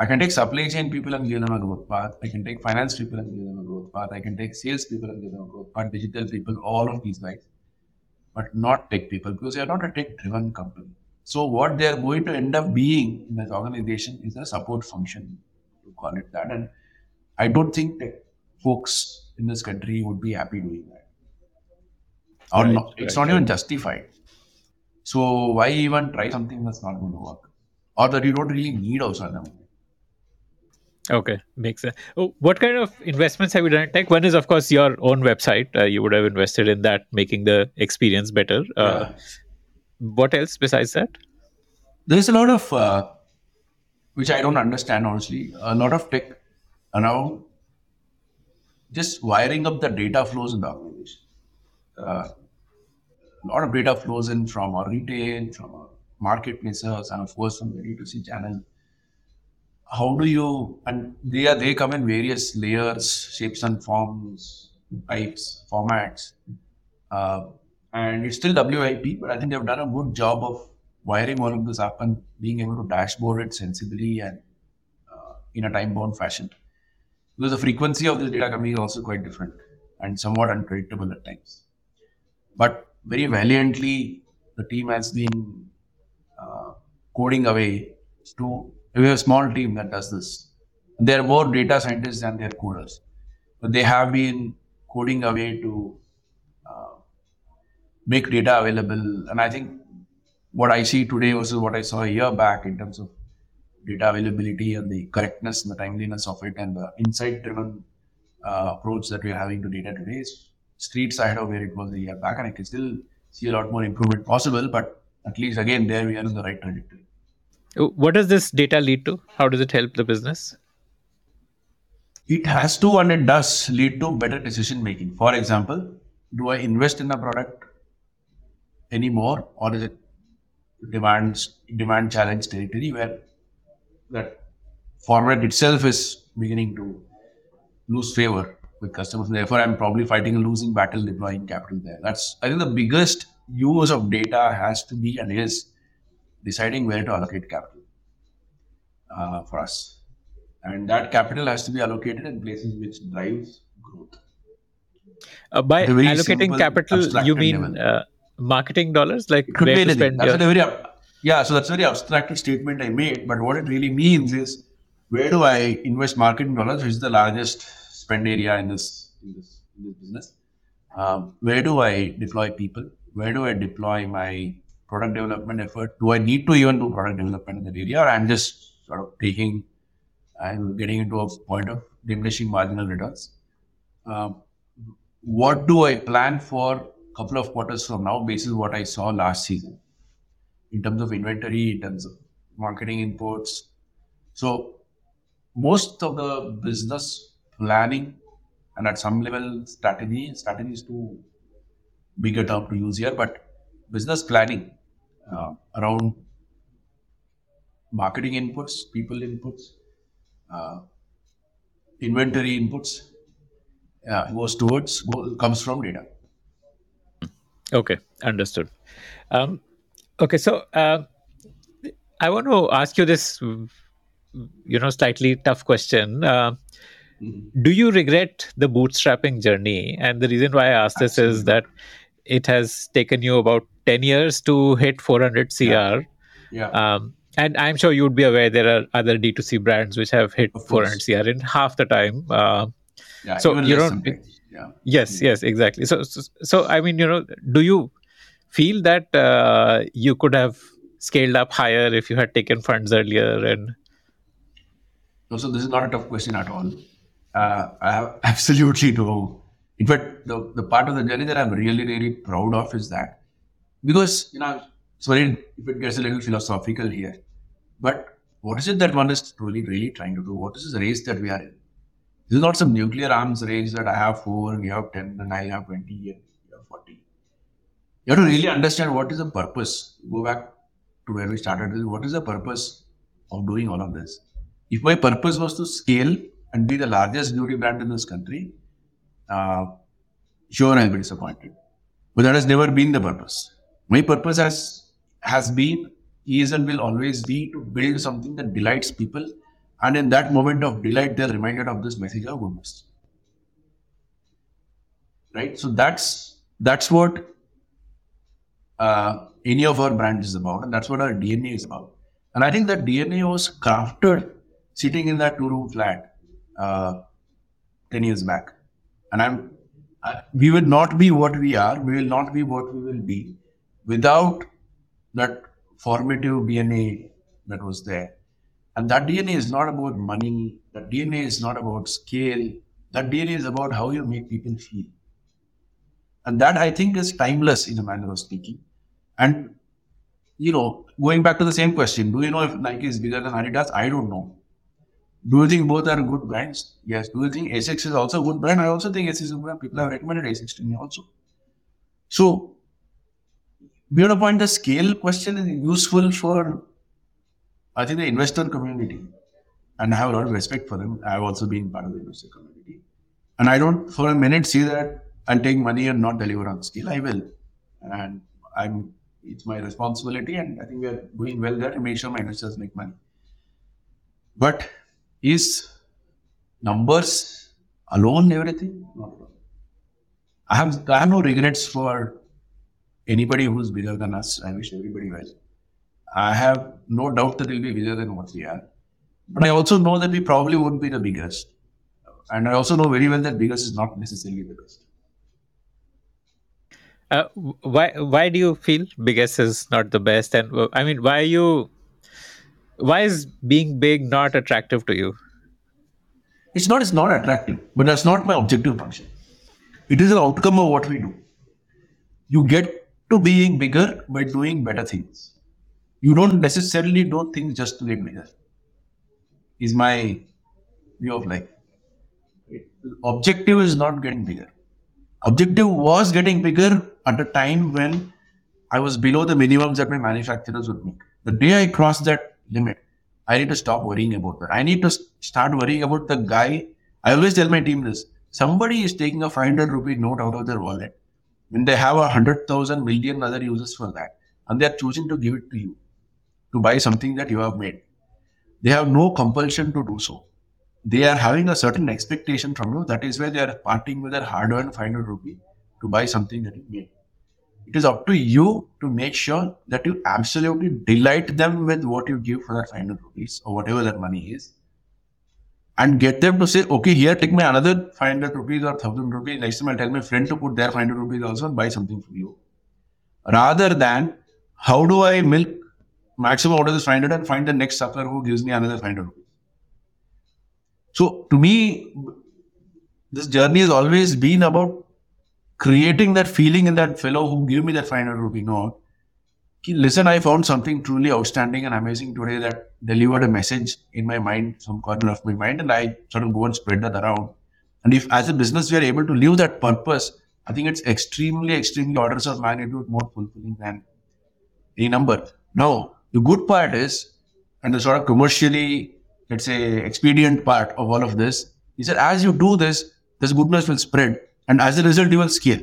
[0.02, 2.14] I can take supply chain people and give them a growth path.
[2.24, 4.14] I can take finance people and give them a growth path.
[4.14, 7.04] I can take sales people and give them a growth path, digital people, all of
[7.04, 7.42] these guys
[8.36, 10.88] but not tech people because they are not a tech driven company.
[11.24, 14.84] So what they are going to end up being in that organization is a support
[14.84, 15.38] function,
[15.86, 16.52] to call it that.
[16.52, 16.70] And
[17.38, 18.16] I don't think tech
[18.64, 21.08] folks in this country would be happy doing that.
[22.52, 23.36] Or right, not, it's right, not right.
[23.36, 24.06] even justified.
[25.04, 27.50] So why even try something that's not going to work?
[27.98, 29.56] Or that you don't really need also at the moment.
[31.12, 31.96] Okay, makes sense.
[32.18, 34.12] Oh, what kind of investments have you done in tech?
[34.12, 35.76] One is, of course, your own website.
[35.76, 38.64] Uh, you would have invested in that, making the experience better.
[38.78, 39.12] Uh, yeah.
[40.00, 41.10] What else besides that?
[42.06, 43.08] There's a lot of, uh,
[44.14, 46.40] which I don't understand honestly, a lot of tech
[46.94, 47.44] around
[48.92, 51.22] just wiring up the data flows in the organization.
[51.98, 52.30] Uh,
[53.44, 55.90] a lot of data flows in from our retail, from our
[56.20, 58.62] marketplaces, and of course from the D2C channel
[59.92, 64.70] how do you and they are they come in various layers shapes and forms
[65.10, 66.34] types formats
[67.12, 67.46] uh,
[67.94, 70.68] and it's still wip but i think they've done a good job of
[71.06, 74.40] wiring all of this up and being able to dashboard it sensibly and
[75.12, 76.50] uh, in a time bound fashion
[77.40, 79.54] because the frequency of this data coming is also quite different
[80.02, 81.62] and somewhat unpredictable at times
[82.56, 84.22] but very valiantly
[84.58, 85.66] the team has been
[86.42, 86.74] uh,
[87.16, 87.94] coding away
[88.38, 90.48] to we have a small team that does this.
[91.00, 93.00] There are more data scientists than their coders,
[93.62, 94.56] but they have been
[94.92, 95.98] coding away to
[96.66, 96.96] uh,
[98.06, 99.30] make data available.
[99.30, 99.72] And I think
[100.52, 103.10] what I see today versus what I saw a year back in terms of
[103.90, 107.84] data availability and the correctness and the timeliness of it and the insight-driven
[108.46, 111.92] uh, approach that we're having to data today is streets ahead of where it was
[111.92, 112.38] a year back.
[112.38, 112.98] And I can still
[113.32, 116.44] see a lot more improvement possible, but at least again there we are in the
[116.44, 117.06] right trajectory.
[117.76, 119.20] What does this data lead to?
[119.38, 120.56] How does it help the business?
[122.28, 125.16] It has to and it does lead to better decision making.
[125.18, 125.92] For example,
[126.36, 127.66] do I invest in a product
[128.92, 129.98] anymore or is it
[130.92, 133.20] demand demand challenge territory where
[134.12, 134.42] that
[135.06, 137.02] format itself is beginning to
[137.88, 139.28] lose favor with customers.
[139.28, 142.00] And therefore, I'm probably fighting a losing battle deploying capital there.
[142.02, 145.66] That's I think the biggest use of data has to be and is
[146.44, 147.82] deciding where to allocate capital
[149.16, 149.98] uh, for us.
[150.64, 154.18] And that capital has to be allocated in places which drives growth.
[155.52, 158.04] Uh, by allocating capital, you mean uh,
[158.38, 159.30] marketing dollars?
[159.30, 160.50] Like where to spend that's your...
[160.50, 160.74] a very,
[161.22, 163.28] yeah, so that's a very abstracted statement I made.
[163.28, 164.64] But what it really means is
[165.10, 167.62] where do I invest marketing dollars, which is the largest
[168.02, 170.34] spend area in this, in this, in this business?
[170.96, 172.90] Um, where do I deploy people?
[173.14, 174.56] Where do I deploy my
[174.88, 176.00] product development effort?
[176.00, 179.00] Do I need to even do product development in that area, or I'm just sort
[179.00, 179.64] of taking
[180.40, 183.32] and getting into a point of diminishing marginal returns?
[184.06, 184.38] Um,
[185.22, 189.10] what do I plan for a couple of quarters from now, basis what I saw
[189.10, 189.78] last season
[190.72, 192.14] in terms of inventory, in terms of
[192.58, 193.64] marketing inputs.
[194.34, 194.76] So
[195.56, 198.16] most of the business planning
[198.78, 201.20] and at some level strategy, strategy is too
[202.22, 203.46] bigger term to use here, but
[203.92, 204.72] business planning
[205.32, 206.14] uh, around
[207.92, 209.74] marketing inputs, people inputs,
[210.54, 210.80] uh,
[212.00, 213.10] inventory inputs
[214.10, 215.04] uh, goes towards
[215.40, 216.06] comes from data.
[217.74, 218.70] Okay, understood.
[219.32, 219.62] Um,
[220.22, 221.04] okay, so uh,
[222.22, 226.24] I want to ask you this, you know, slightly tough question.
[226.24, 226.52] Uh,
[227.22, 227.62] mm-hmm.
[227.62, 229.98] Do you regret the bootstrapping journey?
[230.00, 231.38] And the reason why I ask this Absolutely.
[231.40, 231.64] is that
[232.26, 235.66] it has taken you about 10 years to hit 400 CR.
[235.66, 236.00] Yeah.
[236.52, 236.70] yeah.
[236.70, 240.52] Um, and I'm sure you'd be aware there are other D2C brands which have hit
[240.68, 242.26] 400 CR in half the time.
[242.30, 242.68] Uh,
[243.24, 244.06] yeah, so you don't.
[244.52, 244.72] Yeah.
[244.84, 245.86] Yes, yes, exactly.
[245.86, 247.92] So, so, so, I mean, you know, do you
[248.50, 250.60] feel that uh, you could have
[251.00, 253.46] scaled up higher if you had taken funds earlier?
[253.46, 253.76] And
[255.30, 256.72] no, so this is not a tough question at all.
[257.34, 259.42] Uh, I have absolutely no.
[259.78, 262.90] In fact, the, the part of the journey that I'm really, really proud of is
[262.90, 263.22] that
[263.86, 264.62] because you know,
[265.00, 267.18] sorry if it gets a little philosophical here,
[267.80, 270.34] but what is it that one is really, really trying to do?
[270.34, 271.54] What is this race that we are in?
[272.30, 275.18] This is not some nuclear arms race that I have four and you have 10
[275.20, 276.29] and I have 20 and you have 40.
[278.10, 279.98] You have to really understand what is the purpose.
[280.12, 280.52] Go back
[281.06, 281.86] to where we started.
[281.86, 282.86] What is the purpose
[283.32, 284.22] of doing all of this?
[284.72, 286.18] If my purpose was to scale
[286.54, 288.50] and be the largest beauty brand in this country,
[289.30, 289.68] uh,
[290.50, 291.54] sure I'll be disappointed.
[292.16, 293.54] But that has never been the purpose.
[293.90, 294.86] My purpose has
[295.20, 295.92] has been,
[296.26, 299.24] is and will always be to build something that delights people
[299.82, 302.86] and in that moment of delight, they're reminded of this message of goodness.
[305.36, 305.60] Right?
[305.60, 307.36] So that's that's what
[308.80, 311.92] uh, any of our brand is about, and that's what our DNA is about.
[312.36, 314.32] And I think that DNA was crafted
[314.74, 316.16] sitting in that two-room flat
[316.58, 317.02] uh,
[317.92, 318.54] ten years back.
[319.12, 319.52] And I'm
[320.04, 321.80] I, we will not be what we are.
[321.82, 323.36] We will not be what we will be
[323.86, 324.46] without
[325.14, 325.44] that
[325.78, 327.10] formative DNA
[327.48, 328.14] that was there.
[328.76, 330.56] And that DNA is not about money.
[330.74, 332.52] That DNA is not about scale.
[332.92, 334.86] That DNA is about how you make people feel.
[336.26, 338.60] And that I think is timeless in a manner of speaking.
[339.20, 339.54] And,
[340.38, 343.20] you know, going back to the same question, do you know if Nike is bigger
[343.20, 343.72] than Adidas?
[343.74, 344.36] I don't know.
[345.28, 346.76] Do you think both are good brands?
[346.86, 347.10] Yes.
[347.10, 348.62] Do you think Asics is also a good brand?
[348.62, 349.60] I also think Asics is a good brand.
[349.60, 351.06] People have recommended Asics to me also.
[352.08, 352.56] So,
[353.94, 356.64] beyond a point, the scale question is useful for
[357.76, 359.00] I think the investor community,
[359.80, 361.02] and I have a lot of respect for them.
[361.06, 362.80] I've also been part of the investor community.
[363.38, 366.64] And I don't for a minute see that I'll take money and not deliver on
[366.64, 366.90] scale.
[366.90, 367.22] I will.
[367.82, 368.22] And
[368.56, 368.94] I'm
[369.24, 372.20] it's my responsibility and I think we are doing well there to make sure my
[372.20, 372.94] investors make money.
[374.38, 374.70] But
[375.22, 375.70] is
[376.62, 377.50] numbers
[377.90, 378.88] alone everything?
[378.96, 379.28] Not alone.
[380.48, 382.16] I have I have no regrets for
[383.08, 384.42] anybody who's bigger than us.
[384.44, 385.32] I wish everybody well.
[386.16, 388.64] I have no doubt that we'll be bigger than what we are.
[389.28, 391.48] But I also know that we probably won't be the biggest.
[392.32, 394.82] And I also know very well that biggest is not necessarily the best.
[397.12, 397.24] Uh,
[397.62, 400.36] why why do you feel biggest is not the best?
[400.36, 401.70] And uh, I mean, why you
[402.78, 405.16] why is being big not attractive to you?
[406.54, 409.08] It's not it's not attractive, but that's not my objective function.
[409.90, 411.14] It is an outcome of what we do.
[412.28, 415.30] You get to being bigger by doing better things
[416.02, 418.28] you don't necessarily do things just to get bigger.
[419.60, 420.20] Is my
[421.02, 421.48] view of life.
[423.04, 424.52] Objective is not getting bigger.
[425.24, 428.14] Objective was getting bigger at a time when
[428.72, 431.00] I was below the minimums that my manufacturers would make.
[431.24, 432.84] The day I crossed that limit,
[433.28, 434.50] I need to stop worrying about that.
[434.52, 436.68] I need to start worrying about the guy.
[437.04, 440.46] I always tell my team this somebody is taking a 500 rupee note out of
[440.46, 440.96] their wallet
[441.50, 444.18] when they have a 100,000 million other users for that
[444.48, 445.76] and they are choosing to give it to you
[446.54, 447.82] to buy something that you have made.
[448.62, 450.26] They have no compulsion to do so.
[450.86, 452.86] They are having a certain expectation from you.
[452.86, 455.38] That is why they are parting with their hard earned 500 rupee
[455.82, 456.90] to buy something that you made.
[457.70, 462.10] It is up to you to make sure that you absolutely delight them with what
[462.10, 464.54] you give for that 500 rupees or whatever that money is.
[465.78, 469.40] And get them to say, okay, here, take my another 500 rupees or 1000 rupees.
[469.40, 472.02] Next time I'll tell my friend to put their 500 rupees also and buy something
[472.02, 472.36] for you.
[473.32, 474.16] Rather than,
[474.56, 475.50] how do I milk
[476.18, 479.24] maximum order is 500 and find the next sucker who gives me another 500 rupees.
[480.94, 481.94] So to me,
[483.12, 484.86] this journey has always been about
[485.60, 488.80] creating that feeling in that fellow who gave me that 500 rupee note
[489.68, 494.20] listen, I found something truly outstanding and amazing today that delivered a message in my
[494.20, 497.30] mind, some corner of my mind, and I sort of go and spread that around.
[497.84, 500.14] And if as a business we are able to live that purpose,
[500.48, 503.84] I think it's extremely, extremely orders of magnitude more fulfilling than
[504.78, 505.28] a number.
[505.54, 507.14] Now, the good part is,
[507.64, 508.96] and the sort of commercially,
[509.30, 513.34] let's say, expedient part of all of this is that as you do this, this
[513.34, 515.62] goodness will spread, and as a result, you will scale.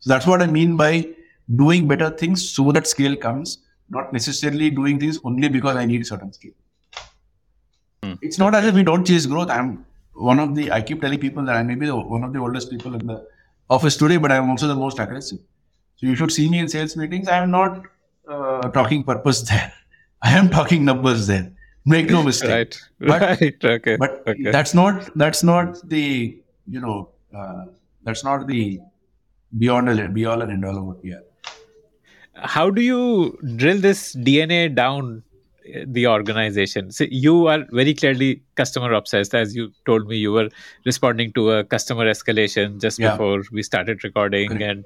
[0.00, 1.08] So that's what I mean by
[1.54, 3.58] doing better things so that scale comes,
[3.88, 6.52] not necessarily doing things only because I need certain scale.
[8.02, 8.14] Hmm.
[8.20, 9.48] It's not as if we don't chase growth.
[9.48, 12.34] I'm one of the, I keep telling people that I may be the, one of
[12.34, 13.26] the oldest people in the
[13.70, 15.38] office today, but I'm also the most aggressive.
[15.96, 17.28] So you should see me in sales meetings.
[17.28, 17.82] I am not
[18.28, 19.72] uh, talking purpose there.
[20.22, 21.50] I am talking numbers there.
[21.86, 22.50] Make no mistake.
[22.50, 22.80] right.
[22.98, 23.64] But, right.
[23.64, 23.96] Okay.
[23.96, 24.50] But okay.
[24.50, 26.36] that's not that's not the
[26.68, 27.66] you know uh,
[28.06, 28.80] that's not the
[29.58, 31.26] beyond a, be all and end all of what we are
[32.42, 35.22] how do you drill this DNA down
[35.74, 36.90] uh, the organization?
[36.90, 40.16] So you are very clearly customer obsessed, as you told me.
[40.16, 40.48] You were
[40.84, 43.12] responding to a customer escalation just yeah.
[43.12, 44.62] before we started recording, Correct.
[44.62, 44.84] and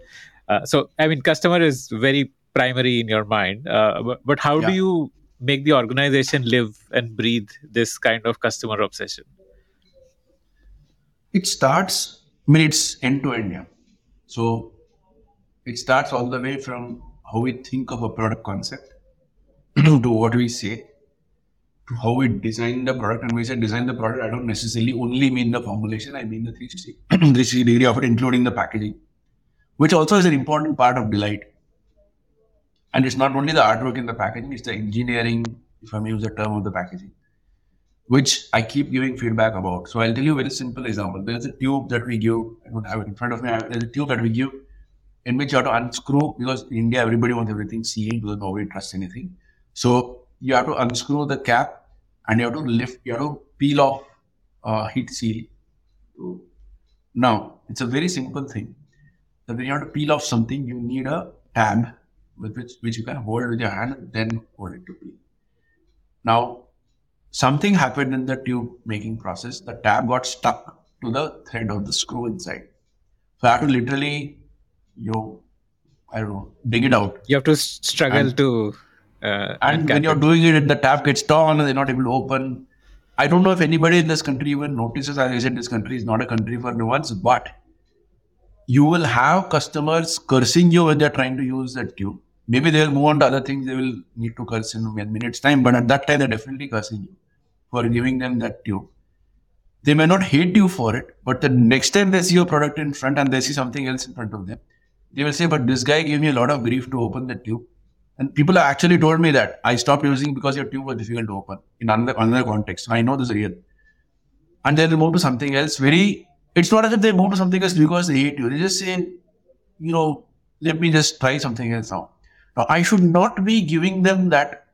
[0.49, 3.69] uh, so I mean, customer is very primary in your mind.
[3.69, 4.69] Uh, but, but, how yeah.
[4.69, 9.25] do you make the organization live and breathe this kind of customer obsession?
[11.33, 12.20] It starts.
[12.49, 13.53] I it's end to end.
[13.53, 13.65] Yeah.
[14.27, 14.73] So
[15.65, 17.03] it starts all the way from
[17.33, 18.93] how we think of a product concept
[19.77, 20.87] to what we say
[21.91, 23.23] to how we design the product.
[23.23, 26.25] And when we say design the product, I don't necessarily only mean the formulation, I
[26.25, 28.95] mean the 360, 360 degree of it, including the packaging,
[29.77, 31.45] which also is an important part of delight.
[32.95, 35.45] And it's not only the artwork in the packaging, it's the engineering,
[35.83, 37.13] if I may use the term of the packaging,
[38.11, 39.89] which I keep giving feedback about.
[39.89, 41.23] So I'll tell you a very simple example.
[41.23, 43.85] There's a tube that we give, I don't have it in front of me, there's
[43.85, 44.51] a tube that we give
[45.27, 48.67] in which you have to unscrew because in India everybody wants everything sealed because nobody
[48.67, 49.37] trusts anything.
[49.75, 51.85] So you have to unscrew the cap
[52.27, 54.03] and you have to lift, you have to peel off
[54.65, 55.45] uh, heat seal.
[57.15, 58.75] Now it's a very simple thing.
[59.47, 61.87] That when you have to peel off something, you need a tab
[62.37, 65.13] with which which you can hold with your hand and then hold it to peel.
[66.25, 66.65] Now
[67.31, 69.61] something happened in the tube making process.
[69.61, 72.69] The tab got stuck to the thread of the screw inside.
[73.39, 74.41] So I have to literally
[75.01, 75.41] you know,
[76.13, 77.21] I don't know, dig it out.
[77.27, 78.75] You have to struggle and, to.
[79.23, 82.13] Uh, and when you're doing it, the tab gets torn and they're not able to
[82.13, 82.67] open.
[83.19, 85.19] I don't know if anybody in this country even notices.
[85.19, 87.51] As I said, this country is not a country for nuance, but
[88.67, 92.19] you will have customers cursing you when they're trying to use that tube.
[92.53, 93.67] Maybe they'll move on to other things.
[93.67, 96.67] They will need to curse in a minute's time, but at that time, they're definitely
[96.67, 97.15] cursing you
[97.71, 98.89] for giving them that tube.
[99.85, 102.81] They may not hate you for it, but the next time they see your product
[102.81, 104.59] in front and they see something else in front of them,
[105.13, 107.37] they will say, but this guy gave me a lot of grief to open the
[107.37, 107.63] tube.
[108.19, 111.29] And people have actually told me that I stopped using because your tube was difficult
[111.29, 112.91] to open in another, another context.
[112.91, 113.53] I know this is real.
[114.65, 115.77] And then they move to something else.
[115.79, 118.51] Very, it's not as if they move to something else because they hate you.
[118.51, 118.97] They just say,
[119.79, 120.25] you know,
[120.61, 122.11] let me just try something else now.
[122.69, 124.29] I should not be giving them hmm.
[124.31, 124.67] that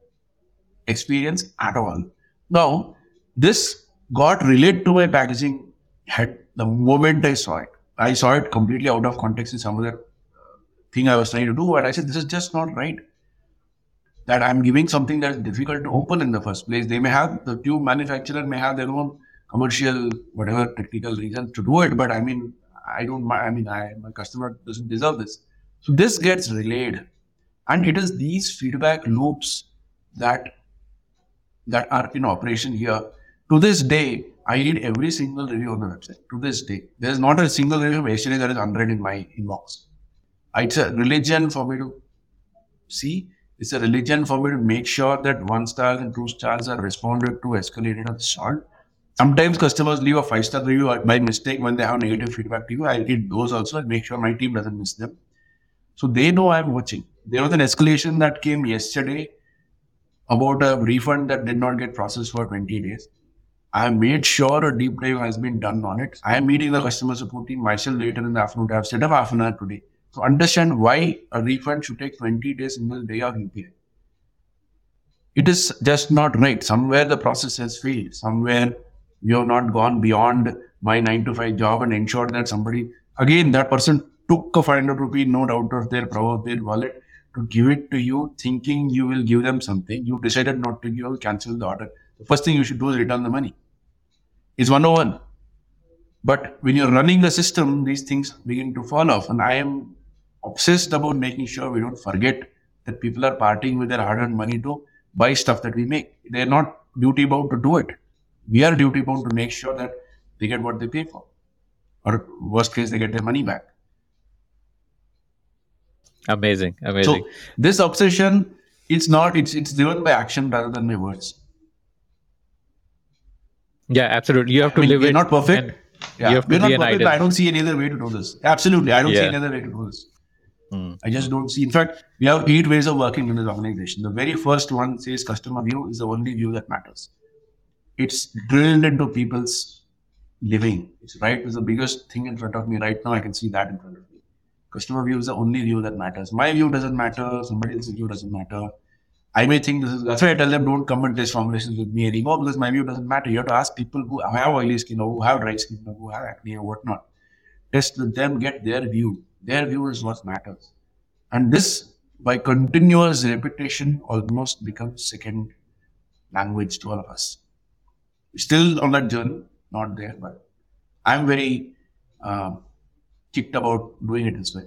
[0.86, 2.04] experience at all.
[2.50, 2.96] Now,
[3.36, 5.72] this got related to my packaging
[6.06, 7.68] head the moment I saw it.
[7.98, 10.58] I saw it completely out of context in some other uh,
[10.92, 11.76] thing I was trying to do.
[11.76, 12.98] And I said, this is just not right.
[14.26, 16.86] That I'm giving something that's difficult to open in the first place.
[16.86, 19.18] They may have, the tube manufacturer may have their own
[19.48, 21.96] commercial, whatever technical reasons to do it.
[21.96, 22.52] But I mean,
[22.86, 25.38] I don't, I mean, I, my customer doesn't deserve this.
[25.80, 27.06] So this gets relayed.
[27.68, 29.64] And it is these feedback loops
[30.16, 30.54] that
[31.66, 33.00] that are in operation here.
[33.50, 36.20] To this day, I read every single review on the website.
[36.30, 39.26] To this day, there is not a single review of that is unread in my
[39.38, 39.86] inbox.
[40.56, 42.00] Uh, it's a religion for me to
[42.88, 43.28] see.
[43.58, 46.80] It's a religion for me to make sure that one stars and two stars are
[46.80, 48.62] responded to, escalated, or solved.
[49.14, 52.74] Sometimes customers leave a five star review by mistake when they have negative feedback to
[52.74, 52.84] you.
[52.84, 55.16] I read those also and make sure my team doesn't miss them.
[55.94, 57.04] So they know I'm watching.
[57.28, 59.28] There was an escalation that came yesterday
[60.28, 63.08] about a refund that did not get processed for 20 days.
[63.72, 66.20] I made sure a deep dive has been done on it.
[66.24, 68.70] I am meeting the customer support team myself later in the afternoon.
[68.70, 69.82] I have set up half an hour today
[70.14, 73.70] to understand why a refund should take 20 days in the day of UPI.
[75.34, 76.62] It is just not right.
[76.62, 78.14] Somewhere the process has failed.
[78.14, 78.72] Somewhere
[79.20, 83.50] you have not gone beyond my 9 to 5 job and ensured that somebody, again,
[83.50, 87.02] that person took a 500 rupee note out of their proverbial wallet
[87.36, 90.04] to give it to you, thinking you will give them something.
[90.04, 91.88] You decided not to give, cancel the order.
[92.18, 93.54] The first thing you should do is return the money.
[94.56, 95.20] It's 101.
[96.24, 99.30] But when you're running the system, these things begin to fall off.
[99.30, 99.94] And I am
[100.44, 102.50] obsessed about making sure we don't forget
[102.84, 104.82] that people are parting with their hard-earned money to
[105.14, 106.16] buy stuff that we make.
[106.30, 107.86] They're not duty bound to do it.
[108.50, 109.92] We are duty bound to make sure that
[110.38, 111.24] they get what they pay for,
[112.04, 113.64] or worst case, they get their money back.
[116.28, 117.22] Amazing, amazing.
[117.22, 118.54] So this obsession,
[118.88, 119.36] it's not.
[119.36, 121.34] It's it's driven by action rather than by words.
[123.88, 124.54] Yeah, absolutely.
[124.54, 125.12] You have to I mean, live we're it.
[125.12, 125.78] Not perfect.
[126.18, 127.04] Yeah, you have we're not perfect.
[127.04, 128.36] I don't see any other way to do this.
[128.42, 129.20] Absolutely, I don't yeah.
[129.20, 130.06] see any other way to do this.
[130.72, 130.98] Mm.
[131.04, 131.62] I just don't see.
[131.62, 134.02] In fact, we have eight ways of working in this organization.
[134.02, 137.10] The very first one says customer view is the only view that matters.
[137.98, 139.82] It's drilled into people's
[140.42, 140.90] living.
[141.02, 141.38] It's right.
[141.38, 143.12] It's the biggest thing in front of me right now.
[143.12, 144.05] I can see that in front of me.
[144.76, 146.32] Customer view is the only view that matters.
[146.32, 147.28] My view doesn't matter.
[147.42, 148.68] Somebody else's view doesn't matter.
[149.34, 150.04] I may think this is.
[150.04, 152.70] That's why I tell them don't come and test formulations with me anymore because my
[152.70, 153.30] view doesn't matter.
[153.30, 155.94] You have to ask people who have oily skin or who have dry skin or
[155.94, 157.06] who have acne or whatnot.
[157.72, 160.72] Test with them, get their view their view is what matters.
[161.32, 165.54] And this, by continuous repetition, almost becomes second
[166.32, 167.38] language to all of us.
[168.36, 170.46] Still on that journey, not there, but
[171.04, 171.70] I'm very
[172.22, 172.56] uh,
[173.36, 174.64] kicked about doing it this way.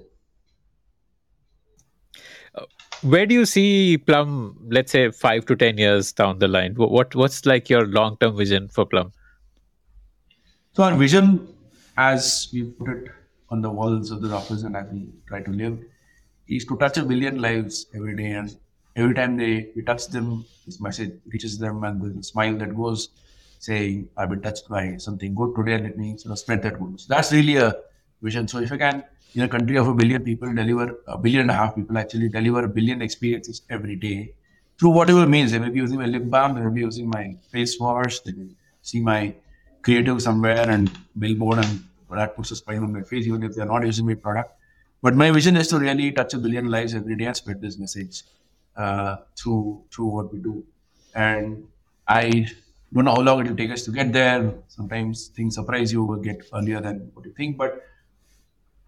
[2.55, 2.65] Uh,
[3.13, 4.33] where do you see Plum,
[4.77, 6.75] let's say five to ten years down the line?
[6.75, 9.11] What what's like your long term vision for Plum?
[10.73, 11.47] So our vision,
[11.97, 13.11] as we put it
[13.49, 15.79] on the walls of the office and as we try to live
[16.47, 18.55] is to touch a billion lives every day and
[18.95, 20.29] every time they we touch them
[20.65, 23.09] this message reaches them and the smile that goes
[23.59, 26.79] saying I've been touched by something good today and let me sort of spread that
[26.79, 26.99] good.
[26.99, 27.75] So that's really a
[28.21, 28.47] vision.
[28.47, 29.03] So if I can
[29.35, 32.29] in a country of a billion people deliver a billion and a half people actually
[32.29, 34.33] deliver a billion experiences every day
[34.79, 35.51] through whatever means.
[35.51, 38.31] They may be using my lip balm, they may be using my face wash, they
[38.31, 38.47] may
[38.81, 39.35] see my
[39.81, 43.65] creative somewhere and billboard and that puts a smile on my face, even if they're
[43.65, 44.51] not using my product.
[45.01, 47.77] But my vision is to really touch a billion lives every day and spread this
[47.77, 48.23] message
[48.75, 50.63] uh, through through what we do.
[51.13, 51.67] And
[52.07, 52.47] I
[52.91, 54.53] don't know how long it will take us to get there.
[54.67, 57.57] Sometimes things surprise you, will get earlier than what you think.
[57.57, 57.83] But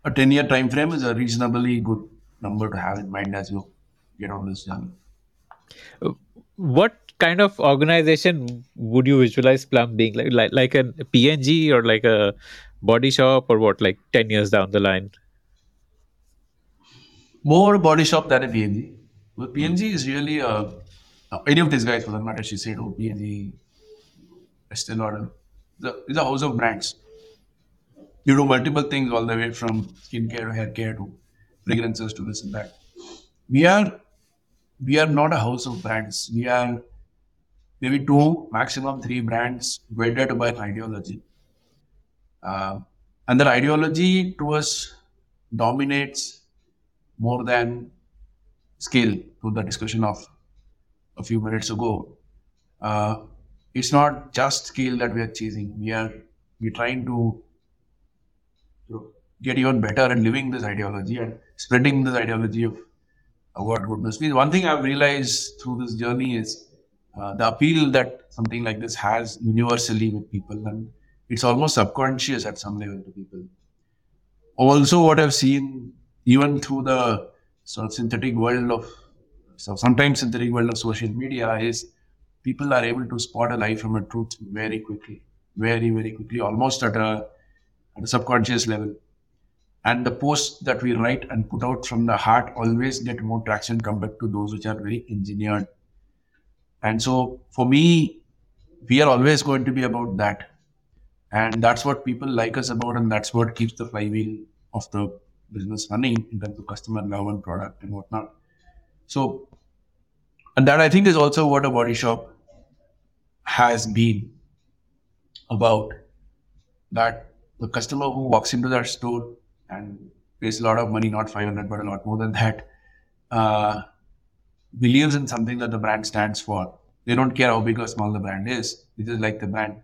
[0.03, 2.07] a 10 year time frame is a reasonably good
[2.41, 3.65] number to have in mind as you
[4.19, 4.91] get on this journey.
[6.55, 10.15] What kind of organization would you visualize Plum being?
[10.15, 10.31] Like?
[10.31, 12.33] Like, like a P&G or like a
[12.81, 15.11] body shop or what like 10 years down the line?
[17.43, 18.93] More body shop than a P&G
[19.37, 20.71] but P&G is really a
[21.47, 23.53] any of these guys for that matter she said oh P&G
[24.69, 25.29] Estee Lauder.
[26.07, 26.95] It's a house of brands
[28.23, 31.11] you do multiple things all the way from skincare to hair care to
[31.65, 32.73] fragrances to this and that
[33.49, 33.99] we are
[34.85, 36.81] we are not a house of brands we are
[37.81, 41.21] maybe two maximum three brands wedded by an ideology
[42.43, 42.79] uh,
[43.27, 44.95] and that ideology to us
[45.55, 46.41] dominates
[47.19, 47.91] more than
[48.79, 50.25] skill to the discussion of
[51.17, 52.17] a few minutes ago.
[52.81, 53.15] Uh,
[53.73, 55.79] it's not just skill that we are chasing.
[55.79, 56.11] We are
[56.59, 57.43] we're trying to
[59.41, 62.77] get even better at living this ideology and spreading this ideology of,
[63.55, 64.33] of what goodness means.
[64.33, 66.67] One thing I've realized through this journey is
[67.19, 70.89] uh, the appeal that something like this has universally with people and
[71.29, 73.43] it's almost subconscious at some level to people.
[74.57, 75.93] Also, what I've seen,
[76.25, 77.29] even through the
[77.63, 78.85] sort of synthetic world of,
[79.55, 81.91] so sometimes synthetic world of social media, is
[82.43, 85.21] people are able to spot a lie from a truth very quickly,
[85.55, 87.27] very, very quickly, almost at a,
[87.97, 88.93] at a subconscious level.
[89.83, 93.41] And the posts that we write and put out from the heart always get more
[93.43, 95.67] traction compared to those which are very engineered.
[96.83, 98.19] And so for me,
[98.87, 100.51] we are always going to be about that
[101.31, 104.39] and that's what people like us about, and that's what keeps the flywheel
[104.73, 105.17] of the
[105.53, 108.33] business running in terms of customer love and product and whatnot.
[109.07, 109.47] So,
[110.57, 112.33] and that I think is also what a body shop
[113.43, 114.31] has been
[115.49, 115.93] about.
[116.91, 117.27] That
[117.59, 119.31] the customer who walks into that store
[119.71, 122.67] and pays a lot of money, not 500, but a lot more than that,
[123.31, 123.81] uh,
[124.79, 126.77] believes in something that the brand stands for.
[127.05, 128.85] They don't care how big or small the brand is.
[128.97, 129.81] They just like the brand.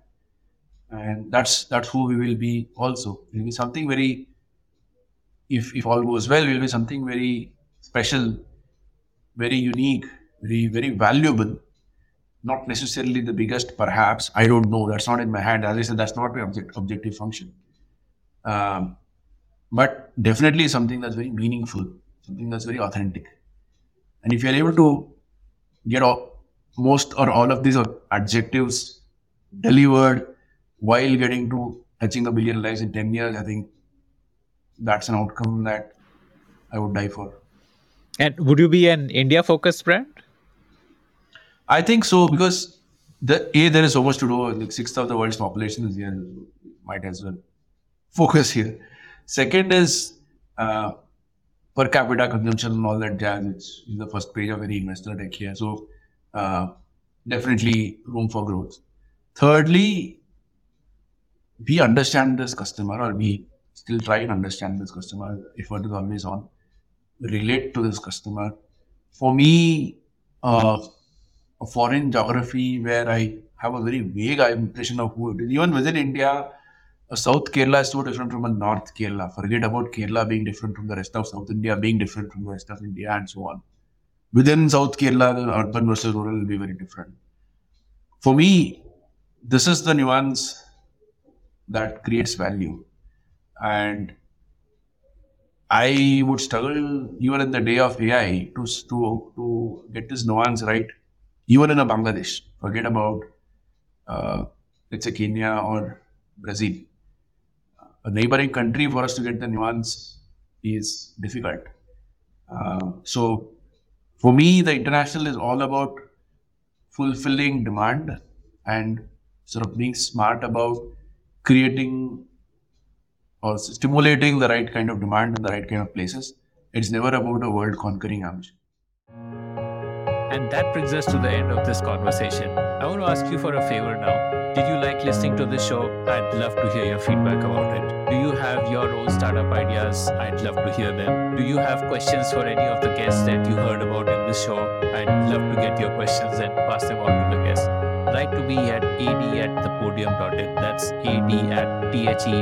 [0.90, 3.22] And that's that's who we will be also.
[3.34, 4.28] It will be something very
[5.50, 8.38] if if all goes well will be something very special
[9.36, 10.06] very unique
[10.42, 11.58] very very valuable.
[12.44, 14.32] Not necessarily the biggest perhaps.
[14.36, 14.90] I don't know.
[14.90, 15.66] That's not in my hand.
[15.66, 17.54] As i said that's not my object, objective function.
[18.46, 18.96] Um,
[19.72, 21.86] but definitely something that's very meaningful
[22.26, 23.26] something that's very authentic
[24.24, 25.10] and if you're able to
[25.88, 26.44] get all,
[26.78, 27.78] most or all of these
[28.12, 29.02] adjectives
[29.62, 30.36] delivered
[30.80, 33.68] while getting to touching a billion lives in 10 years, I think
[34.80, 35.94] that's an outcome that
[36.72, 37.34] I would die for.
[38.20, 40.08] And would you be an India focused brand?
[41.70, 42.80] I think so because
[43.22, 44.52] the a there is so much to do.
[44.52, 46.18] Like sixth of the world's population is here.
[46.86, 47.38] Might as well
[48.12, 48.80] focus here.
[49.28, 50.14] Second is
[50.58, 50.94] uh,
[51.76, 53.46] per capita consumption and all that jazz.
[53.46, 55.54] It's the first page of any investor deck here.
[55.54, 55.90] So
[56.34, 56.68] uh,
[57.28, 58.78] definitely room for growth.
[59.36, 60.22] Thirdly,
[61.68, 65.38] we understand this customer or we still try and understand this customer.
[65.60, 66.48] Effort is always on.
[67.20, 68.54] Relate to this customer.
[69.12, 69.98] For me,
[70.42, 70.80] uh,
[71.60, 75.52] a foreign geography where I have a very vague impression of who it is.
[75.52, 76.52] Even within India,
[77.16, 79.34] South Kerala is so different from a North Kerala.
[79.34, 82.52] Forget about Kerala being different from the rest of South India, being different from the
[82.52, 83.62] rest of India, and so on.
[84.34, 87.14] Within South Kerala, the urban versus rural will be very different.
[88.20, 88.84] For me,
[89.42, 90.64] this is the nuance
[91.70, 92.84] that creates value.
[93.62, 94.14] And
[95.70, 100.62] I would struggle even in the day of AI to, to, to get this nuance
[100.64, 100.88] right
[101.48, 103.22] even in a Bangladesh, forget about
[104.08, 104.46] uh,
[104.92, 106.02] let's say Kenya or
[106.38, 106.76] Brazil.
[108.08, 110.20] A neighboring country for us to get the nuance
[110.64, 111.60] is difficult.
[112.50, 113.50] Uh, so
[114.18, 115.94] for me, the international is all about
[116.90, 118.18] fulfilling demand
[118.66, 119.02] and
[119.44, 120.78] sort of being smart about
[121.44, 122.24] creating
[123.44, 126.34] or stimulating the right kind of demand in the right kind of places.
[126.72, 128.56] It's never about a world conquering ambition.
[130.32, 132.58] And that brings us to the end of this conversation.
[132.58, 134.47] I want to ask you for a favor now.
[134.56, 135.84] Did you like listening to this show?
[136.08, 138.10] I'd love to hear your feedback about it.
[138.10, 140.08] Do you have your own startup ideas?
[140.10, 141.36] I'd love to hear them.
[141.36, 144.44] Do you have questions for any of the guests that you heard about in this
[144.44, 144.58] show?
[144.96, 147.68] I'd love to get your questions and pass them on to the guests.
[148.14, 150.56] Write to me at ad at thepodium.in.
[150.56, 152.38] That's ad at t